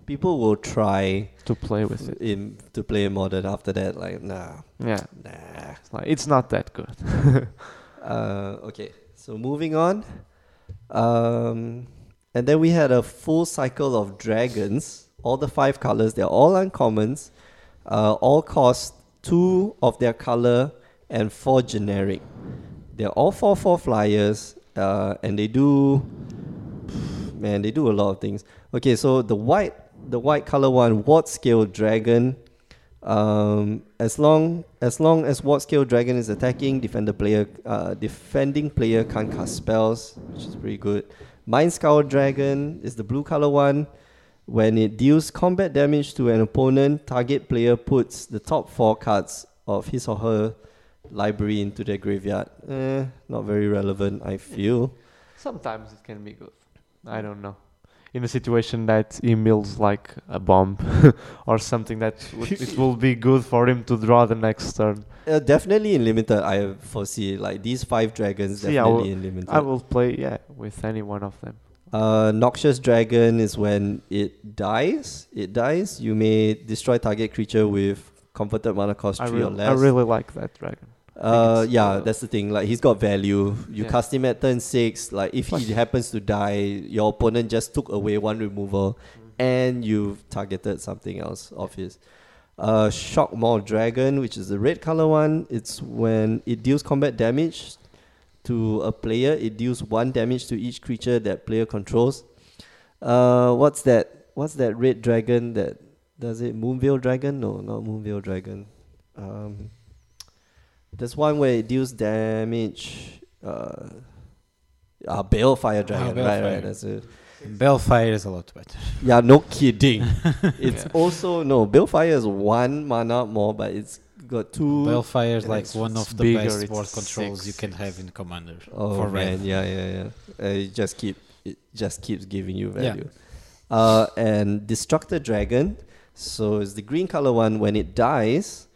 [0.05, 2.17] people will try to play with it.
[2.19, 3.95] in to play modern after that.
[3.95, 5.71] Like nah, Yeah, nah.
[5.79, 6.91] it's, like, it's not that good.
[8.03, 10.03] Uh, okay, so moving on.
[10.89, 11.85] Um,
[12.33, 15.07] and then we had a full cycle of dragons.
[15.23, 17.31] All the five colors, they're all uncommons.
[17.85, 20.71] Uh, all cost two of their color
[21.09, 22.21] and four generic.
[22.95, 26.05] They're all four four flyers, uh, and they do.
[27.35, 28.45] Man, they do a lot of things.
[28.73, 29.73] Okay, so the white,
[30.09, 32.35] the white color one, ward scale dragon.
[33.03, 38.69] Um, as long as long as ward scale dragon is attacking, defender player, uh, defending
[38.69, 41.05] player can't cast spells, which is pretty good.
[41.51, 43.85] Mind Scour Dragon is the blue color one.
[44.45, 49.45] When it deals combat damage to an opponent, target player puts the top four cards
[49.67, 50.55] of his or her
[51.11, 52.47] library into their graveyard.
[52.69, 54.93] Eh, not very relevant, I feel.
[55.35, 56.53] Sometimes it can be good.
[57.05, 57.57] I don't know.
[58.13, 60.77] In a situation that he mills like a bomb
[61.45, 62.15] or something that
[62.51, 65.05] it will be good for him to draw the next turn.
[65.25, 68.61] Uh, definitely in limited, I foresee like these five dragons.
[68.61, 69.49] See, Definitely will- in limited.
[69.49, 71.55] I will play, yeah, with any one of them.
[71.93, 75.27] Uh, Noxious Dragon is when it dies.
[75.33, 75.99] It dies.
[75.99, 79.69] You may destroy target creature with converted mana cost I, three or less.
[79.69, 80.87] I really like that dragon.
[81.21, 82.49] Uh, yeah, that's the thing.
[82.49, 83.55] Like he's got value.
[83.69, 83.89] You Yeah.
[83.91, 85.11] cast him at turn six.
[85.11, 86.55] Like if he happens to die,
[86.89, 88.97] your opponent just took away one removal,
[89.37, 91.99] and you've targeted something else of his.
[92.57, 95.45] Uh, Shock Maw Dragon, which is the red color one.
[95.49, 97.75] It's when it deals combat damage
[98.45, 99.33] to a player.
[99.33, 102.23] It deals one damage to each creature that player controls.
[103.01, 104.27] Uh, what's that?
[104.33, 105.77] What's that red dragon that
[106.19, 106.55] does it?
[106.55, 107.39] Moonveil Dragon?
[107.39, 108.65] No, not Moonveil Dragon.
[109.15, 109.69] Um,
[110.93, 113.21] there's one where it deals damage.
[113.43, 113.89] Uh,
[115.07, 116.15] ah, Balefire Dragon.
[116.23, 116.63] right, right.
[116.63, 117.03] That's it.
[117.43, 118.77] Balefire is a lot better.
[119.01, 120.03] Yeah, no kidding.
[120.59, 120.91] it's Yeah.
[120.93, 124.85] also no Balefire is one mana more, but it's got two.
[124.85, 128.09] Balefire is like one of the bigger, best board controls six, you can have in
[128.09, 128.57] Commander.
[128.73, 129.39] oh for man, red.
[129.41, 130.45] yeah, yeah, yeah.
[130.45, 132.81] Uh, it just keep it just keeps giving you Yeah.
[132.93, 133.09] value.
[133.71, 135.77] Uh, and Destructor Dragon.
[136.13, 137.57] So it's the green color one.
[137.57, 138.67] When it dies,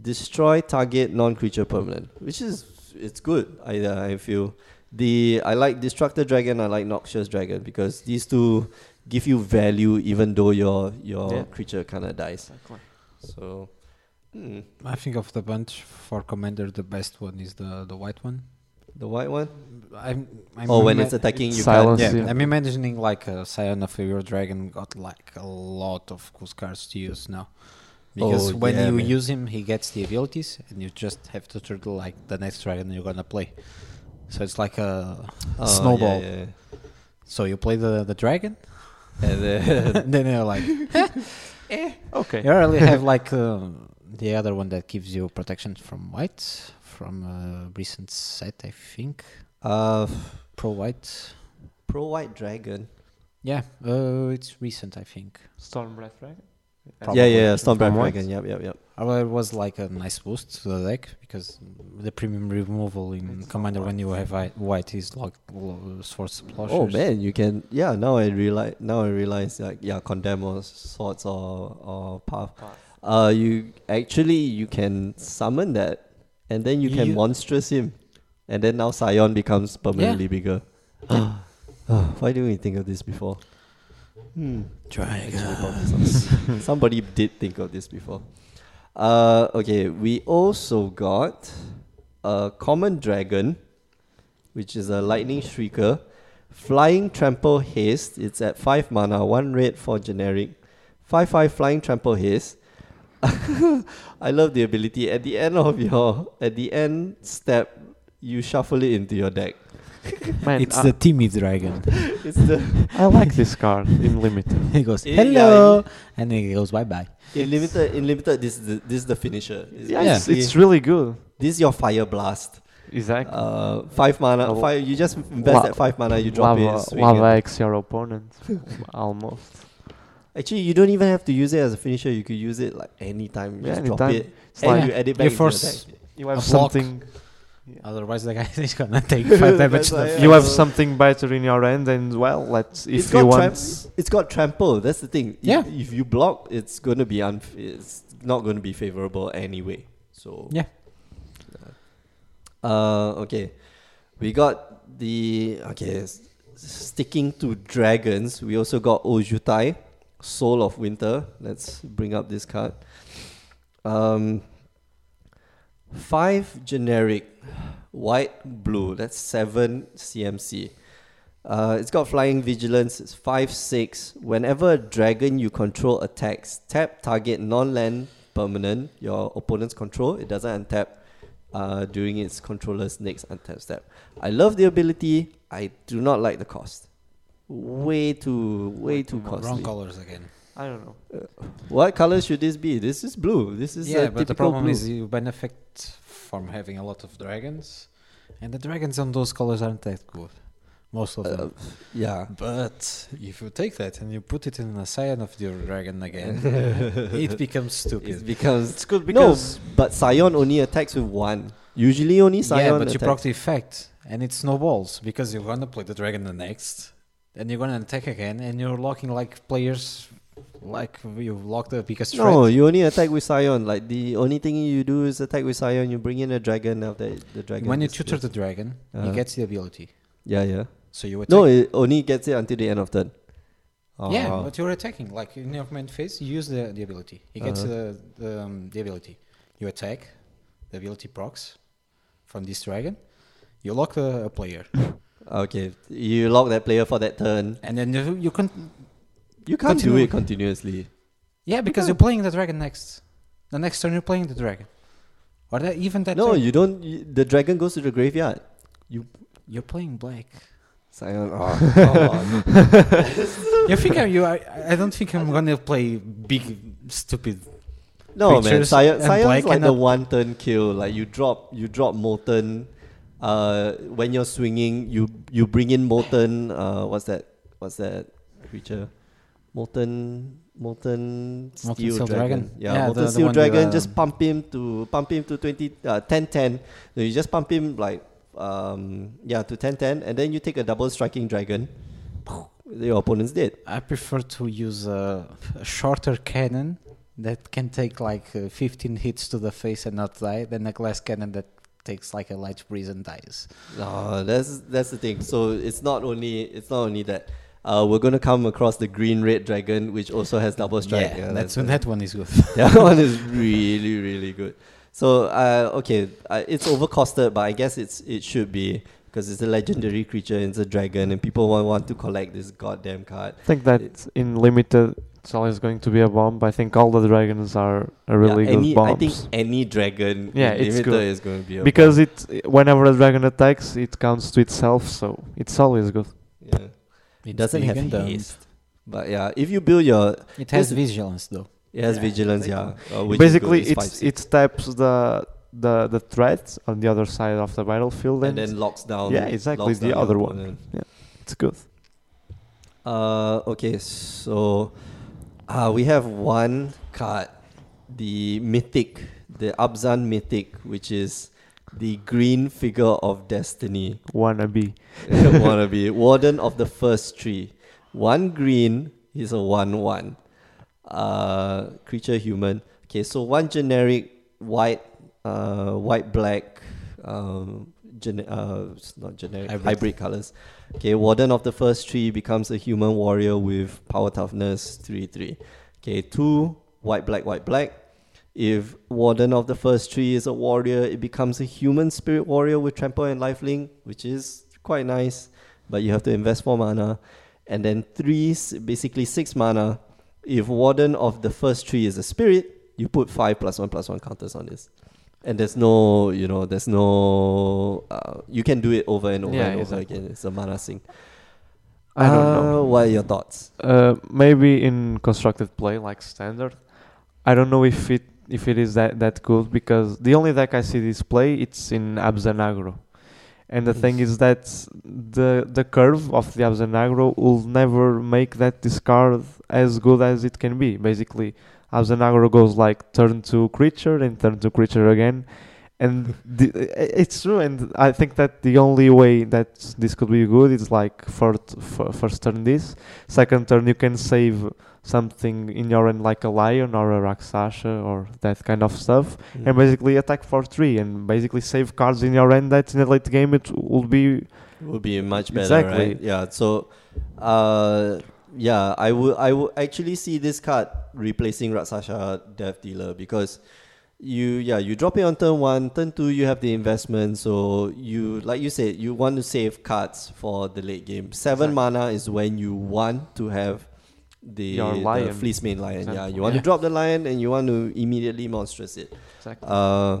[0.00, 2.64] destroy target non-creature permanent, which is
[2.94, 3.46] it's good.
[3.64, 4.54] I uh, I feel
[4.92, 6.60] the I like Destructor Dragon.
[6.60, 8.68] I like Noxious Dragon because these two
[9.08, 11.42] give you value even though your your Yeah.
[11.44, 12.50] creature kind of dies.
[13.20, 13.68] So.
[14.32, 14.60] Hmm.
[14.82, 18.42] I think of the bunch for Commander, the best one is the the white one.
[18.96, 19.48] The white one?
[19.96, 20.26] I'm,
[20.56, 22.00] I'm oh, when ima- it's attacking, you Silence.
[22.00, 22.16] can't.
[22.16, 22.30] Yeah, Yeah.
[22.30, 26.98] I'm imagining like a Scion of Ur-Dragon got like a lot of cool cards to
[26.98, 27.48] use now.
[28.14, 29.06] Because Oh, when yeah, you man.
[29.06, 32.62] use him, he gets the abilities, and you just have to turtle like the next
[32.62, 33.52] dragon you're gonna play.
[34.28, 35.26] So it's like a
[35.58, 36.20] Oh, snowball.
[36.20, 36.46] Yeah, yeah.
[37.24, 38.56] So you play the the dragon,
[39.22, 40.64] And then and then you're like,
[42.14, 42.42] Okay.
[42.42, 43.60] you already have like uh,
[44.04, 49.24] the other one that gives you protection from white from a recent set, I think.
[49.62, 50.06] uh,
[50.56, 51.34] Pro white.
[51.86, 52.88] Pro White Dragon.
[53.42, 55.40] Yeah, uh, it's recent, I think.
[55.58, 56.42] Stormbreath Dragon?
[57.00, 57.20] Probably.
[57.20, 58.12] Yeah, yeah, Stormbreath From white?
[58.12, 58.30] Dragon.
[58.30, 58.78] Yep, yep, yep.
[58.98, 61.58] Although it was like a nice boost to the deck because
[61.98, 65.98] the premium removal in It's Commander not when you have white, white is like lo-
[66.02, 66.68] Swords Sploshers.
[66.70, 67.62] Oh man, you can.
[67.70, 68.74] Yeah, now I realize.
[68.80, 72.50] Now I realize like yeah, condemn or swords or or path.
[73.02, 76.10] Uh, you actually you can summon that,
[76.50, 77.94] and then you can monstrous him,
[78.48, 80.62] and then now Scion becomes permanently bigger.
[81.08, 83.38] Why didn't we think of this before?
[84.34, 84.62] Hmm.
[86.60, 88.22] Somebody did think of this before.
[88.96, 91.52] Uh, okay, we also got
[92.24, 93.56] a common dragon,
[94.52, 96.00] which is a lightning shrieker,
[96.50, 98.18] flying trample haste.
[98.18, 100.50] It's at five mana, one red for generic,
[101.02, 102.56] five five flying trample haste.
[103.22, 107.78] I love the ability at the end of your at the end step,
[108.20, 109.56] you shuffle it into your deck.
[110.46, 111.82] Man, it's I, the timid dragon.
[112.24, 112.58] It's the
[112.98, 114.58] I like this card in limited.
[114.72, 115.84] he goes Yeah, hello,
[116.16, 117.06] and he goes bye bye.
[117.34, 117.94] in limited.
[117.94, 119.68] In limited, this is the, this is the finisher.
[119.74, 121.16] It's Yeah, it's, it's really good.
[121.38, 122.60] this is your fire blast.
[122.90, 123.32] Exactly.
[123.34, 124.46] Uh, five mana.
[124.52, 124.60] Oh.
[124.60, 124.86] Five.
[124.86, 126.18] You just invest La- that five mana.
[126.18, 126.82] You drop lava, it.
[126.82, 127.36] swing lava it.
[127.38, 128.30] X your opponent.
[128.92, 129.64] Almost.
[130.36, 132.10] Actually, you don't even have to use it as a finisher.
[132.10, 133.60] You could use it like anytime.
[133.60, 135.24] You Yeah, just drop it It's and like you add it back.
[135.26, 135.94] into force- deck.
[136.16, 136.42] you have a
[137.66, 137.76] block.
[137.76, 137.80] something.
[137.84, 139.90] Otherwise, the guy is gonna take five damage.
[139.90, 140.22] That's yeah.
[140.22, 143.54] You have something better in your hand, and well, let's if It's you want.
[143.54, 144.80] tram- It's got trample.
[144.80, 145.34] That's the thing.
[145.40, 145.64] If- Yeah.
[145.66, 149.84] If, you block, it's gonna be unf- It's not gonna be favorable anyway.
[150.12, 150.64] So Yeah.
[152.64, 153.50] Uh, okay,
[154.20, 156.02] we got the okay.
[156.02, 156.20] s-
[156.54, 159.74] Sticking to dragons, we also got Ojutai,
[160.20, 161.24] Soul of Winter.
[161.40, 162.72] Let's bring up this card.
[163.84, 164.42] Um,
[165.92, 167.26] five generic,
[167.90, 168.94] white, blue.
[168.94, 170.70] That's seven CMC.
[171.44, 173.00] Uh, it's got flying vigilance.
[173.00, 174.14] It's five six.
[174.20, 180.16] Whenever a dragon you control attacks, tap target non-land permanent your opponent's control.
[180.16, 180.86] It doesn't untap
[181.52, 183.88] uh, during its controller's next untap step.
[184.20, 185.34] I love the ability.
[185.50, 186.88] I do not like the cost.
[187.48, 189.50] Way too, way too costly.
[189.50, 190.28] Wrong colors again.
[190.56, 190.96] I don't know.
[191.68, 192.78] What color should this be?
[192.78, 193.56] This is blue.
[193.56, 194.72] This is yeah, a but the problem blue.
[194.72, 197.88] is you benefit from having a lot of dragons,
[198.40, 200.30] and the dragons on those colors aren't that good.
[200.94, 201.54] Most of Uh, them.
[201.94, 202.26] yeah.
[202.28, 206.02] But if you take that and you put it in a scion of your dragon
[206.02, 208.08] again, it becomes stupid.
[208.10, 208.26] It stupid.
[208.26, 211.50] becomes It's good because no, but Scion only attacks with one.
[211.74, 213.04] Usually only Scion yeah, but you attacks.
[213.04, 216.92] proc the effect, and it snowballs because you're gonna play the dragon the next,
[217.34, 220.08] and you're gonna attack again, and you're locking like players,
[220.60, 222.52] like you locked the biggest no, threat.
[222.54, 223.66] you only attack with Scion.
[223.66, 225.90] Like the only thing you do is attack with Scion.
[225.90, 227.68] You bring in a dragon after the dragon.
[227.68, 229.06] When you is- tutor the dragon, Uh-huh.
[229.08, 229.88] he gets the ability.
[230.24, 230.64] yeah, yeah.
[230.90, 231.30] So you attack.
[231.30, 233.10] No, it only gets it until the end of turn.
[234.10, 234.42] Yeah, Ah.
[234.42, 235.10] but you're attacking.
[235.12, 237.22] Like in your main phase, you use the, the ability.
[237.32, 237.72] He gets Uh-huh.
[237.72, 239.16] the, the, um, the ability.
[239.60, 240.08] You attack,
[240.70, 241.56] the ability procs
[242.26, 242.96] from this dragon.
[243.62, 244.64] You lock a, a player,
[245.30, 245.70] okay.
[245.88, 247.58] You lock that player for that turn.
[247.62, 248.50] and then you, you can.
[249.46, 250.88] You can't do it continuously.
[251.44, 253.02] Yeah, because you're playing the dragon next.
[253.50, 254.66] The next turn you're playing the dragon,
[255.50, 256.16] or that, even that.
[256.16, 256.82] no, turn, you don't.
[256.82, 258.40] You, the dragon goes to the graveyard.
[258.88, 259.06] You
[259.46, 260.26] you're playing black.
[260.90, 261.30] Scion.
[261.32, 263.70] Oh, come on.
[263.70, 264.24] you think I, you?
[264.24, 266.56] I, I don't think I'm gonna play big
[266.88, 267.40] stupid.
[268.14, 270.72] No man, creatures Scion, and Scion's black like the one turn kill.
[270.72, 272.68] Like you drop, you drop molten.
[273.20, 276.50] Uh, when you're swinging, you you bring in molten.
[276.50, 277.26] Uh, what's that?
[277.58, 278.06] What's that
[278.48, 278.88] creature?
[279.54, 282.16] Molten, molten steel Molten Steel dragon.
[282.40, 282.50] Dragon?
[282.58, 283.64] Yeah, Yeah, molten the- the steel one with, dragon.
[283.66, 286.60] um, just pump him to pump him to 20, uh, 10 10.
[286.94, 288.02] So you just pump him like
[288.34, 291.68] um yeah to 10 10, and then you take a double striking dragon.
[292.74, 293.52] Your opponent's dead.
[293.66, 295.26] I prefer to use a,
[295.60, 296.78] a shorter cannon
[297.18, 300.72] that can take like uh, 15 hits to the face and not die than a
[300.72, 301.44] glass cannon that
[301.84, 303.48] takes like a light breeze and dies.
[303.76, 305.20] No, that's that's the thing.
[305.20, 307.28] So it's not only it's not only that.
[307.64, 311.16] Uh, we're gonna come across the green red dragon, which also has double strike.
[311.16, 312.26] yeah, that's when that one is good.
[312.56, 314.54] that one is really really good.
[314.90, 319.42] So uh, okay, uh, it's overcosted, but I guess it's it should be because it's
[319.42, 320.38] a legendary creature.
[320.38, 323.34] It's a dragon, and people want want to collect this goddamn card.
[323.40, 326.42] I think that in limited it's always going to be a bomb.
[326.42, 330.32] I think all the dragons are, are really yeah, any, good I think any dragon,
[330.34, 331.00] Yeah, it's good.
[331.04, 334.88] is going to be a because it whenever a dragon attacks, it counts to itself,
[334.88, 336.08] so it's always good.
[336.44, 336.66] yeah.
[337.24, 338.06] It doesn't have and dumb.
[338.06, 338.38] haste,
[338.86, 341.46] but yeah, if you build your It has This- vigilance though.
[341.72, 342.72] it has Yeah, vigilance, yeah.
[342.94, 343.72] uh, Basically, good.
[343.78, 345.24] It's it's it taps the
[345.64, 349.12] the the threat on the other side of the battlefield, and and, then locks down.
[349.12, 350.36] Yeah, exactly, the other one.
[350.38, 350.58] opponent.
[351.22, 351.56] it's good.
[352.84, 354.72] Uh, okay, so
[355.48, 357.28] uh, we have one card,
[357.96, 359.06] the mythic,
[359.38, 361.30] the Abzan mythic, which is
[361.76, 364.00] the green figure of destiny.
[364.12, 364.74] Wannabe.
[365.08, 367.52] Wannabe warden of the first tree.
[367.92, 370.16] One green is a one-one.
[370.84, 372.62] Uh, creature human.
[372.84, 374.82] Okay, so one generic white,
[375.24, 376.60] uh, white black,
[377.04, 379.64] um, gene- uh, not generic Hybrid.
[379.64, 379.96] hybrid.
[379.96, 380.32] colors.
[380.76, 385.36] Okay, warden of the first tree becomes a human warrior with power toughness three three.
[385.80, 387.72] Okay, two white black white black.
[388.34, 392.58] If warden of the first tree is a warrior, it becomes a human spirit warrior
[392.58, 395.28] with trample and lifelink, which is quite nice,
[395.68, 396.98] but you have to invest four mana.
[397.46, 399.80] And then three, s- basically six mana.
[400.24, 403.88] If warden of the first tree is a spirit, you put five plus one plus
[403.88, 404.68] one counters on this.
[405.24, 409.36] and there's no you know there's no uh, you can do it over and over
[409.36, 409.96] Yeah, and over exactly.
[409.98, 410.10] again.
[410.10, 410.82] It's a mana sink.
[411.94, 412.64] I don't Uh, know.
[412.64, 413.52] What are your thoughts?
[413.62, 416.56] Uh, maybe in constructed play like standard.
[417.24, 420.54] I don't know if it if it is that that good because the only deck
[420.54, 422.78] I see this play it's in Abzan aggro.
[423.48, 424.44] And the thing is that
[424.84, 430.24] the the curve of the Abzan aggro will never make that discard as good as
[430.24, 430.78] it can be.
[430.78, 431.34] Basically,
[431.72, 435.26] Abzan aggro goes like turn to creature and turn to creature again.
[435.78, 436.46] And the,
[436.76, 440.70] it's true, and I think that the only way that this could be good is
[440.70, 442.76] like first, first turn this,
[443.08, 444.50] second turn you can save
[444.82, 449.16] something in your end like a lion or a Rakshasa or that kind of stuff,
[449.36, 449.46] Mm.
[449.46, 452.86] and basically attack for three and basically save cards in your end that in the
[452.86, 454.26] late game it will be
[454.60, 455.86] would be much better, Exactly.
[455.88, 456.00] right?
[456.00, 456.26] Yeah.
[456.30, 456.68] So,
[457.18, 457.98] uh,
[458.36, 463.38] yeah, I would I would actually see this card replacing Rakshasa Death Dealer because
[463.98, 467.72] you yeah you drop it on turn one, turn two you have the investment, so
[467.76, 471.12] you like you said you want to save cards for the late game.
[471.12, 471.54] Seven Exactly.
[471.54, 473.68] mana is when you want to have
[474.22, 474.80] the, Your the
[475.20, 475.92] fleecemane lion.
[475.92, 476.40] Yeah, you want Yeah.
[476.40, 478.92] to drop the lion and you want to immediately monstrous it.
[479.18, 479.48] exactly.
[479.50, 480.00] Uh,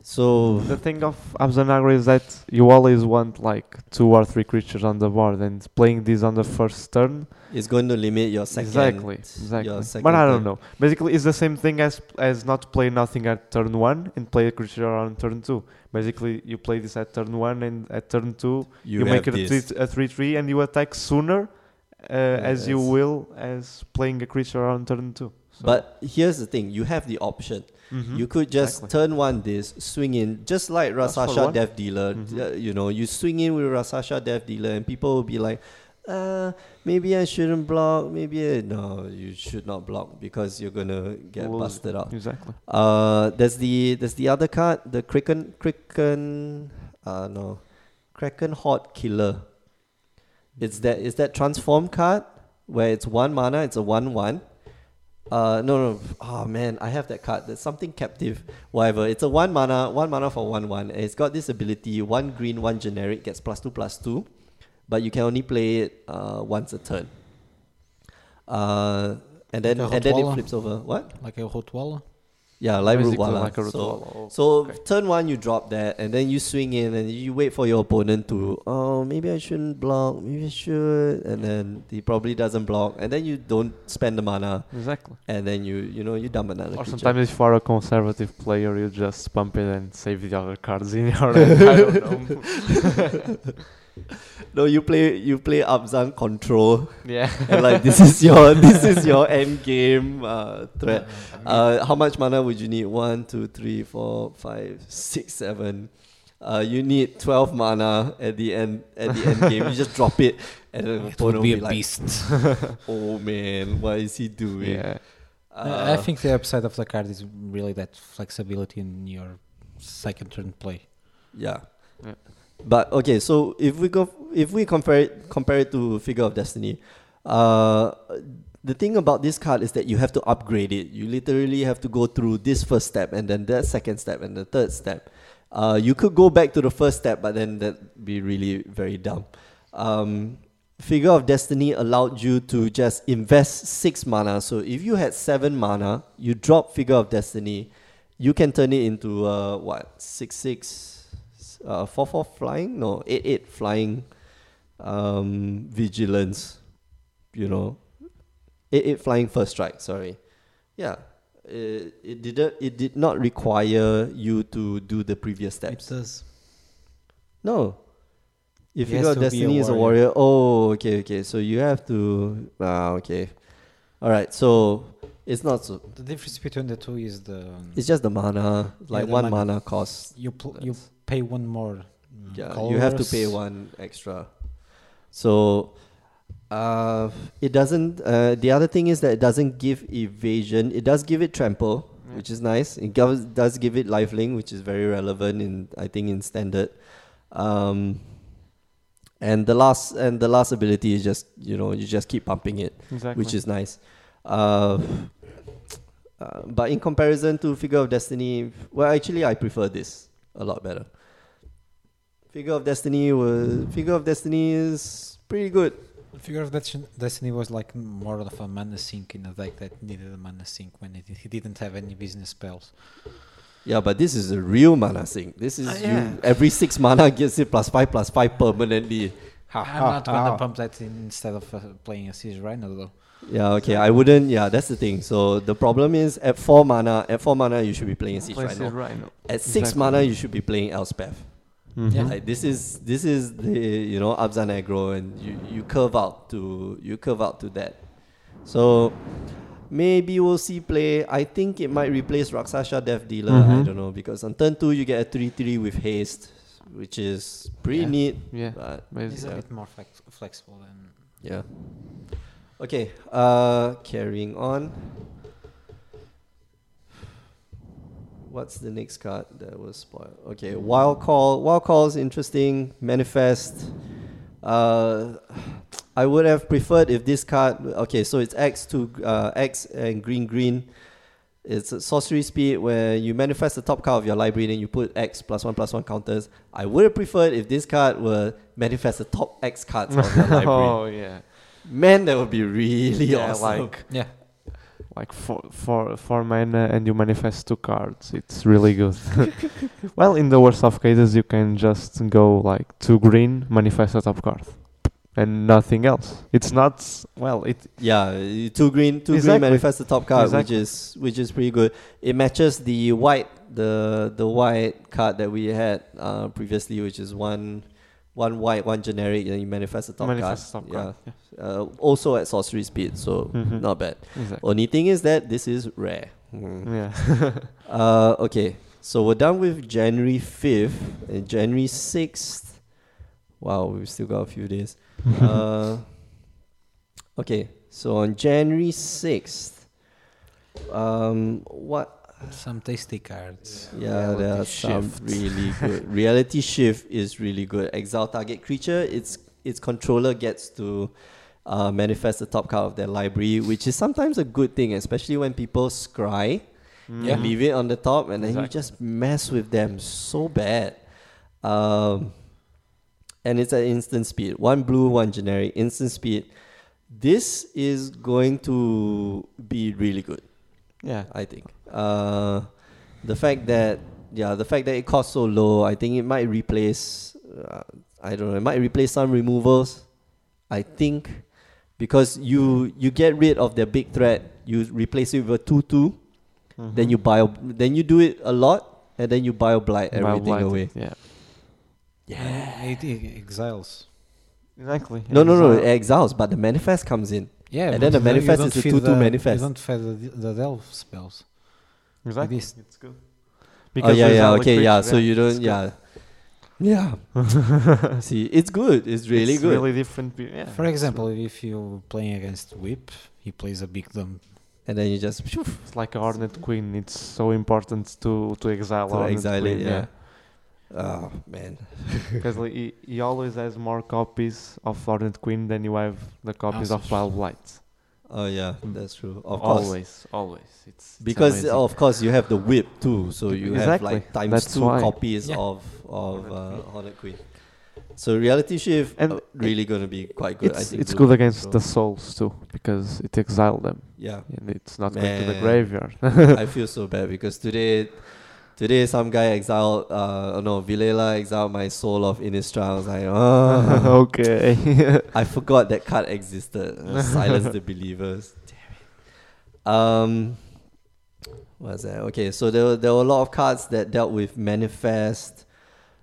[0.00, 4.44] so the thing of Abzan aggro is that you always want like two or three
[4.44, 8.30] creatures on the board, and playing these on the first turn is going to limit
[8.30, 8.68] your second.
[8.68, 9.82] exactly, your exactly.
[9.82, 10.44] second But I don't turn.
[10.44, 10.58] know.
[10.80, 14.46] Basically, it's the same thing as as not play nothing at turn one and play
[14.46, 15.62] a creature on turn two.
[15.92, 19.34] Basically, you play this at turn one, and at turn two you, have make it
[19.34, 19.48] a this.
[19.68, 21.50] three, a three three, and you attack sooner,
[22.08, 22.12] uh,
[22.52, 25.32] as you will as playing a creature on turn two.
[25.50, 27.64] So- But here's the thing: you have the option.
[27.90, 28.18] Mhm.
[28.20, 28.88] You could just Exactly.
[28.94, 31.50] turn one this, swing in, just like Rakshasa.
[31.52, 32.14] Death Dealer.
[32.14, 32.38] Mhm.
[32.40, 35.58] uh, you know, you swing in with Rakshasa Death Dealer, and people will be like,
[36.06, 36.52] uh,
[36.84, 38.10] maybe I shouldn't block.
[38.12, 41.60] Maybe I, no, you should not block because you're gonna get Lose.
[41.60, 42.12] busted out.
[42.12, 42.52] exactly.
[42.68, 46.70] Uh, there's the there's the other card, the Kraken Kraken.
[47.04, 47.58] Uh, no,
[48.14, 49.42] Krallenhorde Killer.
[50.60, 52.24] It's that is that transform card
[52.66, 53.62] where it's one mana.
[53.62, 54.40] It's a one one.
[55.30, 56.00] Uh, no, no.
[56.20, 57.44] Oh man, I have that card.
[57.46, 58.44] There's something captive.
[58.70, 59.06] Whatever.
[59.06, 60.90] It's a one mana, one mana for one one.
[60.90, 64.26] And it's got this ability: one green, one generic gets plus two plus two,
[64.88, 67.08] but you can only play it uh, once a turn.
[68.46, 69.16] Uh,
[69.52, 70.78] and then Like and then it flips over.
[70.78, 71.12] What?
[71.22, 72.02] like a Rootwalla.
[72.60, 73.40] Yeah, like Basically Rootwalla.
[73.40, 74.32] like a so, Rootwalla.
[74.32, 74.74] so Okay.
[74.84, 77.82] turn one you drop that, and then you swing in, and you wait for your
[77.82, 78.60] opponent to.
[78.66, 80.20] Oh, maybe I shouldn't block.
[80.20, 84.22] Maybe I should, and then he probably doesn't block, and then you don't spend the
[84.22, 85.14] mana, Exactly.
[85.28, 86.72] and then you you know you dump another.
[86.74, 86.98] Or creature.
[86.98, 90.56] sometimes if you are a conservative player, you just pump it and save the other
[90.56, 91.36] cards in your hand.
[91.38, 93.54] I don't know.
[94.54, 97.30] no, you play you play Abzan control, yeah.
[97.48, 101.08] and like this is your this is your end game uh, threat.
[101.44, 102.86] Uh, how much mana would you need?
[102.86, 105.88] One, two, three, four, five, six, seven.
[106.40, 108.84] Uh, you need twelve mana at the end.
[108.96, 110.36] At the end game, you just drop it,
[110.72, 112.02] and then It would will be be a like, beast.
[112.88, 114.98] "Oh man, what is he doing?" yeah.
[115.50, 119.38] I I Uh, think the upside of the card is really that flexibility in your
[119.78, 120.86] second turn play.
[121.36, 121.60] Yeah.
[122.04, 122.14] Yeah.
[122.64, 126.34] But okay, so if we go, if we compare it, compare it to Figure of
[126.34, 126.80] Destiny,
[127.24, 127.92] uh,
[128.64, 130.88] the thing about this card is that you have to upgrade it.
[130.88, 134.36] You literally have to go through this first step and then that second step and
[134.36, 135.10] the third step.
[135.50, 138.98] Uh, you could go back to the first step, but then that'd be really very
[138.98, 139.24] dumb.
[139.72, 140.38] Um,
[140.80, 144.40] Figure of Destiny allowed you to just invest six mana.
[144.40, 147.70] So if you had seven mana, you drop Figure of Destiny,
[148.18, 150.97] you can turn it into uh, what six six,
[151.64, 152.78] uh, four four flying?
[152.78, 154.04] No, eight eight flying,
[154.80, 156.58] um, vigilance.
[157.34, 157.76] You know,
[158.72, 159.80] eight eight flying first strike.
[159.80, 160.16] Sorry,
[160.76, 160.96] yeah.
[161.44, 165.86] It, it did it did not require you to do the previous It steps.
[165.88, 166.24] does.
[167.42, 167.76] No.
[168.74, 170.12] If you got be a Destiny is a warrior.
[170.14, 171.22] Oh, okay, okay.
[171.22, 172.50] So you have to.
[172.60, 173.30] Ah, okay.
[174.00, 174.32] All right.
[174.32, 174.84] So
[175.26, 175.78] it's not so.
[175.94, 178.74] The difference between the two is the um, It's just the mana.
[178.88, 179.36] Like the one mana.
[179.36, 180.16] mana cost.
[180.18, 180.76] you pl- you
[181.08, 181.76] pay one more.
[181.76, 184.16] mm, Yeah, you have to pay one extra.
[185.10, 185.30] So,
[186.50, 188.00] uh, it doesn't.
[188.00, 190.70] Uh, the other thing is that it doesn't give evasion.
[190.80, 192.16] It does give it trample, Yeah.
[192.16, 192.76] which is nice.
[192.86, 196.70] It goes, does give it lifelink, which is very relevant in I think in standard.
[197.32, 198.00] Um,
[199.20, 202.58] and the last and the last ability is just you know you just keep pumping
[202.66, 203.18] it, Exactly.
[203.24, 203.78] which is nice.
[204.24, 204.78] Uh,
[206.20, 210.62] uh, but in comparison to Figure of Destiny, well, actually, I prefer this a lot
[210.62, 210.84] better.
[212.32, 215.72] Figure of Destiny was Figure of Destiny is pretty good.
[216.18, 219.82] Figure of Destiny- Destiny was like more of a mana sink in a deck that
[219.82, 222.72] needed a mana sink when it, he didn't have any business spells.
[223.64, 225.36] Yeah, but this is a real mana sink.
[225.36, 229.12] This is Ah, you every six mana gets it plus five plus five permanently.
[229.48, 230.12] Ha, I'm ha, not ha.
[230.12, 232.90] gonna pump that in instead of uh, playing a siege rhino though.
[233.30, 233.76] Yeah, okay.
[233.76, 234.28] I wouldn't.
[234.30, 235.02] Yeah, that's the thing.
[235.02, 237.04] So the problem is at four mana.
[237.08, 238.70] At four mana, you should be playing Siege Place Rhino.
[238.70, 239.12] Rhino.
[239.28, 239.78] At six Exactly.
[239.78, 241.16] mana, you should be playing Elspeth.
[241.76, 242.08] Mhm.
[242.10, 246.28] Like this is this is the you know Abzan aggro, and you you curve out
[246.30, 247.76] to you curve out to that.
[248.44, 248.92] So
[249.70, 251.04] maybe we'll see play.
[251.06, 253.32] I think it might replace Rakshasa Death Dealer.
[253.32, 253.64] I Mhm.
[253.66, 256.32] don't know because on turn two you get a three three with haste,
[256.74, 257.88] which is pretty Yeah.
[257.88, 258.16] neat.
[258.32, 259.32] Yeah, But It's basically.
[259.32, 260.76] a bit more flex- flexible than.
[261.22, 261.42] yeah.
[262.60, 262.90] Okay.
[263.12, 264.72] Uh, carrying on.
[268.30, 270.16] What's the next card that was spoiled?
[270.28, 271.42] Okay, Wild Call.
[271.42, 272.74] Wild Call is interesting.
[272.80, 273.70] Manifest.
[274.42, 275.14] Uh,
[275.96, 277.58] I would have preferred if this card.
[277.64, 280.68] Okay, so it's X to uh, X and green green.
[281.44, 284.68] It's a sorcery speed where you manifest the top card of your library and you
[284.68, 286.28] put X plus one plus one counters.
[286.52, 290.26] I would have preferred if this card were manifest the top X cards of your
[290.28, 290.46] library.
[290.46, 291.20] oh yeah,
[291.70, 293.42] Man, that would be really yeah, awesome.
[293.60, 294.04] like Yeah.
[294.98, 298.04] Like four, four, four mana and you manifest two cards.
[298.20, 298.96] It's really good.
[300.00, 304.02] well, in the worst of cases, you can just go like two green, manifest a
[304.08, 304.42] top card,
[305.20, 306.06] and nothing else.
[306.32, 306.76] It's not
[307.16, 307.44] well.
[307.44, 310.56] It yeah, uh, two green, two green manifest the top card, Exactly.
[310.56, 311.70] which is which is pretty good.
[312.02, 317.14] It matches the white, the the white card that we had uh, previously, which is
[317.14, 317.62] one,
[318.18, 320.64] one white, one generic, and you manifest the top manifest card.
[320.66, 320.94] top card.
[321.06, 323.60] Yeah, Yeah, uh, also at sorcery speed, so Mhm.
[323.62, 323.96] not bad.
[324.18, 324.42] exactly.
[324.50, 326.10] Only thing is that this is rare.
[326.34, 326.66] Mm.
[326.66, 326.90] Yeah.
[327.68, 332.58] Uh, okay, so we're done with January 5th and January 6th.
[333.40, 334.74] Wow, we've still got a few days.
[335.20, 335.76] uh,
[337.18, 339.66] okay, so on January 6th,
[340.72, 341.97] um, what?
[342.30, 343.70] Some tasty cards.
[343.78, 345.02] Yeah, there are Reality some Shift.
[345.02, 345.92] really good.
[346.02, 347.70] Reality Shift is really good.
[347.72, 350.90] Exile target creature, its its controller gets to
[351.46, 355.16] uh, manifest the top card of their library, which is sometimes a good thing, especially
[355.16, 356.40] when people scry
[356.88, 357.14] Yeah.
[357.14, 360.74] and leave it on the top, and then you just mess with them so bad.
[361.42, 362.12] Um,
[363.24, 364.38] and it's at instant speed.
[364.38, 366.24] One blue, one generic, instant speed.
[366.90, 370.22] This is going to be really good.
[370.82, 371.04] Yeah.
[371.12, 371.44] I think.
[371.70, 372.42] Uh,
[373.04, 373.80] the fact that
[374.12, 377.16] yeah, the fact that it costs so low, I think it might replace.
[377.26, 377.62] Uh,
[378.02, 378.36] I don't know.
[378.36, 379.84] It might replace some removals.
[380.50, 381.10] I think
[381.76, 385.62] because you you get rid of the big threat, you replace it with a two
[385.62, 385.98] two.
[386.58, 388.66] Then you bio, then you do it a lot,
[388.98, 390.70] and then you Bile Blight Wild everything Blight, away.
[390.74, 390.94] Yeah.
[392.08, 392.62] Yeah.
[392.64, 393.86] It, it exiles.
[394.58, 395.04] Exactly.
[395.08, 395.70] No, no, no, it Exile.
[395.70, 397.30] exiles, but the manifest comes in.
[397.50, 399.40] Yeah, And then the manifest is a 2-2 manifest.
[399.40, 401.24] You don't feed the, the delve spells.
[402.06, 402.38] Exactly.
[402.38, 402.54] is.
[402.58, 402.94] It's good.
[403.82, 404.80] oh yeah, yeah, okay, yeah.
[404.80, 405.70] So you don't, yeah,
[406.58, 406.94] yeah.
[408.00, 408.86] See, it's good.
[408.86, 409.52] It's really It's good.
[409.52, 410.16] Really different.
[410.16, 410.46] pe- Yeah.
[410.46, 414.22] For example, if you're playing against Whip, he plays a big dump.
[414.66, 416.74] and then you just phew, It's like a Hornet Queen.
[416.74, 418.88] It's so important to to exile.
[418.88, 419.54] to Hornet exile it.
[419.56, 419.86] Queen, Yeah.
[420.84, 421.56] Oh man.
[422.12, 425.96] Because like, he, he always has more copies of Hornet Queen than you have
[426.28, 426.90] the copies of Awesome.
[426.90, 427.46] Bile Blight.
[428.10, 429.20] Oh yeah, that's true.
[429.24, 429.66] Of course.
[429.66, 430.40] always, always.
[430.66, 431.50] It's, it's Because amazing.
[431.50, 434.80] of course you have the whip too, so you have like times That's two why.
[434.80, 435.36] copies Yeah.
[435.36, 436.72] of of Hornet uh, Queen.
[436.72, 437.16] Hornet Queen.
[437.96, 440.52] So reality shift And uh, really gonna be quite good.
[440.56, 441.60] I it's think it's good against control.
[441.60, 445.94] the souls too because it exiled them Yeah, and it's not going to the graveyard.
[446.42, 447.88] I feel so bad because today,
[448.58, 449.90] today some guy exiled.
[449.90, 452.62] Uh, no, Vilela exiled my soul of Innistrad.
[452.62, 455.00] I was like, oh, okay.
[455.14, 456.76] I forgot that card existed.
[457.04, 458.34] Silence the believers.
[458.46, 459.72] Damn it.
[459.72, 460.36] Um,
[461.58, 462.00] what's that?
[462.10, 465.46] Okay, so there were, there were a lot of cards that dealt with manifest.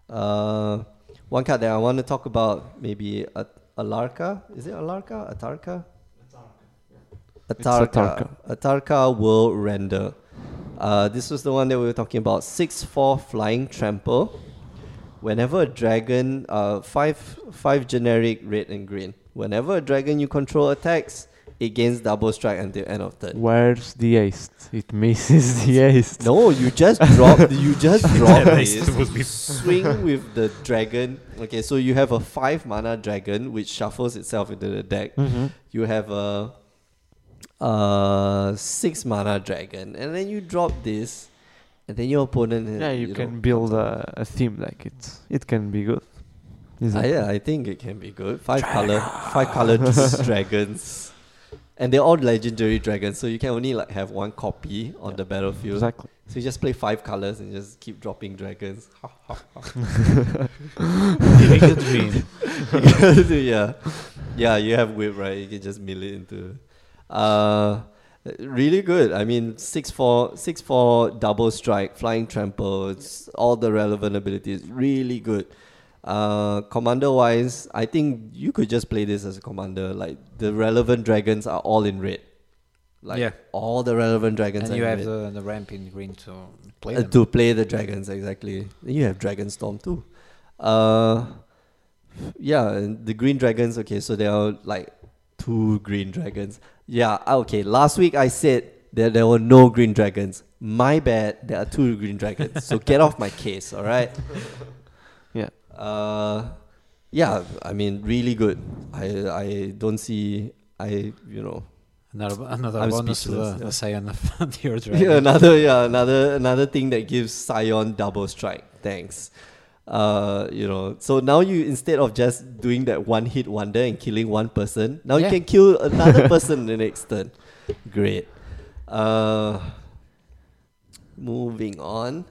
[0.10, 0.84] Uh,
[1.28, 3.46] one card that I want to talk about maybe a
[3.78, 4.42] Alarka.
[4.56, 5.36] Is it Alarka?
[5.36, 5.84] Atarka?
[7.50, 7.92] Atarka.
[7.92, 8.30] Atarka.
[8.48, 10.14] Atarka World Render.
[10.78, 12.44] Uh, this was the one that we were talking about.
[12.44, 14.40] Six four flying trample.
[15.22, 17.18] Whenever a dragon, uh, five
[17.52, 19.14] five generic red and green.
[19.34, 21.28] Whenever a dragon you control attacks,
[21.60, 23.40] it gains double strike until end of turn.
[23.40, 24.50] Where's the ace?
[24.72, 26.20] It misses the ace.
[26.22, 27.40] No, you just drop.
[27.52, 28.90] You just drop That this.
[28.92, 31.20] would be- Swing with the dragon.
[31.40, 35.16] Okay, so you have a five mana dragon which shuffles itself into the deck.
[35.16, 35.48] Mm-hmm.
[35.72, 36.54] You have a
[37.62, 41.30] uh six mana dragon, and then you drop this,
[41.88, 42.68] and then your opponent.
[42.68, 45.20] uh, Yeah, you, know, can build a, a theme like it.
[45.30, 46.02] It can be good.
[46.82, 48.42] Is Ah, yeah, I think it can be good.
[48.42, 49.00] Five color,
[49.32, 49.78] five color
[50.24, 51.12] dragons.
[51.78, 55.24] and they're all legendary dragons, so you can only like have one copy on the
[55.26, 55.76] battlefield.
[55.76, 56.10] Exactly.
[56.28, 58.90] So you just play five colors and just keep dropping dragons.
[60.78, 62.24] Living a dream.
[63.46, 63.74] yeah,
[64.36, 64.58] yeah.
[64.58, 65.38] You have whip, right?
[65.38, 66.58] You can just mill it into.
[67.10, 67.82] Uh,
[68.40, 69.12] really good.
[69.12, 72.90] I mean, six four, six four, double strike, flying trample.
[72.90, 74.64] It's all the relevant abilities.
[74.68, 75.46] Really good.
[76.04, 79.94] Uh, commander wise, I think you could just play this as a commander.
[79.94, 82.22] Like the relevant dragons are all in red.
[83.02, 83.32] Like Yeah.
[83.52, 86.34] all the relevant dragons and you have the, the ramp in green to
[86.82, 88.68] play Uh, to play the dragons exactly.
[88.84, 90.04] You have dragon storm too.
[90.60, 91.26] Uh,
[92.40, 93.78] yeah, the green dragons.
[93.78, 94.90] Okay, so there are like
[95.38, 96.60] two green dragons.
[96.88, 97.64] Yeah, ah, okay.
[97.64, 100.44] Last week I said that there were no green dragons.
[100.60, 101.48] My bad.
[101.48, 102.64] There are two green dragons.
[102.66, 103.74] so get off my case.
[103.74, 104.12] All right.
[105.34, 105.50] Yeah.
[105.76, 106.48] Uh,
[107.12, 107.44] yeah.
[107.62, 108.56] I mean, really good.
[108.94, 110.54] I I don't see.
[110.80, 111.66] I you know
[112.16, 113.66] Another, another I'm bonus to the, yeah.
[113.66, 114.98] the Scion of Ur-Dragon.
[114.98, 118.64] Yeah, another yeah, another another thing that gives Scion double strike.
[118.82, 119.32] Thanks.
[119.88, 124.00] Uh, you know, so now you instead of just doing that one hit wonder and
[124.00, 127.32] killing one person, now you can kill another person the next turn.
[127.92, 128.28] Great.
[128.88, 129.60] Uh,
[131.18, 132.26] moving on.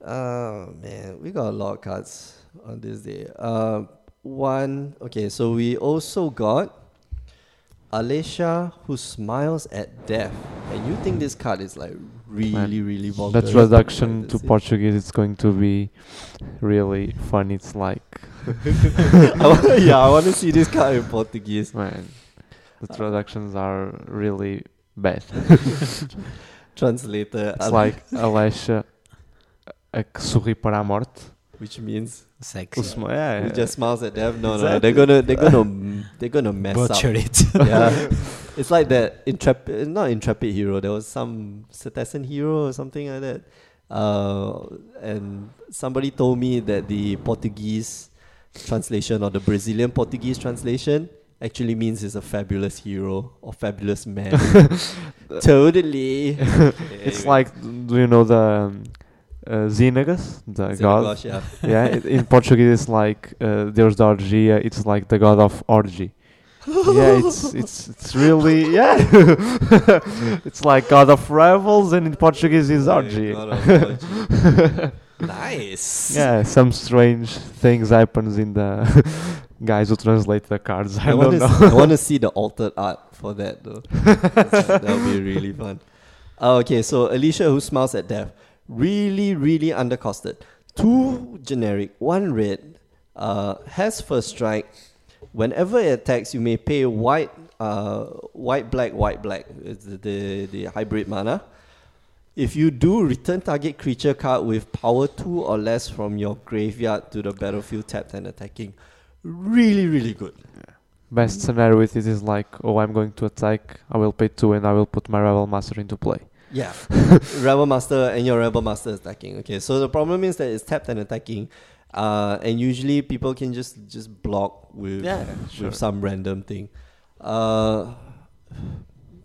[0.00, 3.28] Oh man, we got a lot of cards on this day.
[3.38, 3.82] Uh,
[4.22, 4.96] one.
[5.02, 6.74] Okay, so we also got
[7.92, 10.32] Alesha who smiles at death,
[10.70, 11.92] and you think this card is like
[12.26, 13.32] really, really bonkers.
[13.32, 14.38] That traduction Like, to.
[14.40, 15.90] Portuguese is going to be
[16.60, 17.50] really fun.
[17.50, 18.02] It's like,
[18.46, 21.74] I yeah, I want to see this guy in Portuguese.
[21.74, 22.08] man,
[22.80, 24.62] the Uh, traductions are really
[24.96, 25.22] bad.
[26.76, 28.84] Translator, It's uh, like Alexa
[29.92, 31.30] a que sorri para a morte.
[31.58, 32.82] which means O Sexy.
[32.82, 33.52] smi- yeah, who yeah.
[33.54, 34.42] just smiles at them.
[34.42, 34.78] No, no, Exactly.
[34.80, 37.16] they're gonna, they're gonna, they're gonna mess Butcher up.
[37.16, 37.42] it.
[37.54, 38.10] yeah,
[38.56, 40.80] it's like that intrepid, not intrepid hero.
[40.80, 43.42] There was some citizen hero or something like that.
[43.90, 44.66] Uh,
[45.00, 48.10] and somebody told me that the Portuguese
[48.64, 51.08] translation or the Brazilian Portuguese translation
[51.40, 54.32] actually means he's a fabulous hero or fabulous man.
[55.40, 56.38] totally.
[57.04, 58.84] It's like, do you know the um,
[59.46, 61.24] uh, Xenagos, the god?
[61.24, 61.42] Yeah.
[61.62, 64.64] yeah, it, in Portuguese it's like uh, Deus da Orgia.
[64.64, 66.12] It's like the god of orgy.
[66.66, 68.96] Yeah, it's it's it's really yeah.
[70.44, 73.32] it's like god of revels, and in Portuguese is orgy.
[73.32, 76.16] God nice.
[76.16, 78.68] Yeah, some strange things happens in the
[79.64, 80.98] guys who translate the cards.
[80.98, 81.68] I, I want don't to know.
[81.68, 83.82] I want to see the altered art for that though.
[83.90, 85.80] that would be really fun.
[86.40, 88.32] Uh, okay, so Alesha who smiles at death,
[88.68, 90.36] really, really undercosted.
[90.74, 92.78] Two generic, one red,
[93.14, 94.68] uh, has first strike.
[95.32, 99.46] Whenever it attacks, you may pay white, uh, white, black, white, black.
[99.48, 101.42] The, the the hybrid mana.
[102.34, 107.10] If you do, return target creature card with power two or less from your graveyard
[107.12, 108.74] to the battlefield tapped and attacking.
[109.22, 110.34] Really, really good.
[111.10, 113.80] Best scenario with it is like, oh, I'm going to attack.
[113.90, 116.18] I will pay two, and I will put my Rabblemaster into play.
[116.52, 116.72] Yeah,
[117.42, 119.38] Rabblemaster and your Rabblemaster is attacking.
[119.38, 121.48] Okay, so the problem is that it's tapped and attacking,
[121.96, 125.04] uh, and usually people can just just block with
[125.50, 125.66] sure.
[125.66, 126.68] with some random thing.
[127.20, 127.94] Uh,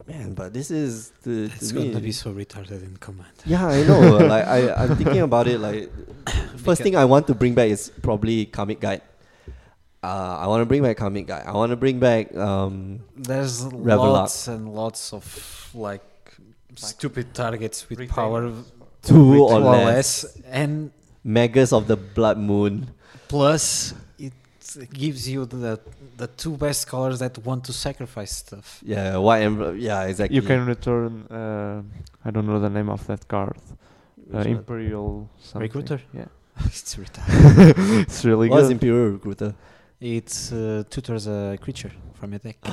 [0.07, 3.36] man, but this is the It's going to be so retarded in command.
[3.45, 4.17] yeah, I know.
[4.34, 5.59] like I, I'm thinking about it.
[5.59, 5.91] Like
[6.57, 9.01] first thing I want to bring back is probably Karmic Guide.
[10.01, 11.43] Uh, I want to bring back Karmic Guide.
[11.45, 16.01] I want to bring back um, There's Revel lots and lots of like
[16.76, 18.15] stupid targets with Retail.
[18.15, 18.51] power
[19.01, 20.91] two or two less and
[21.24, 22.88] Magus of the Blood Moon.
[23.28, 24.34] plus it
[24.93, 25.80] gives you the
[26.17, 28.80] the two best colors that want to sacrifice stuff.
[28.86, 30.36] Yeah, white and yeah, exactly.
[30.38, 31.11] You can return.
[31.30, 31.82] Uh,
[32.24, 33.57] I don't know the name of that card.
[34.34, 35.61] Uh, Imperial something.
[35.67, 35.99] Recruiter?
[36.13, 36.28] Yeah,
[36.65, 38.02] it's retarded.
[38.06, 38.56] it's really good.
[38.56, 38.73] What's good.
[38.77, 39.53] Imperial Recruiter?
[39.99, 42.57] It uh, tutors a creature from your deck.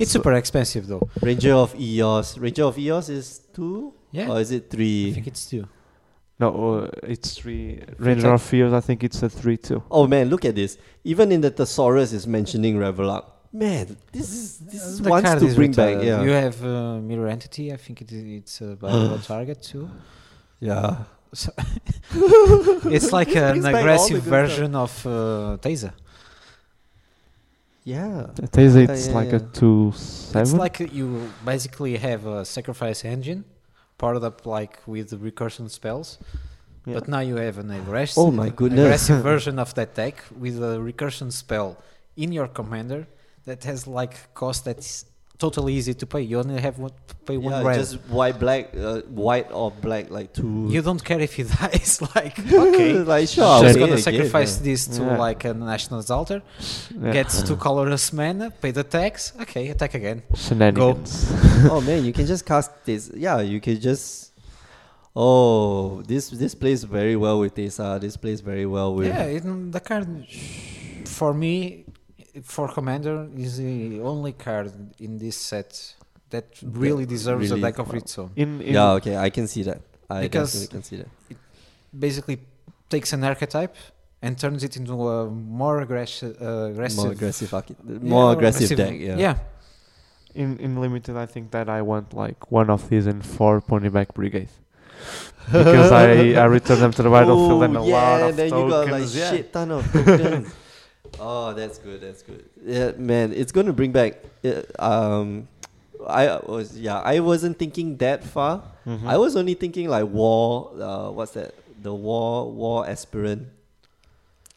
[0.00, 1.08] it's super expensive though.
[1.20, 2.36] Ranger of Eos.
[2.38, 3.92] Ranger of Eos is two?
[4.10, 4.82] Yeah, Or is it three?
[4.82, 5.12] I three?
[5.14, 5.66] think it's two.
[6.42, 7.64] No, uh, it's three.
[7.98, 8.72] Ranger of Fears.
[8.80, 9.80] I think it's a three-two.
[9.90, 10.72] Oh man, look at this.
[11.12, 13.24] Even in the thesaurus is mentioning Reveillark.
[13.52, 13.86] Man,
[14.16, 15.96] this is this is The wants card to is bring back.
[16.08, 16.22] Yeah.
[16.26, 17.66] You have uh, mirror entity.
[17.76, 19.86] I think it, it's a valuable target too.
[20.70, 21.04] yeah.
[21.34, 21.50] So
[22.96, 24.48] it's like an Brings back all the aggressive good stuff.
[24.48, 25.92] version of uh, Teysa.
[27.84, 28.26] Yeah.
[28.56, 30.42] Teysa, Uh, it's yeah, like a two-seven.
[30.42, 31.06] It's like you
[31.44, 33.44] basically have a sacrifice engine,
[34.02, 36.08] powered up like with the recursion spells.
[36.84, 36.94] Yeah.
[36.96, 38.84] But now you have an aggressive, Oh my goodness.
[38.86, 41.70] aggressive version of that deck with a recursion spell
[42.16, 43.06] in your commander
[43.48, 44.90] that has like cost that's
[45.46, 46.22] totally easy to pay.
[46.30, 47.78] You only have one, to pay one yeah, red.
[47.82, 50.68] just white, black, uh, white or black, like two.
[50.74, 51.92] you don't care if he dies.
[52.14, 52.34] like
[52.66, 54.64] okay, like sure, I'm just gonna again, sacrifice yeah.
[54.68, 55.26] this to Yeah.
[55.26, 56.38] like a Ashnod's altar.
[56.90, 57.12] Yeah.
[57.18, 59.32] Gets two colorless mana, pay the tax.
[59.44, 60.18] Okay, attack again.
[60.42, 61.10] Shenanigans.
[61.72, 63.02] oh man, you can just cast this.
[63.26, 64.30] Yeah, you can just.
[65.14, 67.74] Oh, this this plays very well with this.
[67.78, 69.08] Uh, this plays very well with.
[69.08, 69.42] Yeah, it,
[69.76, 70.06] the card
[71.18, 71.84] for me,
[72.42, 75.94] for commander, is the only card in this set
[76.30, 78.30] that really deserves really- a deck of its own.
[78.36, 79.80] In, in Yeah, okay, I can see that.
[80.08, 81.08] I Because- can see that.
[81.30, 81.36] It
[82.06, 82.38] Basically,
[82.88, 83.76] takes an archetype
[84.22, 88.76] and turns it into a more aggressive, uh, aggressive, More aggressive, archi- yeah, more aggressive
[88.76, 88.94] deck.
[88.98, 89.16] Yeah.
[89.26, 89.36] yeah.
[90.34, 94.08] in in limited, I think that I want like one of these and four Ponyback
[94.14, 94.48] Brigade.
[95.52, 98.64] because I, I return them to the battlefield and a yeah, lot of then tokens.
[98.64, 99.30] you got like yeah.
[99.30, 100.48] shit ton of tokens.
[101.20, 102.00] oh, that's good.
[102.00, 102.44] That's good.
[102.64, 104.22] Yeah, man, it's going to bring back.
[104.44, 105.48] Uh, um,
[106.06, 106.98] I was yeah.
[107.00, 108.62] I wasn't thinking that far.
[108.86, 109.06] Mhm.
[109.06, 110.70] I was only thinking like war.
[110.78, 111.54] Uh, what's that?
[111.82, 113.48] The war war aspirant.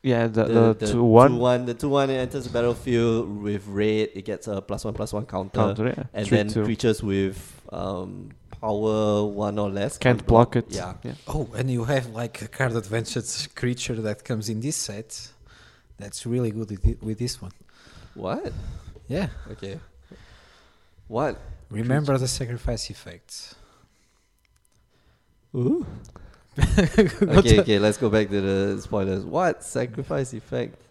[0.04, 1.66] yeah, the, the, the two one two one.
[1.66, 4.10] The two one it enters the battlefield with red.
[4.14, 6.04] It gets a plus one plus one counter, counter, yeah.
[6.14, 6.64] and Three, then two.
[6.64, 7.38] creatures with
[7.72, 8.30] um
[8.62, 10.66] power one or less can't block it.
[10.70, 10.94] Yeah.
[11.04, 11.14] yeah.
[11.28, 15.30] Oh, and you have like a card advantage creature that comes in this set.
[15.98, 17.52] That's really good with, thi- with this one.
[18.14, 18.52] What?
[19.08, 19.28] Yeah.
[19.52, 19.80] Okay.
[21.08, 21.40] What?
[21.70, 23.56] Remember the sacrifice effect.
[25.56, 25.86] Ooh.
[27.22, 29.26] okay, okay, let's go back to the spoilers.
[29.26, 30.82] What sacrifice effect?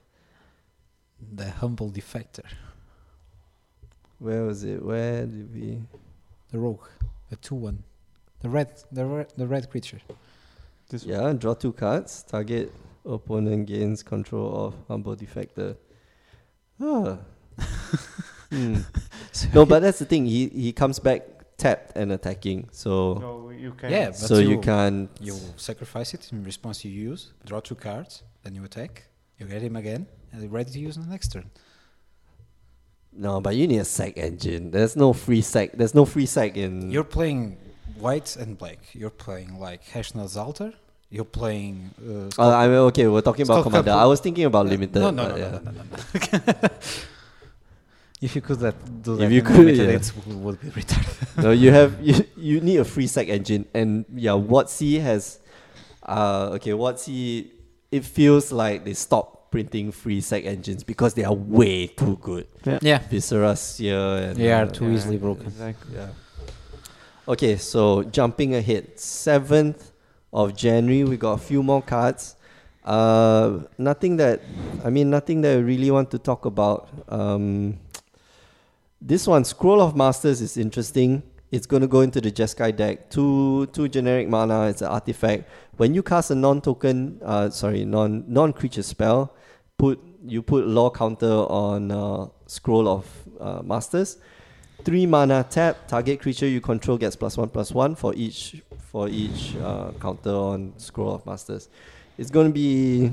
[1.35, 2.45] The humble defector,
[4.19, 4.85] Where was it?
[4.85, 5.79] Where did we?
[6.51, 6.87] the rogue,
[7.31, 7.83] the two one,
[8.41, 10.01] the red, the red, the red creature.
[10.91, 12.23] This Yeah, draw two cards.
[12.23, 12.71] Target
[13.05, 15.77] opponent gains control of humble defector.
[16.81, 17.19] Ah.
[18.51, 18.83] Hmm.
[19.53, 20.27] No, but that's the thing.
[20.27, 21.23] He he comes back
[21.57, 22.69] tapped and attacking.
[22.71, 23.91] So No, you can.
[23.91, 25.11] Yeah, so you, you- can't.
[25.21, 26.85] You sacrifice it in response.
[26.85, 29.05] You use draw two cards, then you attack.
[29.39, 31.51] You get him again, and you're ready to use on the next turn.
[33.13, 34.71] No, but you need a sack engine.
[34.71, 35.73] There's no free sack.
[35.75, 36.91] There's no free sack in.
[36.91, 37.57] You're playing
[37.99, 38.79] white and black.
[38.93, 40.75] You're playing like Ashnod's altar.
[41.11, 41.91] You're playing.
[42.01, 43.91] Uh, Uh, I mean, okay, we're talking about Skull commander.
[43.93, 44.03] Couple.
[44.03, 44.99] I was thinking about limited.
[45.01, 45.51] No, no, but no, yeah.
[45.51, 45.83] no, no, no,
[46.63, 46.69] no.
[48.21, 49.97] if you could that, do If that, you could, limited, yeah.
[49.97, 51.43] it would, would be retarded.
[51.45, 55.39] no, you have you, you need a free sack engine, and yeah, WotC has,
[56.03, 57.47] uh, okay, WotC,
[57.93, 62.47] it feels like they stopped printing free sack engines because they are way too good.
[62.83, 65.47] yeah, Viscera Seer and They are uh, too easily broken.
[65.47, 65.95] Exactly.
[65.95, 66.09] yeah.
[67.29, 69.93] Okay, so jumping ahead, seventh
[70.35, 72.35] of January, we got a few more cards.
[72.85, 74.43] Uh, nothing that
[74.85, 76.89] I mean, nothing that I really want to talk about.
[77.09, 77.79] Um,
[79.01, 81.23] this one, Scroll of Masters, is interesting.
[81.51, 83.11] It's going to go into the Jeskai deck.
[83.11, 84.67] Two two generic mana.
[84.67, 85.49] It's an artifact.
[85.77, 89.33] When you cast a non-token, uh, sorry, non non-creature spell,
[89.79, 93.07] put you put law counter on uh, Scroll of
[93.41, 94.19] uh, Masters.
[94.85, 95.89] Three mana tap.
[95.89, 98.63] Target creature you control gets plus one plus one for each
[98.93, 101.69] for each uh, counter on Scroll of Masters.
[102.19, 103.13] It's going to be.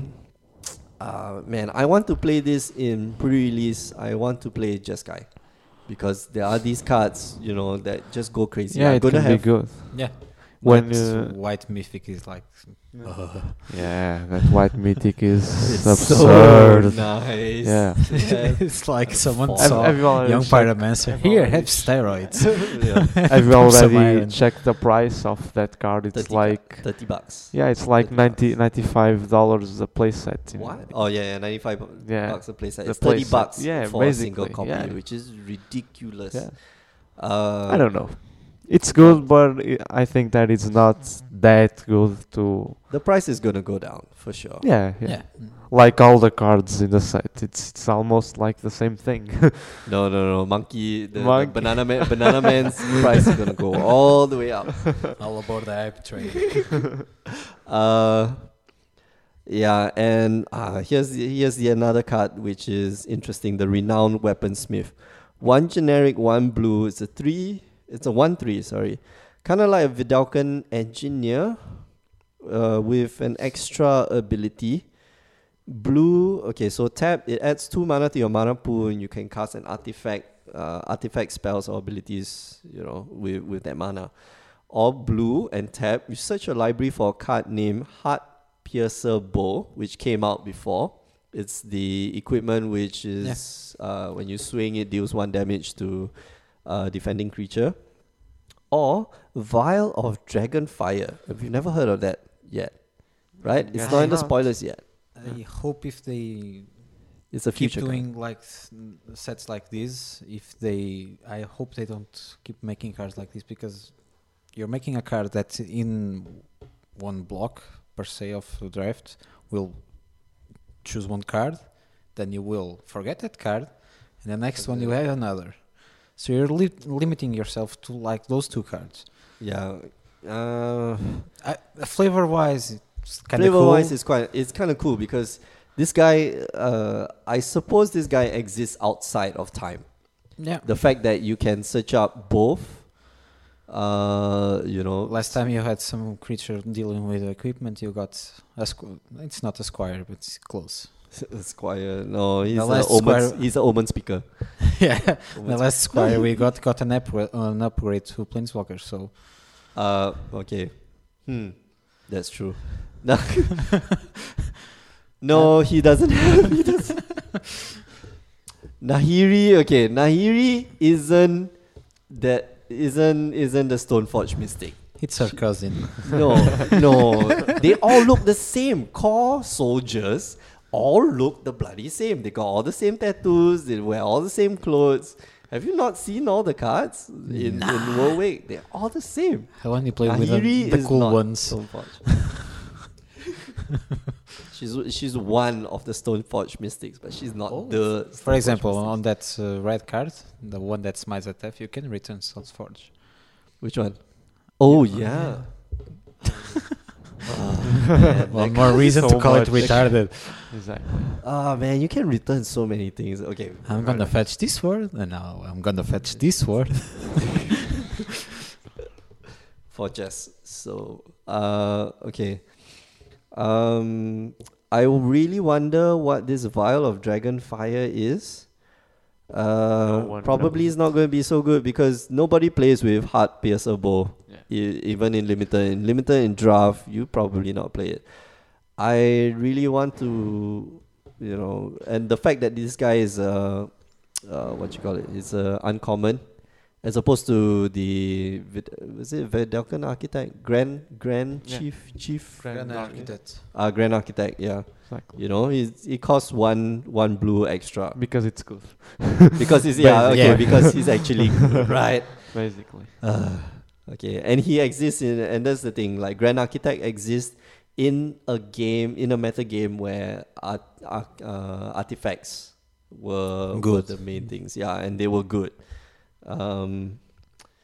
[1.00, 3.92] Uh, man, I want to play this in pre-release.
[3.98, 5.24] I want to play Jeskai
[5.88, 8.78] because there are these cards, you know, that just go crazy.
[8.78, 9.68] Yeah, I'm it gonna can be good.
[9.96, 10.08] yeah.
[10.62, 12.44] When white, uh, white mythic is like,
[13.04, 13.40] uh,
[13.74, 15.42] yeah, that white mythic is
[15.74, 16.84] It's absurd.
[16.84, 17.66] so nice.
[17.66, 17.94] Yeah.
[18.66, 21.18] it's like someone Have- Have, saw have you already young pyromancer.
[21.18, 22.38] Here, already have steroids.
[22.84, 23.26] yeah.
[23.34, 26.06] Have you already checked the price of that card?
[26.06, 27.50] It's 30 like thirty bucks.
[27.52, 28.58] yeah, it's like 30 90 bucks.
[28.58, 30.54] 95 dollars a playset.
[30.54, 30.78] in- What?
[30.94, 32.84] Oh yeah, yeah, ninety-five bu- Yeah, bucks a playset.
[32.84, 33.30] the It's thirty playset.
[33.32, 34.94] bucks Yeah, for a single basically, copy, yeah.
[34.94, 36.34] which is ridiculous.
[36.36, 36.50] Yeah.
[37.18, 38.08] Uh, I don't know.
[38.72, 40.98] It's good, but i I think that it's not
[41.46, 42.74] that good to.
[42.90, 44.60] The price is gonna go down for sure.
[44.62, 45.08] Yeah, yeah.
[45.08, 45.22] yeah.
[45.70, 49.24] Like all the cards in the set, it's it's almost like the same thing.
[49.94, 50.46] No, no, no.
[50.46, 54.68] Monkey, the, the banana man, banana man's price is gonna go all the way up.
[55.20, 56.30] All aboard the hype train.
[57.66, 58.32] Uh,
[59.44, 63.58] yeah, and uh, here's the, here's the another card which is interesting.
[63.58, 64.92] The renowned weaponsmith,
[65.40, 66.86] one generic, one blue.
[66.86, 67.60] It's a three.
[67.92, 68.62] It's a one three.
[68.62, 68.98] Sorry,
[69.44, 71.56] kind of like a Vedalken engineer,
[72.50, 74.84] uh, with an extra ability.
[75.68, 76.40] Blue.
[76.40, 77.28] Okay, so tap.
[77.28, 80.80] It adds two mana to your mana pool, and you can cast an artifact, uh,
[80.86, 82.58] artifact spells or abilities.
[82.64, 84.10] You know, with with that mana
[84.68, 88.22] or blue and tap, you search your library for a card named Heart
[88.64, 90.94] Piercer Bow, which came out before.
[91.32, 96.10] It's the equipment which is uh, when you swing it deals one damage to
[96.66, 97.74] uh, defending creature.
[98.80, 98.94] Or
[99.36, 101.12] Vial of Dragon Fire.
[101.28, 102.18] Have you never heard of that
[102.60, 102.72] yet?
[103.48, 103.66] Right?
[103.76, 104.80] It's not in the spoilers yet.
[105.14, 106.64] I hope if they
[107.30, 107.86] It's a keep future.
[107.86, 108.40] doing like
[109.26, 113.92] sets like this, if they, I hope they don't keep making cards like this because
[114.56, 116.42] you're making a card that's in
[117.08, 117.62] one block
[117.96, 119.08] per se of the draft
[119.50, 119.70] will
[120.84, 121.58] choose one card,
[122.16, 123.64] then you will forget that card,
[124.22, 125.54] and the next one you have another.
[126.16, 129.06] So you're li- limiting yourself to like those two cards.
[129.40, 129.78] Yeah.
[130.28, 130.96] Uh,
[131.44, 133.68] I, flavor wise, it's kind of flavor cool.
[133.68, 135.40] wise it's quite it's kind of cool because
[135.76, 139.84] this guy uh, i suppose this guy exists outside of time
[140.38, 140.60] yeah.
[140.64, 142.84] the fact that you can search up both
[143.68, 148.14] uh you know Last time you had some creature dealing with equipment, you got
[148.56, 150.88] a squ- It's not a squire, but it's close.
[151.30, 154.22] A squire no he's The a last omen he's an omen speaker
[154.80, 158.80] yeah, the last squire we got got an upgrade, an upgrade to planeswalker.
[158.80, 159.10] So
[159.76, 160.70] uh okay
[161.26, 161.50] hmm
[162.08, 162.54] that's true
[163.04, 163.18] no
[165.20, 167.04] no he doesn't have he doesn't
[168.82, 171.50] Nahiri okay Nahiri isn't
[172.10, 175.88] that isn't isn't the Stoneforge Mystic it's her cousin.
[176.12, 176.36] No,
[176.78, 177.28] no.
[177.58, 178.86] They all look the same.
[178.86, 180.36] Kor soldiers
[180.72, 182.22] all look the bloody same.
[182.22, 183.64] They got all the same tattoos.
[183.66, 185.16] They wear all the same clothes.
[185.50, 188.48] Have you not seen all the cards in, in World Wake?
[188.48, 189.48] They're all the same.
[189.62, 191.40] I only play with the, the is cool not ones.
[191.40, 192.06] Stoneforge.
[194.52, 197.66] she's she's one of the Stoneforge mystics, but she's not Oh.
[197.68, 198.08] the.
[198.16, 198.88] For example, mystic.
[198.92, 200.12] on that uh, red card,
[200.42, 202.90] the one that smites at F, you can return Soulsforge.
[203.60, 203.96] which one?
[204.60, 205.42] Oh yeah.
[206.24, 206.30] Ah,
[207.88, 210.10] man, One that more reason so to call it retarded.
[210.54, 210.92] Exactly.
[211.24, 213.20] Ah man, you can return so many things.
[213.20, 216.70] Okay, I'm gonna fetch this word, and now I'm gonna fetch this word.
[219.72, 220.30] for chess.
[220.42, 222.42] So, uh, okay.
[223.32, 224.34] Um,
[224.70, 228.46] I really wonder what this vial of dragon fire is.
[229.32, 230.72] Uh, one probably knows.
[230.72, 234.10] it's not going to be so good because nobody plays with heart piercer bow.
[234.52, 234.60] Yeah.
[234.76, 238.02] E- even in limited, in limited in draft, you probably not play it.
[238.78, 240.80] I really want to,
[241.20, 243.66] you know, and the fact that this guy is uh,
[244.28, 246.18] uh what you call it, is uh, uncommon,
[246.82, 251.58] as opposed to the Vid- was it Vedalken architect, Grand Grand Yeah.
[251.58, 253.40] Chief Chief, Grand Grand Architect.
[253.54, 254.62] uh Grand Architect, yeah.
[254.84, 255.22] Exactly.
[255.22, 258.60] You know, it it costs one one blue extra Because it's good,
[259.38, 260.36] because he's yeah okay Yeah.
[260.36, 262.02] because he's actually good, right.
[262.34, 262.84] basically.
[263.02, 263.36] Uh,
[263.90, 265.98] okay, and he exists in, and that's the thing.
[265.98, 267.34] Like Grand Architect exists
[267.76, 272.52] in a game, in a meta game where art, art, uh, artifacts
[272.90, 273.86] were, were Good.
[273.86, 274.56] the main things.
[274.56, 275.52] Yeah, and they were good.
[276.26, 276.98] Um,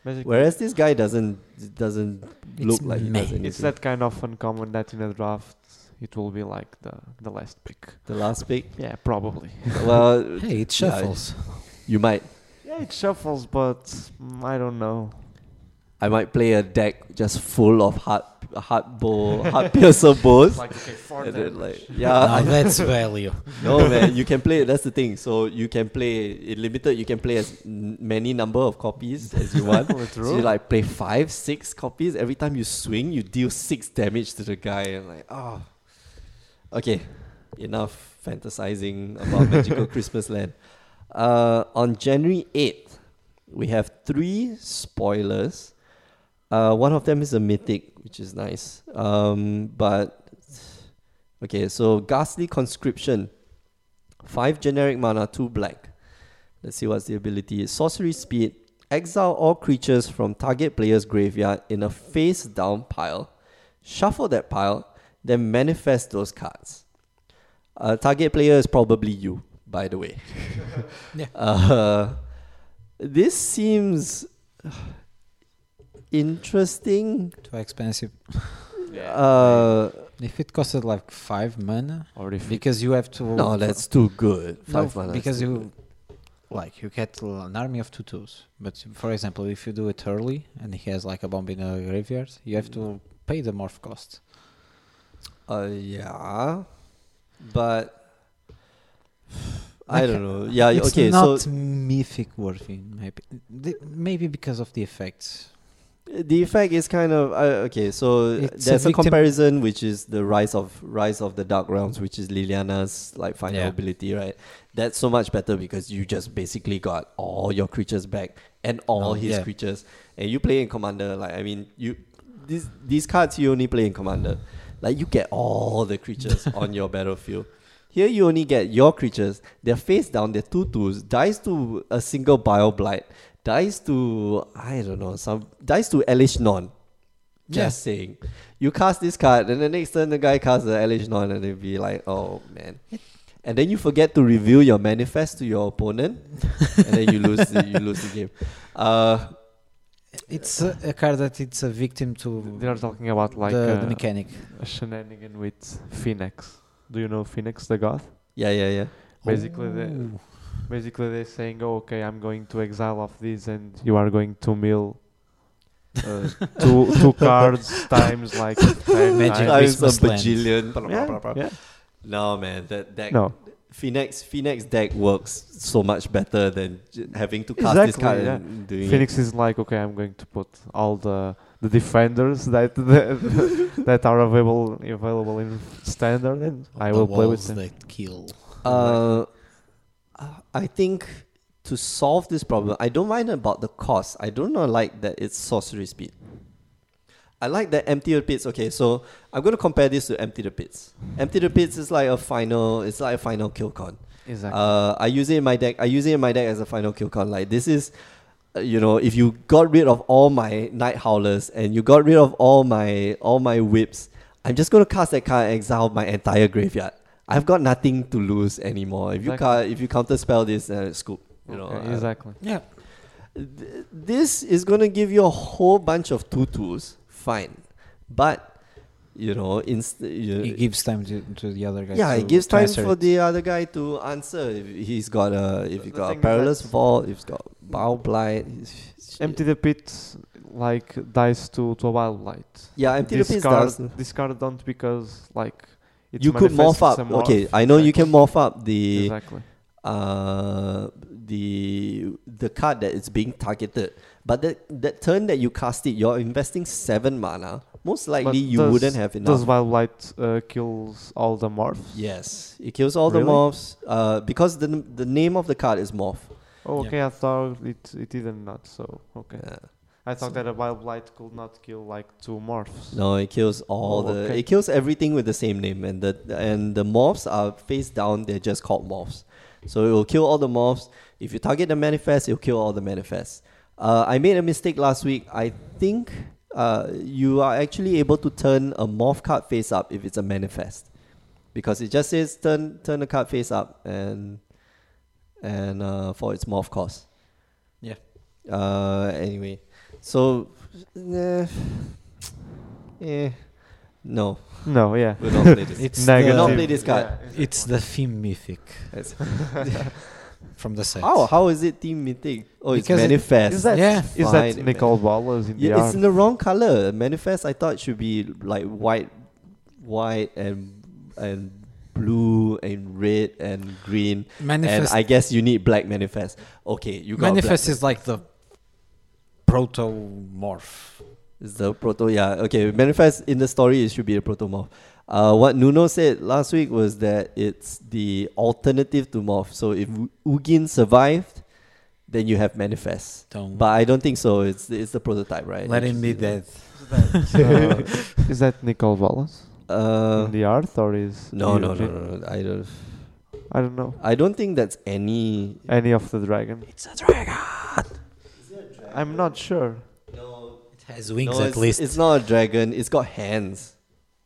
[0.05, 2.25] Basically, whereas this guy doesn't doesn't
[2.61, 3.45] look like he does anything.
[3.45, 5.57] it's that kind of uncommon that in a draft
[6.01, 7.89] it will be like the the last pick.
[8.07, 8.71] the last pick.
[8.79, 9.51] Yeah, probably.
[9.85, 11.35] well, Hey, it yeah, shuffles.
[11.87, 12.23] you might.
[12.65, 13.85] Yeah, it shuffles, but
[14.23, 15.11] mm, I don't know.
[16.01, 18.25] I might play a deck just full of heart
[18.57, 20.57] heart bow heart piercer bows.
[20.57, 23.33] Like okay, four and then, like yeah, now I- that's value.
[23.65, 24.65] no man, you can play.
[24.65, 25.17] That's the thing.
[25.17, 26.97] So you can play in limited.
[26.99, 29.91] You can play as many number of copies as you want.
[29.93, 32.15] Oh, so you like play five, six copies.
[32.15, 34.83] Every time you swing, you deal six damage to the guy.
[34.83, 35.61] And like, oh,
[36.73, 37.03] okay,
[37.59, 40.53] enough fantasizing about magical Christmas land.
[41.11, 42.99] Uh, on January eighth,
[43.51, 45.75] we have three spoilers.
[46.51, 48.83] Uh, one of them is a mythic, which is nice.
[48.95, 50.29] Um, but
[51.45, 53.29] okay, so ghastly conscription,
[54.25, 55.91] five generic mana, two black.
[56.63, 57.67] Let's see what's the ability.
[57.67, 58.57] Sorcery speed.
[58.91, 63.31] Exile all creatures from target player's graveyard in a face down pile.
[63.83, 64.87] Shuffle that pile,
[65.23, 66.85] then manifest those cards.
[67.77, 70.17] Uh, target player is probably you, by the way.
[71.15, 71.27] Yeah.
[71.35, 72.15] Uh,
[72.99, 74.27] this seems
[76.11, 77.33] interesting.
[77.43, 78.11] Too expensive.
[78.93, 79.13] Yeah.
[79.13, 79.91] Uh,
[80.21, 83.23] If it costed like five mana, or if because you have to.
[83.25, 84.57] no, that's too good.
[84.67, 85.13] No, mana.
[85.13, 85.73] because you good.
[86.51, 88.33] like you get an army of tutus.
[88.59, 91.61] But for example, if you do it early and he has like a bomb in
[91.61, 94.21] a graveyard, you have to pay the morph cost.
[95.49, 96.65] Uh, yeah,
[97.55, 97.85] but
[99.89, 100.45] I don't know.
[100.51, 101.11] Yeah, it's okay.
[101.11, 103.23] not So mythic worthy, maybe.
[103.49, 103.79] The-
[104.09, 105.51] Maybe because of the effects.
[106.11, 107.91] The effect is kind of uh, okay.
[107.91, 111.69] So It's there's a a, comparison, which is the rise of rise of the dark
[111.69, 113.69] realms, which is Liliana's like final Yeah.
[113.69, 114.35] ability, right?
[114.75, 119.11] That's so much better because you just basically got all your creatures back and all
[119.11, 119.43] Oh, his yeah.
[119.43, 119.85] creatures,
[120.17, 121.15] and you play in commander.
[121.17, 121.97] Like I mean, you
[122.47, 124.39] these these cards you only play in commander.
[124.81, 127.47] Like you get all the creatures on your battlefield.
[127.91, 129.43] Here you only get your creatures.
[129.63, 130.33] They're face down.
[130.33, 131.03] They're two twos.
[131.03, 133.05] Dies to a single Bile Blight.
[133.49, 133.97] Dies to
[134.55, 135.41] I don't know some
[135.73, 136.65] dies to Elesh Norn.
[137.59, 137.87] Just Yeah.
[137.87, 138.11] saying.
[138.65, 141.43] You cast this card, and the next turn the guy casts the Elesh Norn, and
[141.45, 142.75] it'd be like, oh man.
[143.45, 146.15] And then you forget to reveal your manifest to your opponent,
[146.87, 148.31] and then you lose the, you lose the game.
[148.77, 149.17] Uh,
[150.29, 152.29] It's a, a card that it's a victim to
[152.61, 154.27] They are talking about like the, uh, the mechanic.
[154.61, 155.59] a shenanigan with
[156.01, 156.37] Phenax.
[156.93, 158.01] Do you know Phenax the god?
[158.43, 158.87] yeah, yeah, yeah.
[159.25, 160.21] Basically, they, Ooh.
[160.69, 164.37] Basically they're saying, oh, okay, I'm going to exile off this, and you are going
[164.43, 165.01] to mill
[166.05, 166.29] uh,
[166.61, 169.49] two two cards times like ten Magic times.
[169.49, 170.91] Times a Christmas bajillion.
[170.91, 171.51] Yeah, yeah.
[172.05, 173.33] No man, that deck No,
[173.73, 178.23] Phenax Phenax deck works so much better than j- having to cast this Exactly, card
[178.25, 178.35] yeah.
[178.37, 178.89] and doing.
[178.91, 184.07] Phenax is like, okay, I'm going to put all the the defenders that that, that
[184.07, 187.57] are available available in standard, and I The will play with walls them.
[187.57, 188.29] that kill.
[188.65, 189.25] Uh,
[190.59, 191.07] I think
[191.65, 194.17] to solve this problem, I don't mind about the cost.
[194.21, 196.13] I do not like that it's sorcery speed.
[197.41, 198.47] I like that empty the pits.
[198.47, 200.95] Okay, so I'm going to compare this to empty the pits.
[201.19, 202.83] Empty the pits is like a final.
[202.83, 203.97] It's like a final kill con.
[204.27, 204.59] Exactly.
[204.61, 205.77] Uh, I use it in my deck.
[205.79, 207.31] I use it in my deck as a final kill con.
[207.31, 207.93] Like this is,
[208.57, 212.17] uh, you know, if you got rid of all my Nighthowlers and you got rid
[212.17, 214.11] of all my all my whips,
[214.45, 216.93] I'm just gonna cast that card and exile my entire graveyard.
[217.29, 219.15] I've got nothing to lose anymore.
[219.15, 219.67] If you Exactly.
[219.67, 221.21] ca- if you counter spell this, uh, scoop.
[221.51, 222.33] You know, Okay, uh, exactly.
[222.41, 222.61] Yeah.
[223.35, 226.97] th- this is gonna give you a whole bunch of tutus.
[227.09, 227.57] Fine,
[228.11, 228.55] but
[229.15, 231.95] you know, inst- you, It gives time to, to the other guy.
[231.95, 233.01] yeah, to it gives time for it.
[233.01, 234.49] the other guy to answer.
[234.51, 237.43] If he's got a, if he The got a perilous that- vault, if he's got
[237.61, 238.47] Bile Blight.
[238.47, 239.93] he's- Empty the pit
[240.67, 242.69] like dies to to a Bile Blight.
[242.77, 243.77] Yeah, empty the pits discard, does.
[243.97, 245.78] discard don't because like it's
[246.13, 246.99] You could morph up.
[247.07, 247.23] morph.
[247.23, 249.43] Okay, I know you can morph up the Exactly.
[249.85, 250.89] uh
[251.27, 253.93] the the card that is being targeted.
[254.25, 257.63] But that that turn that you cast it, you're investing seven mana.
[257.85, 259.27] Most likely, But you does- wouldn't have enough.
[259.27, 261.79] Does Bile Blight uh, kills all the morphs?
[261.95, 263.77] Yes, it kills all the morphs.
[263.87, 264.67] Uh, because the
[265.01, 266.19] the name of the card is morph.
[266.67, 266.89] Oh, Yeah.
[266.89, 267.03] okay.
[267.03, 268.67] I thought it it didn't not.
[268.67, 269.41] So okay.
[269.45, 269.59] Yeah.
[270.11, 272.95] I thought So- that a Bile Blight could not kill like two morphs.
[273.03, 274.21] No, it kills all Oh, the.
[274.25, 274.39] okay.
[274.41, 276.13] It kills everything with the same name, and the
[276.51, 278.15] and the morphs are face down.
[278.27, 279.19] They're just called morphs.
[279.73, 280.85] So it will kill all the morphs.
[281.25, 283.43] If you target the manifest, it will kill all the manifests.
[283.77, 285.23] Uh, I made a mistake last week.
[285.45, 285.47] I
[285.81, 286.05] think
[286.65, 286.85] uh,
[287.21, 290.83] you are actually able to turn a morph card face up if it's a manifest,
[291.59, 294.39] because it just says turn turn the card face up and
[295.43, 297.07] and uh, for its morph cost.
[297.81, 297.95] Yeah.
[298.51, 299.61] Uh, anyway,
[300.09, 300.49] so
[300.97, 301.47] eh,
[303.01, 303.31] eh,
[304.05, 305.15] no, No, yeah.
[305.21, 305.81] we'll not play this.
[305.81, 306.37] It's Negative.
[306.37, 307.05] Not the, play this card.
[307.37, 308.61] Yeah, it's the theme mythic
[308.93, 309.15] That's-
[310.57, 311.03] from the set.
[311.03, 312.47] How how is it team mythic?
[312.63, 313.55] Oh, it's Because it- manifest.
[313.57, 314.03] Is that Yeah.
[314.17, 315.95] is Fine, that Nicol Bolas in the yeah, it's art?
[315.95, 316.91] in the wrong color.
[316.93, 317.45] Manifest.
[317.45, 319.11] I thought should be like white,
[319.85, 320.83] white and
[321.17, 321.51] and
[321.95, 324.25] blue and red and green.
[324.41, 326.39] Manifest, And I guess you need black manifest.
[326.67, 327.75] Okay, you got manifest black.
[327.77, 328.19] is like the
[329.49, 329.83] proto
[330.35, 331.01] morph.
[331.41, 332.09] Is the proto?
[332.09, 332.45] Yeah.
[332.47, 332.71] Okay.
[332.71, 334.69] Manifest in the story it should be a protomorph.
[335.09, 339.53] Uh, what Nuno said last week was that it's the alternative to morph.
[339.53, 341.43] So if U- Ugin survived,
[342.09, 343.31] then you have manifest.
[343.31, 344.41] Don't But I don't think so.
[344.43, 345.69] It's it's the prototype, right?
[345.69, 346.45] let him be dead.
[346.91, 347.83] Uh,
[348.33, 349.45] is that Nicol Bolas?
[349.69, 352.27] Uh, in the art or is no, no, no, no, no.
[352.27, 352.67] I don't.
[353.53, 355.57] I don't know I don't think that's any.
[355.69, 356.65] any of the dragon.
[356.69, 357.35] It's a dragon.
[358.95, 359.77] I'm not sure.
[360.15, 361.81] No, It has wings no, at least.
[361.81, 362.73] It's not a dragon.
[362.73, 363.75] It's got hands.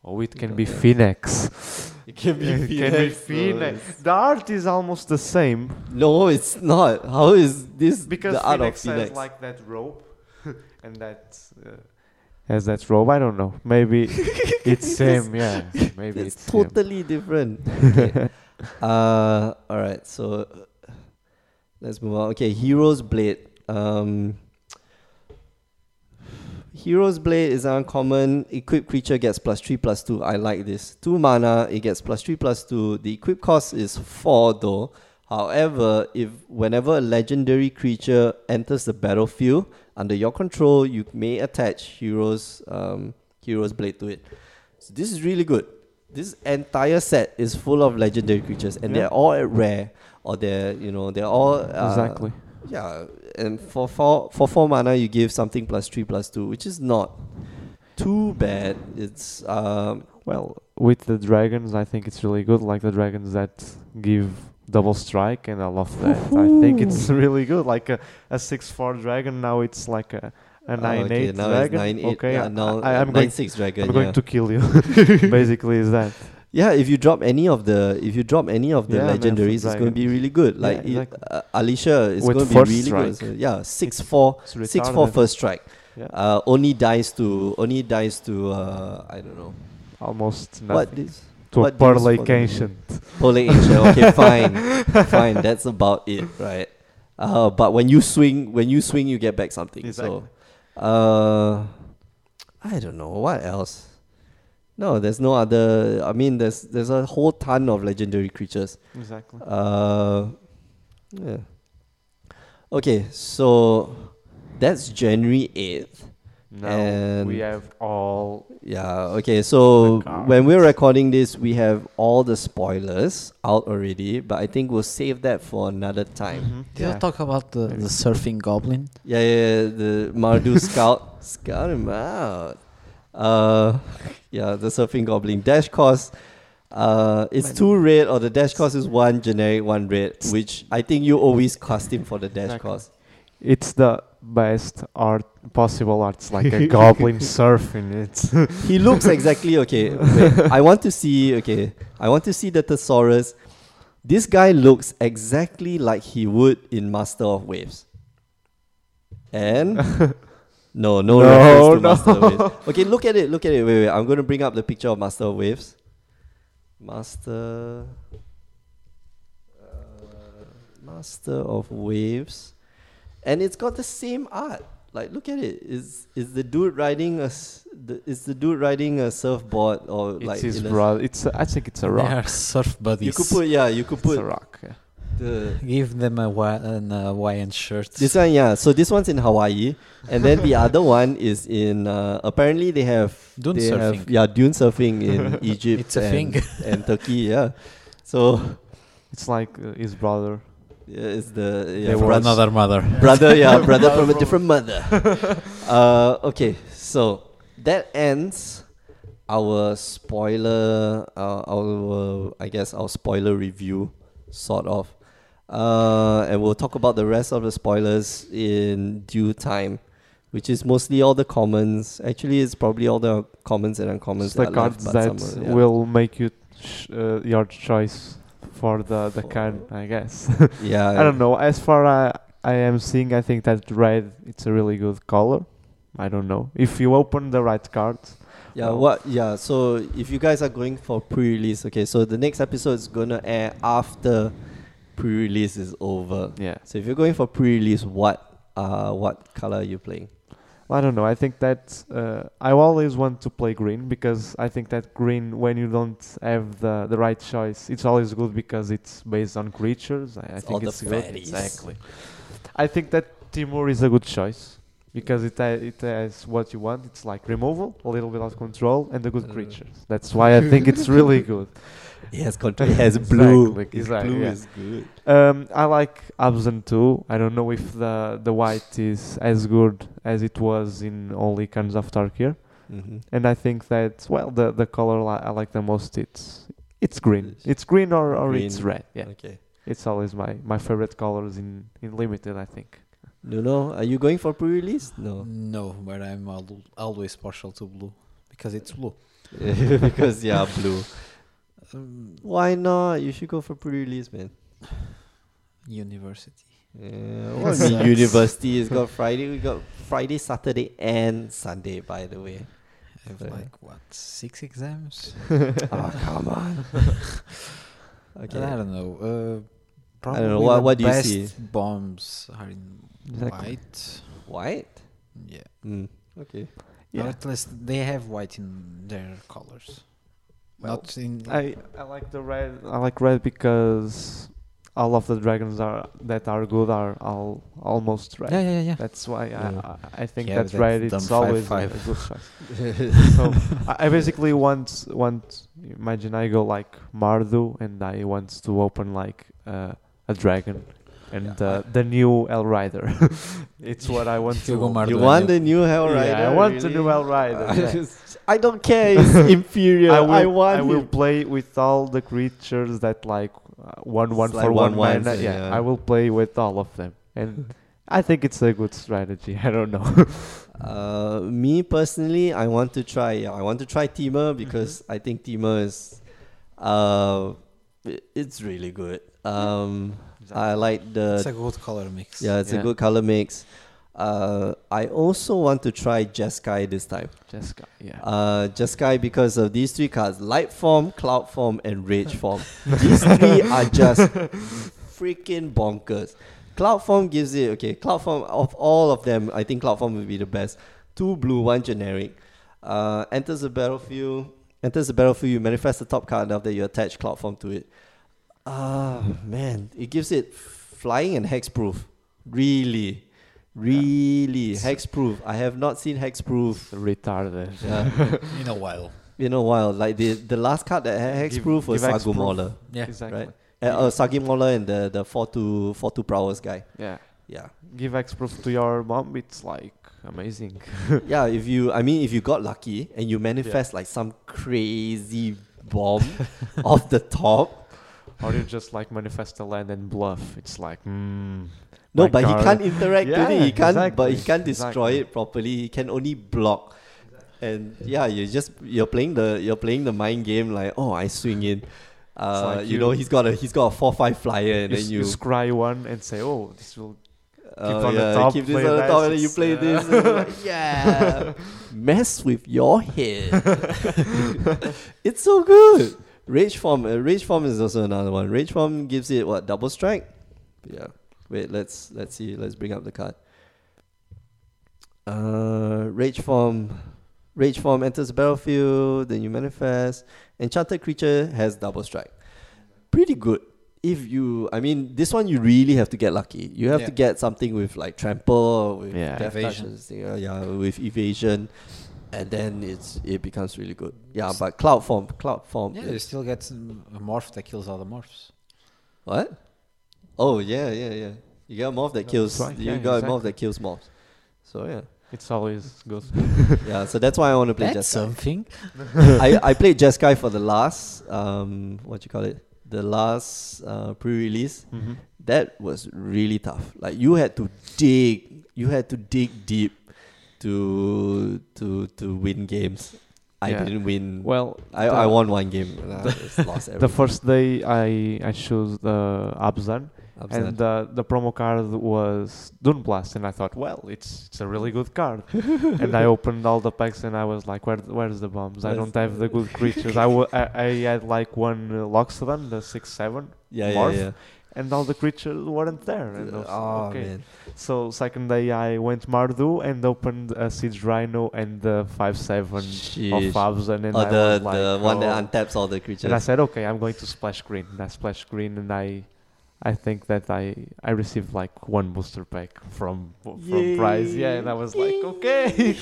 [0.03, 0.65] Oh, it can be.
[0.65, 1.91] Phenax.
[2.05, 2.47] It can be.
[2.51, 7.05] It can be Phenax, so The art is almost the same No, it's not.
[7.05, 8.99] How is this because the art Phenax, of Phenax?
[8.99, 10.03] has like that rope
[10.83, 11.69] and that uh,
[12.49, 13.07] has that rope.
[13.07, 13.53] I don't know.
[13.63, 14.09] Maybe
[14.65, 15.33] it's same.
[15.33, 15.63] Yeah,
[15.95, 16.63] maybe it's it's same.
[16.65, 17.61] totally different.
[17.85, 18.29] Okay.
[18.81, 20.05] uh, all right.
[20.05, 20.91] So uh,
[21.79, 22.29] let's move on.
[22.31, 23.47] Okay, Hero's Blade.
[23.69, 24.35] Um,
[26.75, 28.45] Hero's Blade is uncommon.
[28.49, 30.23] Equipped creature gets plus three plus two.
[30.23, 30.95] I like this.
[30.95, 32.97] Two mana, it gets plus three plus two.
[32.99, 34.91] The equip cost is four though.
[35.29, 41.85] However, if whenever a legendary creature enters the battlefield under your control, you may attach
[41.85, 44.25] Hero's, um, heroes blade to it.
[44.79, 45.65] So this is really good.
[46.11, 49.01] This entire set is full of legendary creatures, and Yeah.
[49.03, 49.91] they're all at rare,
[50.23, 52.31] or they're you know they're all uh, exactly.
[52.69, 56.65] yeah, and for four for four mana you give something plus three plus two, which
[56.65, 57.11] is not
[57.95, 58.77] too bad.
[58.97, 62.61] It's um Well, with the dragons, I think it's really good.
[62.61, 63.63] Like the dragons that
[64.01, 64.29] give
[64.69, 66.17] double strike, and I love that.
[66.33, 67.65] I think it's really good.
[67.65, 67.99] Like a,
[68.29, 69.41] a six four dragon.
[69.41, 70.31] Now it's like a,
[70.67, 71.63] a oh, nine okay, eight now dragon.
[71.65, 72.13] it's nine eight.
[72.13, 73.29] okay, yeah, now I, am going.
[73.29, 73.89] six dragon.
[73.89, 74.01] I'm yeah.
[74.03, 74.59] going to kill you.
[75.29, 76.13] Basically, is that.
[76.55, 79.17] Yeah, if you drop any of the if you drop any of the Yeah, man,
[79.17, 80.53] legendaries, it's going to be really good.
[80.55, 81.17] Yeah, Like it- exactly.
[81.31, 83.15] uh, Alesha is going to be really good.
[83.17, 85.65] So, yeah, six four It's six four first strike.
[85.97, 86.05] Yeah.
[86.13, 89.53] Uh, only dies to only dies to uh, I don't know
[89.99, 90.75] Almost nothing.
[90.75, 91.21] what this
[91.51, 92.51] to a what do you Parlay suppose it is?
[92.53, 93.01] Ancient.
[93.19, 93.81] Polling ancient.
[93.97, 94.53] Okay, fine,
[95.09, 95.35] fine.
[95.41, 96.69] That's about it, right?
[97.17, 99.85] Uh, but when you swing, when you swing, you get back something.
[99.85, 100.21] Exactly.
[100.21, 101.65] So, uh,
[102.63, 103.85] I don't know what else.
[104.83, 105.65] No, there's no other.
[106.03, 108.71] I mean, there's there's a whole ton of legendary creatures.
[109.01, 109.39] Exactly.
[109.57, 110.21] Uh,
[111.11, 111.37] yeah.
[112.71, 113.95] Okay, so
[114.59, 116.09] that's January eighth.
[116.51, 118.45] Now and- we have all.
[118.61, 119.41] Yeah, okay.
[119.41, 119.99] So
[120.31, 124.83] when we're recording this, we have all the spoilers out already, but I think we'll
[124.99, 126.41] save that for another time.
[126.43, 126.65] Mhm.
[126.75, 128.89] Did you talk about the, the surfing goblin?
[129.03, 131.23] Yeah, yeah, yeah, the Mardu Scout.
[131.23, 132.57] Scout him out.
[133.13, 133.77] Uh,
[134.31, 135.41] yeah, the Surfing Goblin.
[135.41, 136.13] Dash cost,
[136.71, 137.55] uh, it's Man.
[137.55, 141.17] two red, or the dash cost is one generic, one red, which I think you
[141.19, 142.69] always cost him for the dash Exactly.
[142.69, 142.91] cost.
[143.39, 146.15] It's the best art possible art.
[146.15, 147.93] It's like a goblin surfing.
[147.93, 149.89] it he looks exactly okay.
[149.89, 151.35] Wait, I want to see.
[151.35, 153.35] Okay, I want to see the thesaurus.
[154.05, 157.85] This guy looks exactly like he would in Master of Waves.
[159.31, 159.79] And
[160.73, 162.19] no, no, No, reference to no.
[162.19, 162.55] Master Waves.
[162.67, 163.29] Okay, look at it.
[163.29, 163.63] Look at it.
[163.63, 163.89] Wait, wait.
[163.89, 165.75] I'm going to bring up the picture of Master Waves.
[166.79, 167.85] Master.
[169.61, 169.65] Uh,
[170.81, 172.53] Master of Waves,
[173.23, 174.65] and it's got the same art.
[174.91, 175.59] Like, look at it.
[175.63, 180.17] Is is the dude riding a s- the, is the dude riding a surfboard or
[180.17, 181.01] it's like his in a- brother.
[181.01, 182.11] It's a, I think it's a They rock.
[182.11, 183.07] are surf buddies.
[183.07, 183.67] You could put yeah.
[183.67, 184.59] You could It's a rock.
[184.61, 184.73] Yeah.
[185.17, 187.91] The Give them a wa- an uh, Hawaiian shirt.
[187.91, 188.55] this one yeah.
[188.55, 189.75] So this one's in Hawaii,
[190.09, 194.09] and then the other one is in uh, apparently they have Dune they have- surfing.
[194.09, 195.79] yeah, dune surfing in Egypt.
[195.85, 196.29] It's a and, thing.
[196.65, 197.29] and Turkey.
[197.33, 197.51] Yeah.
[198.03, 198.39] So
[199.13, 200.41] It's like uh, his brother.
[200.87, 202.81] yeah, it's the yeah, they brother- another mother.
[202.99, 204.83] brother, yeah, brother from a different mother.
[205.69, 207.29] uh, okay, so
[207.63, 208.63] that ends
[209.29, 213.91] our spoiler, uh, our I guess our spoiler review,
[214.29, 214.91] sort of,
[215.49, 219.79] uh, and we'll talk about the rest of the spoilers in due time,
[220.31, 222.01] which is mostly all the commons.
[222.03, 225.19] Actually, it's probably all the commons and uncommons It's the that are left, cards that
[225.19, 225.53] some yeah.
[225.53, 228.17] will make you sh- uh, your choice
[228.53, 229.71] for the the For- card.
[229.71, 230.29] I guess.
[230.61, 231.35] yeah, I don't know.
[231.35, 232.13] As far I
[232.43, 235.45] I am seeing, I think that red it's a really good color.
[235.97, 238.17] I don't know if you open the right cards.
[238.55, 239.05] Yeah, Well- what?
[239.05, 242.87] Yeah, so if you guys are going for pre-release, okay, so the next episode is
[242.87, 244.31] gonna air after
[244.95, 246.31] pre-release is over.
[246.37, 246.57] Yeah.
[246.63, 248.17] So if you're going for pre-release, what
[248.55, 250.09] uh what color are you playing?
[250.69, 251.05] I don't know.
[251.05, 255.37] I think that uh, I always want to play green because I think that green,
[255.37, 259.51] when you don't have the, the right choice, it's always good because it's based on
[259.51, 260.17] creatures.
[260.17, 261.03] I, I think the it's good.
[261.03, 261.17] fatties.
[261.17, 261.75] Exactly.
[262.55, 264.57] I think that Temur is a good choice
[264.93, 266.85] because it ha- it has what you want.
[266.85, 269.33] It's like removal, a little bit of control, and the good Uh.
[269.33, 269.75] creatures.
[269.87, 271.49] That's why I think it's really good.
[272.11, 272.69] It has control.
[272.69, 273.59] Has blue.
[273.59, 274.31] Exactly, Its exactly, blue yeah.
[274.31, 274.85] is good.
[275.15, 277.03] Um, I like Abzan too.
[277.09, 281.47] I don't know if the the white is as good as it was in only
[281.47, 282.35] Khans of Tarkir.
[282.71, 282.97] Mm-hmm.
[283.11, 286.47] and I think that well the the color li- I like the most it's
[286.85, 289.37] it's green it's green or, or it's red yeah Okay.
[289.71, 291.49] it's always my my favorite colors in
[291.83, 292.69] in limited I think
[293.31, 293.57] No, no.
[293.79, 294.87] are you going for pre-release?
[294.97, 295.15] No,
[295.55, 297.91] No, but I'm al- always partial to blue
[298.31, 298.93] because it's blue.
[299.87, 300.79] because yeah, blue.
[301.73, 302.95] Um, Why not?
[303.01, 304.29] You should go for pre-release, man.
[305.67, 306.45] university.
[306.79, 309.29] Yeah, what do you mean university has got Friday.
[309.29, 311.81] We got Friday, Saturday, and Sunday.
[311.81, 312.45] By the way.
[313.05, 313.29] I have Yeah.
[313.31, 315.13] like what six exams?
[315.29, 315.53] oh
[316.05, 316.65] come on.
[318.23, 318.41] okay.
[318.41, 319.43] I don't know.
[320.05, 321.27] Uh, I don't know, what- what do you see?
[321.51, 323.39] Bombs are in Exactly.
[323.39, 324.01] white.
[324.27, 324.81] White.
[325.27, 325.43] Yeah.
[325.65, 325.87] Mm.
[326.21, 326.43] Okay.
[326.43, 326.47] Or
[326.91, 329.81] yeah at least they have white in their colors.
[330.63, 331.21] Well, Not in.
[331.29, 334.29] I I like the red I like red because
[334.75, 338.31] all of the dragons are that are good are all almost red.
[338.31, 338.75] Yeah, yeah, yeah.
[338.83, 339.61] That's why Yeah.
[339.63, 339.69] I,
[339.99, 340.89] I, I think Yeah, that's that right.
[340.89, 341.69] dumb It's always a- five.
[341.79, 342.27] a good choice.
[343.17, 343.23] so
[343.67, 345.47] I, I basically want want
[345.79, 346.71] imagine I go like
[347.03, 349.73] Mardu and I want to open like uh,
[350.07, 350.63] a dragon
[351.11, 352.85] and Yeah, uh, the new El Rider.
[353.61, 354.57] it's what I want to.
[354.57, 356.17] go Mardu you want the new Hellrider?
[356.17, 356.79] Yeah, I want the really?
[356.81, 357.45] new Hellrider.
[358.27, 358.33] Yeah.
[358.33, 358.99] I don't care.
[358.99, 359.91] It's inferior.
[359.91, 360.87] I I, will, want I will him.
[360.87, 363.31] play with all the creatures that like
[363.63, 365.15] uh, one one It's for like one one mana.
[365.15, 365.55] Yeah, yeah.
[365.57, 367.53] I will play with all of them, and
[367.87, 369.39] I think it's a good strategy.
[369.43, 370.05] I don't know.
[370.61, 373.13] Uh, me personally, I want to try.
[373.13, 374.91] Yeah, I want to try Temur because Mm-hmm.
[374.91, 376.01] I think Temur is,
[376.57, 377.33] uh,
[378.15, 379.01] it's really good.
[379.25, 379.93] Um,
[380.31, 382.21] I like the It's a good color mix.
[382.21, 383.45] yeah, it's a good color mix.
[383.95, 387.09] Uh, I also want to try Jeskai this time.
[387.27, 387.99] Jessica, yeah.
[388.01, 392.41] Uh, Jeskai because of these three cards: Light Form, Cloud Form, and Rage Form.
[392.65, 394.01] these three are just
[394.97, 396.15] freaking bonkers.
[396.55, 397.75] Cloud Form gives it okay.
[397.75, 400.57] Cloud Form of all of them, I think Cloud Form would be the best.
[400.95, 402.17] Two blue, one generic.
[402.61, 404.31] Uh, enters the battlefield.
[404.63, 405.33] Enters the battlefield.
[405.33, 407.69] You manifest the top card after you attach Cloud Form to it.
[408.45, 411.85] Ah man, it gives it flying and hexproof.
[412.25, 413.05] Really,
[413.55, 415.17] really hexproof.
[415.25, 416.55] I have not seen hexproof.
[416.87, 417.51] retarded.
[417.63, 418.17] Yeah.
[418.41, 418.91] In a while.
[419.19, 419.71] in a while.
[419.71, 422.13] Like the the last card that had Give- hexproof was give hexproof.
[422.13, 422.51] Sagu Mauler.
[422.71, 422.83] Yeah.
[422.85, 423.19] exactly.
[423.19, 423.29] Right.
[423.61, 426.63] Uh, uh, Sagu Mauler and the the four two four two prowess guy.
[426.77, 426.97] Yeah,
[427.27, 427.47] Yeah.
[427.77, 429.15] give hexproof to your mom.
[429.15, 429.73] It's like
[430.03, 430.61] amazing.
[431.07, 435.37] yeah, if you I mean if you got lucky and you manifest like some crazy
[435.69, 436.03] bomb
[436.65, 437.59] off the top.
[438.21, 440.37] or you just like manifest a land and bluff.
[440.37, 441.47] It's like, mm,
[441.93, 443.41] No, my but he can't interact with Yeah, it.
[443.43, 444.99] He can't but he can't destroy exactly.
[444.99, 445.55] it properly.
[445.57, 446.75] He can only block.
[447.41, 451.07] And yeah, you just you're playing the you're playing the mind game like, oh I
[451.07, 451.63] swing in.
[452.15, 454.77] Uh, like you, know he's got a he's got a four five flyer and you,
[454.77, 456.95] then you, you scry one and say, oh, this will
[457.55, 459.59] Oh, on the yeah, top, keep this on the top, and then you play uh,
[459.59, 459.87] this.
[459.87, 461.33] like, yeah,
[461.71, 463.29] mess with your head.
[465.03, 465.95] it's so good.
[466.27, 468.29] Rageform, uh, rageform is also another one.
[468.29, 470.09] Rageform gives it what double strike.
[470.65, 470.87] Yeah.
[471.29, 472.35] Wait, let's let's see.
[472.35, 473.15] Let's bring up the card.
[475.05, 476.69] Uh, rageform,
[477.35, 479.09] rage form enters the battlefield.
[479.09, 480.05] Then you manifest.
[480.39, 482.11] Enchanted creature has double strike.
[482.91, 483.41] Pretty good.
[483.81, 486.49] If you, I mean, this one you really have to get lucky.
[486.55, 489.17] You have to get something with like trample, with Yeah.
[489.17, 489.65] death Evasion.
[489.65, 491.49] and this uh, yeah, with evasion,
[492.13, 493.93] and then it's it becomes really good.
[494.13, 495.75] Yeah, but cloudform, cloud form.
[495.75, 498.31] Yeah, you still get some- a morph that kills all the morphs.
[499.03, 499.33] What?
[500.17, 501.11] Oh yeah, yeah, yeah.
[501.47, 502.39] You got a morph that That's kills.
[502.39, 503.31] right, You yeah, got a morph exactly.
[503.31, 503.89] that kills morphs.
[504.43, 504.81] So yeah,
[505.11, 506.03] It's always good.
[506.67, 506.85] yeah.
[506.85, 507.91] So that's why I want to play That's Jeskai.
[507.91, 508.45] something.
[509.21, 512.37] I I played Jeskai for the last um what you call it
[512.69, 514.65] the last uh, pre-release.
[514.73, 514.93] mm-hmm.
[515.25, 516.73] That was really tough.
[516.79, 518.45] Like you had to dig.
[518.55, 519.73] You had to dig deep
[520.39, 522.95] to to to win games.
[523.41, 523.63] I Yeah.
[523.65, 524.23] didn't win.
[524.23, 525.77] Well, I, I won one game.
[525.83, 529.89] And I just lost The first day I I chose the Abzan
[530.23, 530.41] Upset.
[530.41, 534.47] and uh, the promo card was Dune Blast and I thought, well, it's it's a
[534.47, 535.23] really good card.
[535.33, 538.63] and I opened all the packs and I was like, where where's the bombs?
[538.63, 539.97] I don't have the good creatures.
[539.97, 544.11] I I, I had like one uh, Loxodon, the six seven, yeah, yeah, morph, yeah.
[544.55, 546.13] and all the creatures weren't there.
[546.15, 547.03] And was, oh okay.
[547.03, 547.23] man.
[547.55, 552.57] So second day I went Mardu and opened a Siege Rhino and the five seven
[552.57, 553.33] of Sheesh.
[553.33, 555.21] Abzan and Or I the was like, the one that oh.
[555.21, 556.05] untaps all the creatures.
[556.05, 557.67] And I said, okay, I'm going to splash green.
[557.71, 559.03] And I splash green, and I,
[559.65, 564.13] I think that I I received like one booster pack from from prize.
[564.13, 565.77] Yeah, and I was like, okay.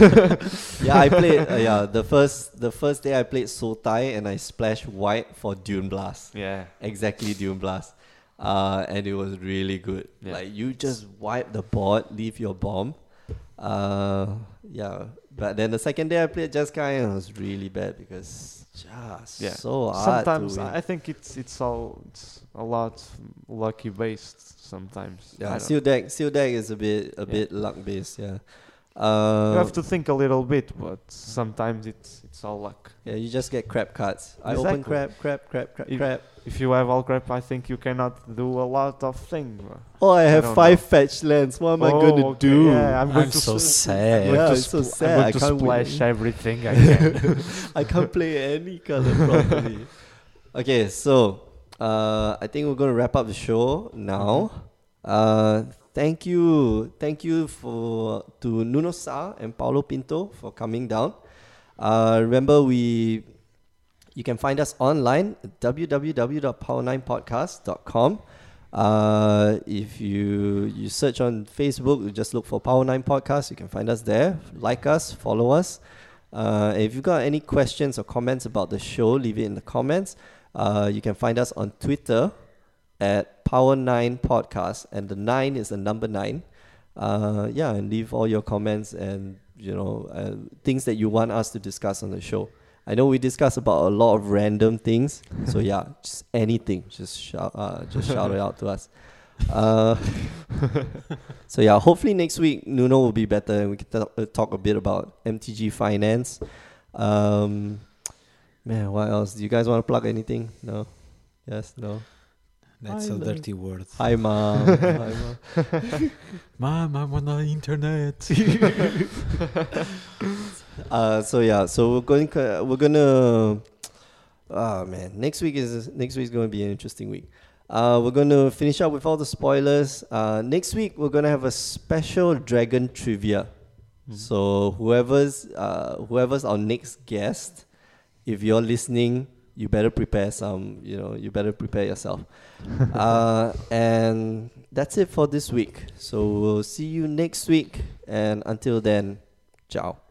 [0.82, 1.46] yeah, I played.
[1.48, 5.54] Uh, yeah, the first the first day I played Sultai and I splashed white for
[5.54, 6.34] Dune Blast.
[6.34, 7.94] yeah, Exactly, Dune Blast.
[8.36, 10.08] Uh, and it was really good.
[10.22, 10.32] Yeah.
[10.32, 12.94] Like you just wipe the board, leave your bomb.
[13.58, 14.26] Uh,
[14.68, 15.04] yeah.
[15.30, 19.40] But then the second day I played Jeskai and it was really bad because just
[19.40, 19.50] Yeah.
[19.50, 20.58] so sometimes.
[20.58, 23.02] I think it's it's all it's a lot
[23.48, 24.64] lucky based.
[24.68, 27.24] Sometimes yeah, seal deck, seal deck is a bit a Yeah.
[27.24, 28.18] bit luck based.
[28.18, 28.38] Yeah.
[28.96, 32.92] Uh, you have to think a little bit, but sometimes it's it's all luck.
[33.04, 34.36] Yeah, you just get crap cards.
[34.44, 36.22] I open crap, crap, crap, crap, crap.
[36.46, 39.60] If you have all crap, I think you cannot do a lot of things.
[40.00, 41.60] Oh, I have don't five fetch lands.
[41.60, 42.64] What am I Oh, gonna okay, do?
[42.72, 44.22] Yeah, I'm I'm, to so s- sad.
[44.22, 45.18] I'm going Yeah, to it's so spl- sad.
[45.20, 45.60] I'm I to can't win.
[45.84, 47.38] splash everything I can.
[47.76, 49.86] I can't play any color properly.
[50.52, 51.46] Okay, so
[51.78, 54.50] uh, I think we're gonna wrap up the show now.
[55.04, 55.62] Uh,
[55.94, 61.14] thank you, thank you for to Nuno Sa and Paulo Pinto for coming down.
[61.78, 63.22] Uh, remember we
[64.14, 68.18] You can find us online at www.power9podcast.com.
[68.72, 73.50] Uh, if you you search on Facebook, you just look for Power Nine Podcast.
[73.50, 74.38] You can find us there.
[74.54, 75.80] Like us, follow us.
[76.32, 79.60] Uh, if you've got any questions or comments about the show, leave it in the
[79.60, 80.16] comments.
[80.54, 82.30] Uh, you can find us on Twitter
[83.00, 86.44] at Power Nine Podcast, and the nine is the number nine.
[86.96, 91.32] Uh, yeah, and leave all your comments and you know uh, things that you want
[91.32, 92.48] us to discuss on the show.
[92.86, 97.20] I know we discuss about a lot of random things, so yeah, just anything, just
[97.20, 98.88] shout, uh, just shout it out to us.
[99.48, 99.96] Uh,
[101.46, 104.52] so yeah, hopefully next week Nuno will be better and we can talk, uh, talk
[104.52, 106.40] a bit about MTG finance.
[106.94, 107.80] Um,
[108.64, 109.34] man, what else?
[109.34, 110.50] Do you guys want to plug anything?
[110.62, 110.86] No.
[111.46, 111.74] Yes.
[111.76, 112.02] No.
[112.82, 113.24] That's Hi, a Lou.
[113.34, 113.86] dirty word.
[113.98, 114.66] Hi, mom.
[114.66, 116.10] Hi, mom.
[116.58, 118.28] Mom, I'm on the internet.
[120.90, 122.28] Uh, so yeah, so we're going.
[122.34, 123.60] We're gonna.
[124.50, 127.30] Ah man, next week is next week is going to be an interesting week.
[127.70, 130.02] Uh, we're going to finish up with all the spoilers.
[130.10, 133.46] Uh, next week we're going to have a special dragon trivia.
[134.12, 137.66] So whoever's uh, whoever's our next guest,
[138.26, 140.80] if you're listening, you better prepare some.
[140.82, 142.24] You know, you better prepare yourself.
[142.94, 145.84] uh, and that's it for this week.
[145.96, 147.82] So we'll see you next week.
[148.08, 149.20] And until then,
[149.68, 150.09] ciao.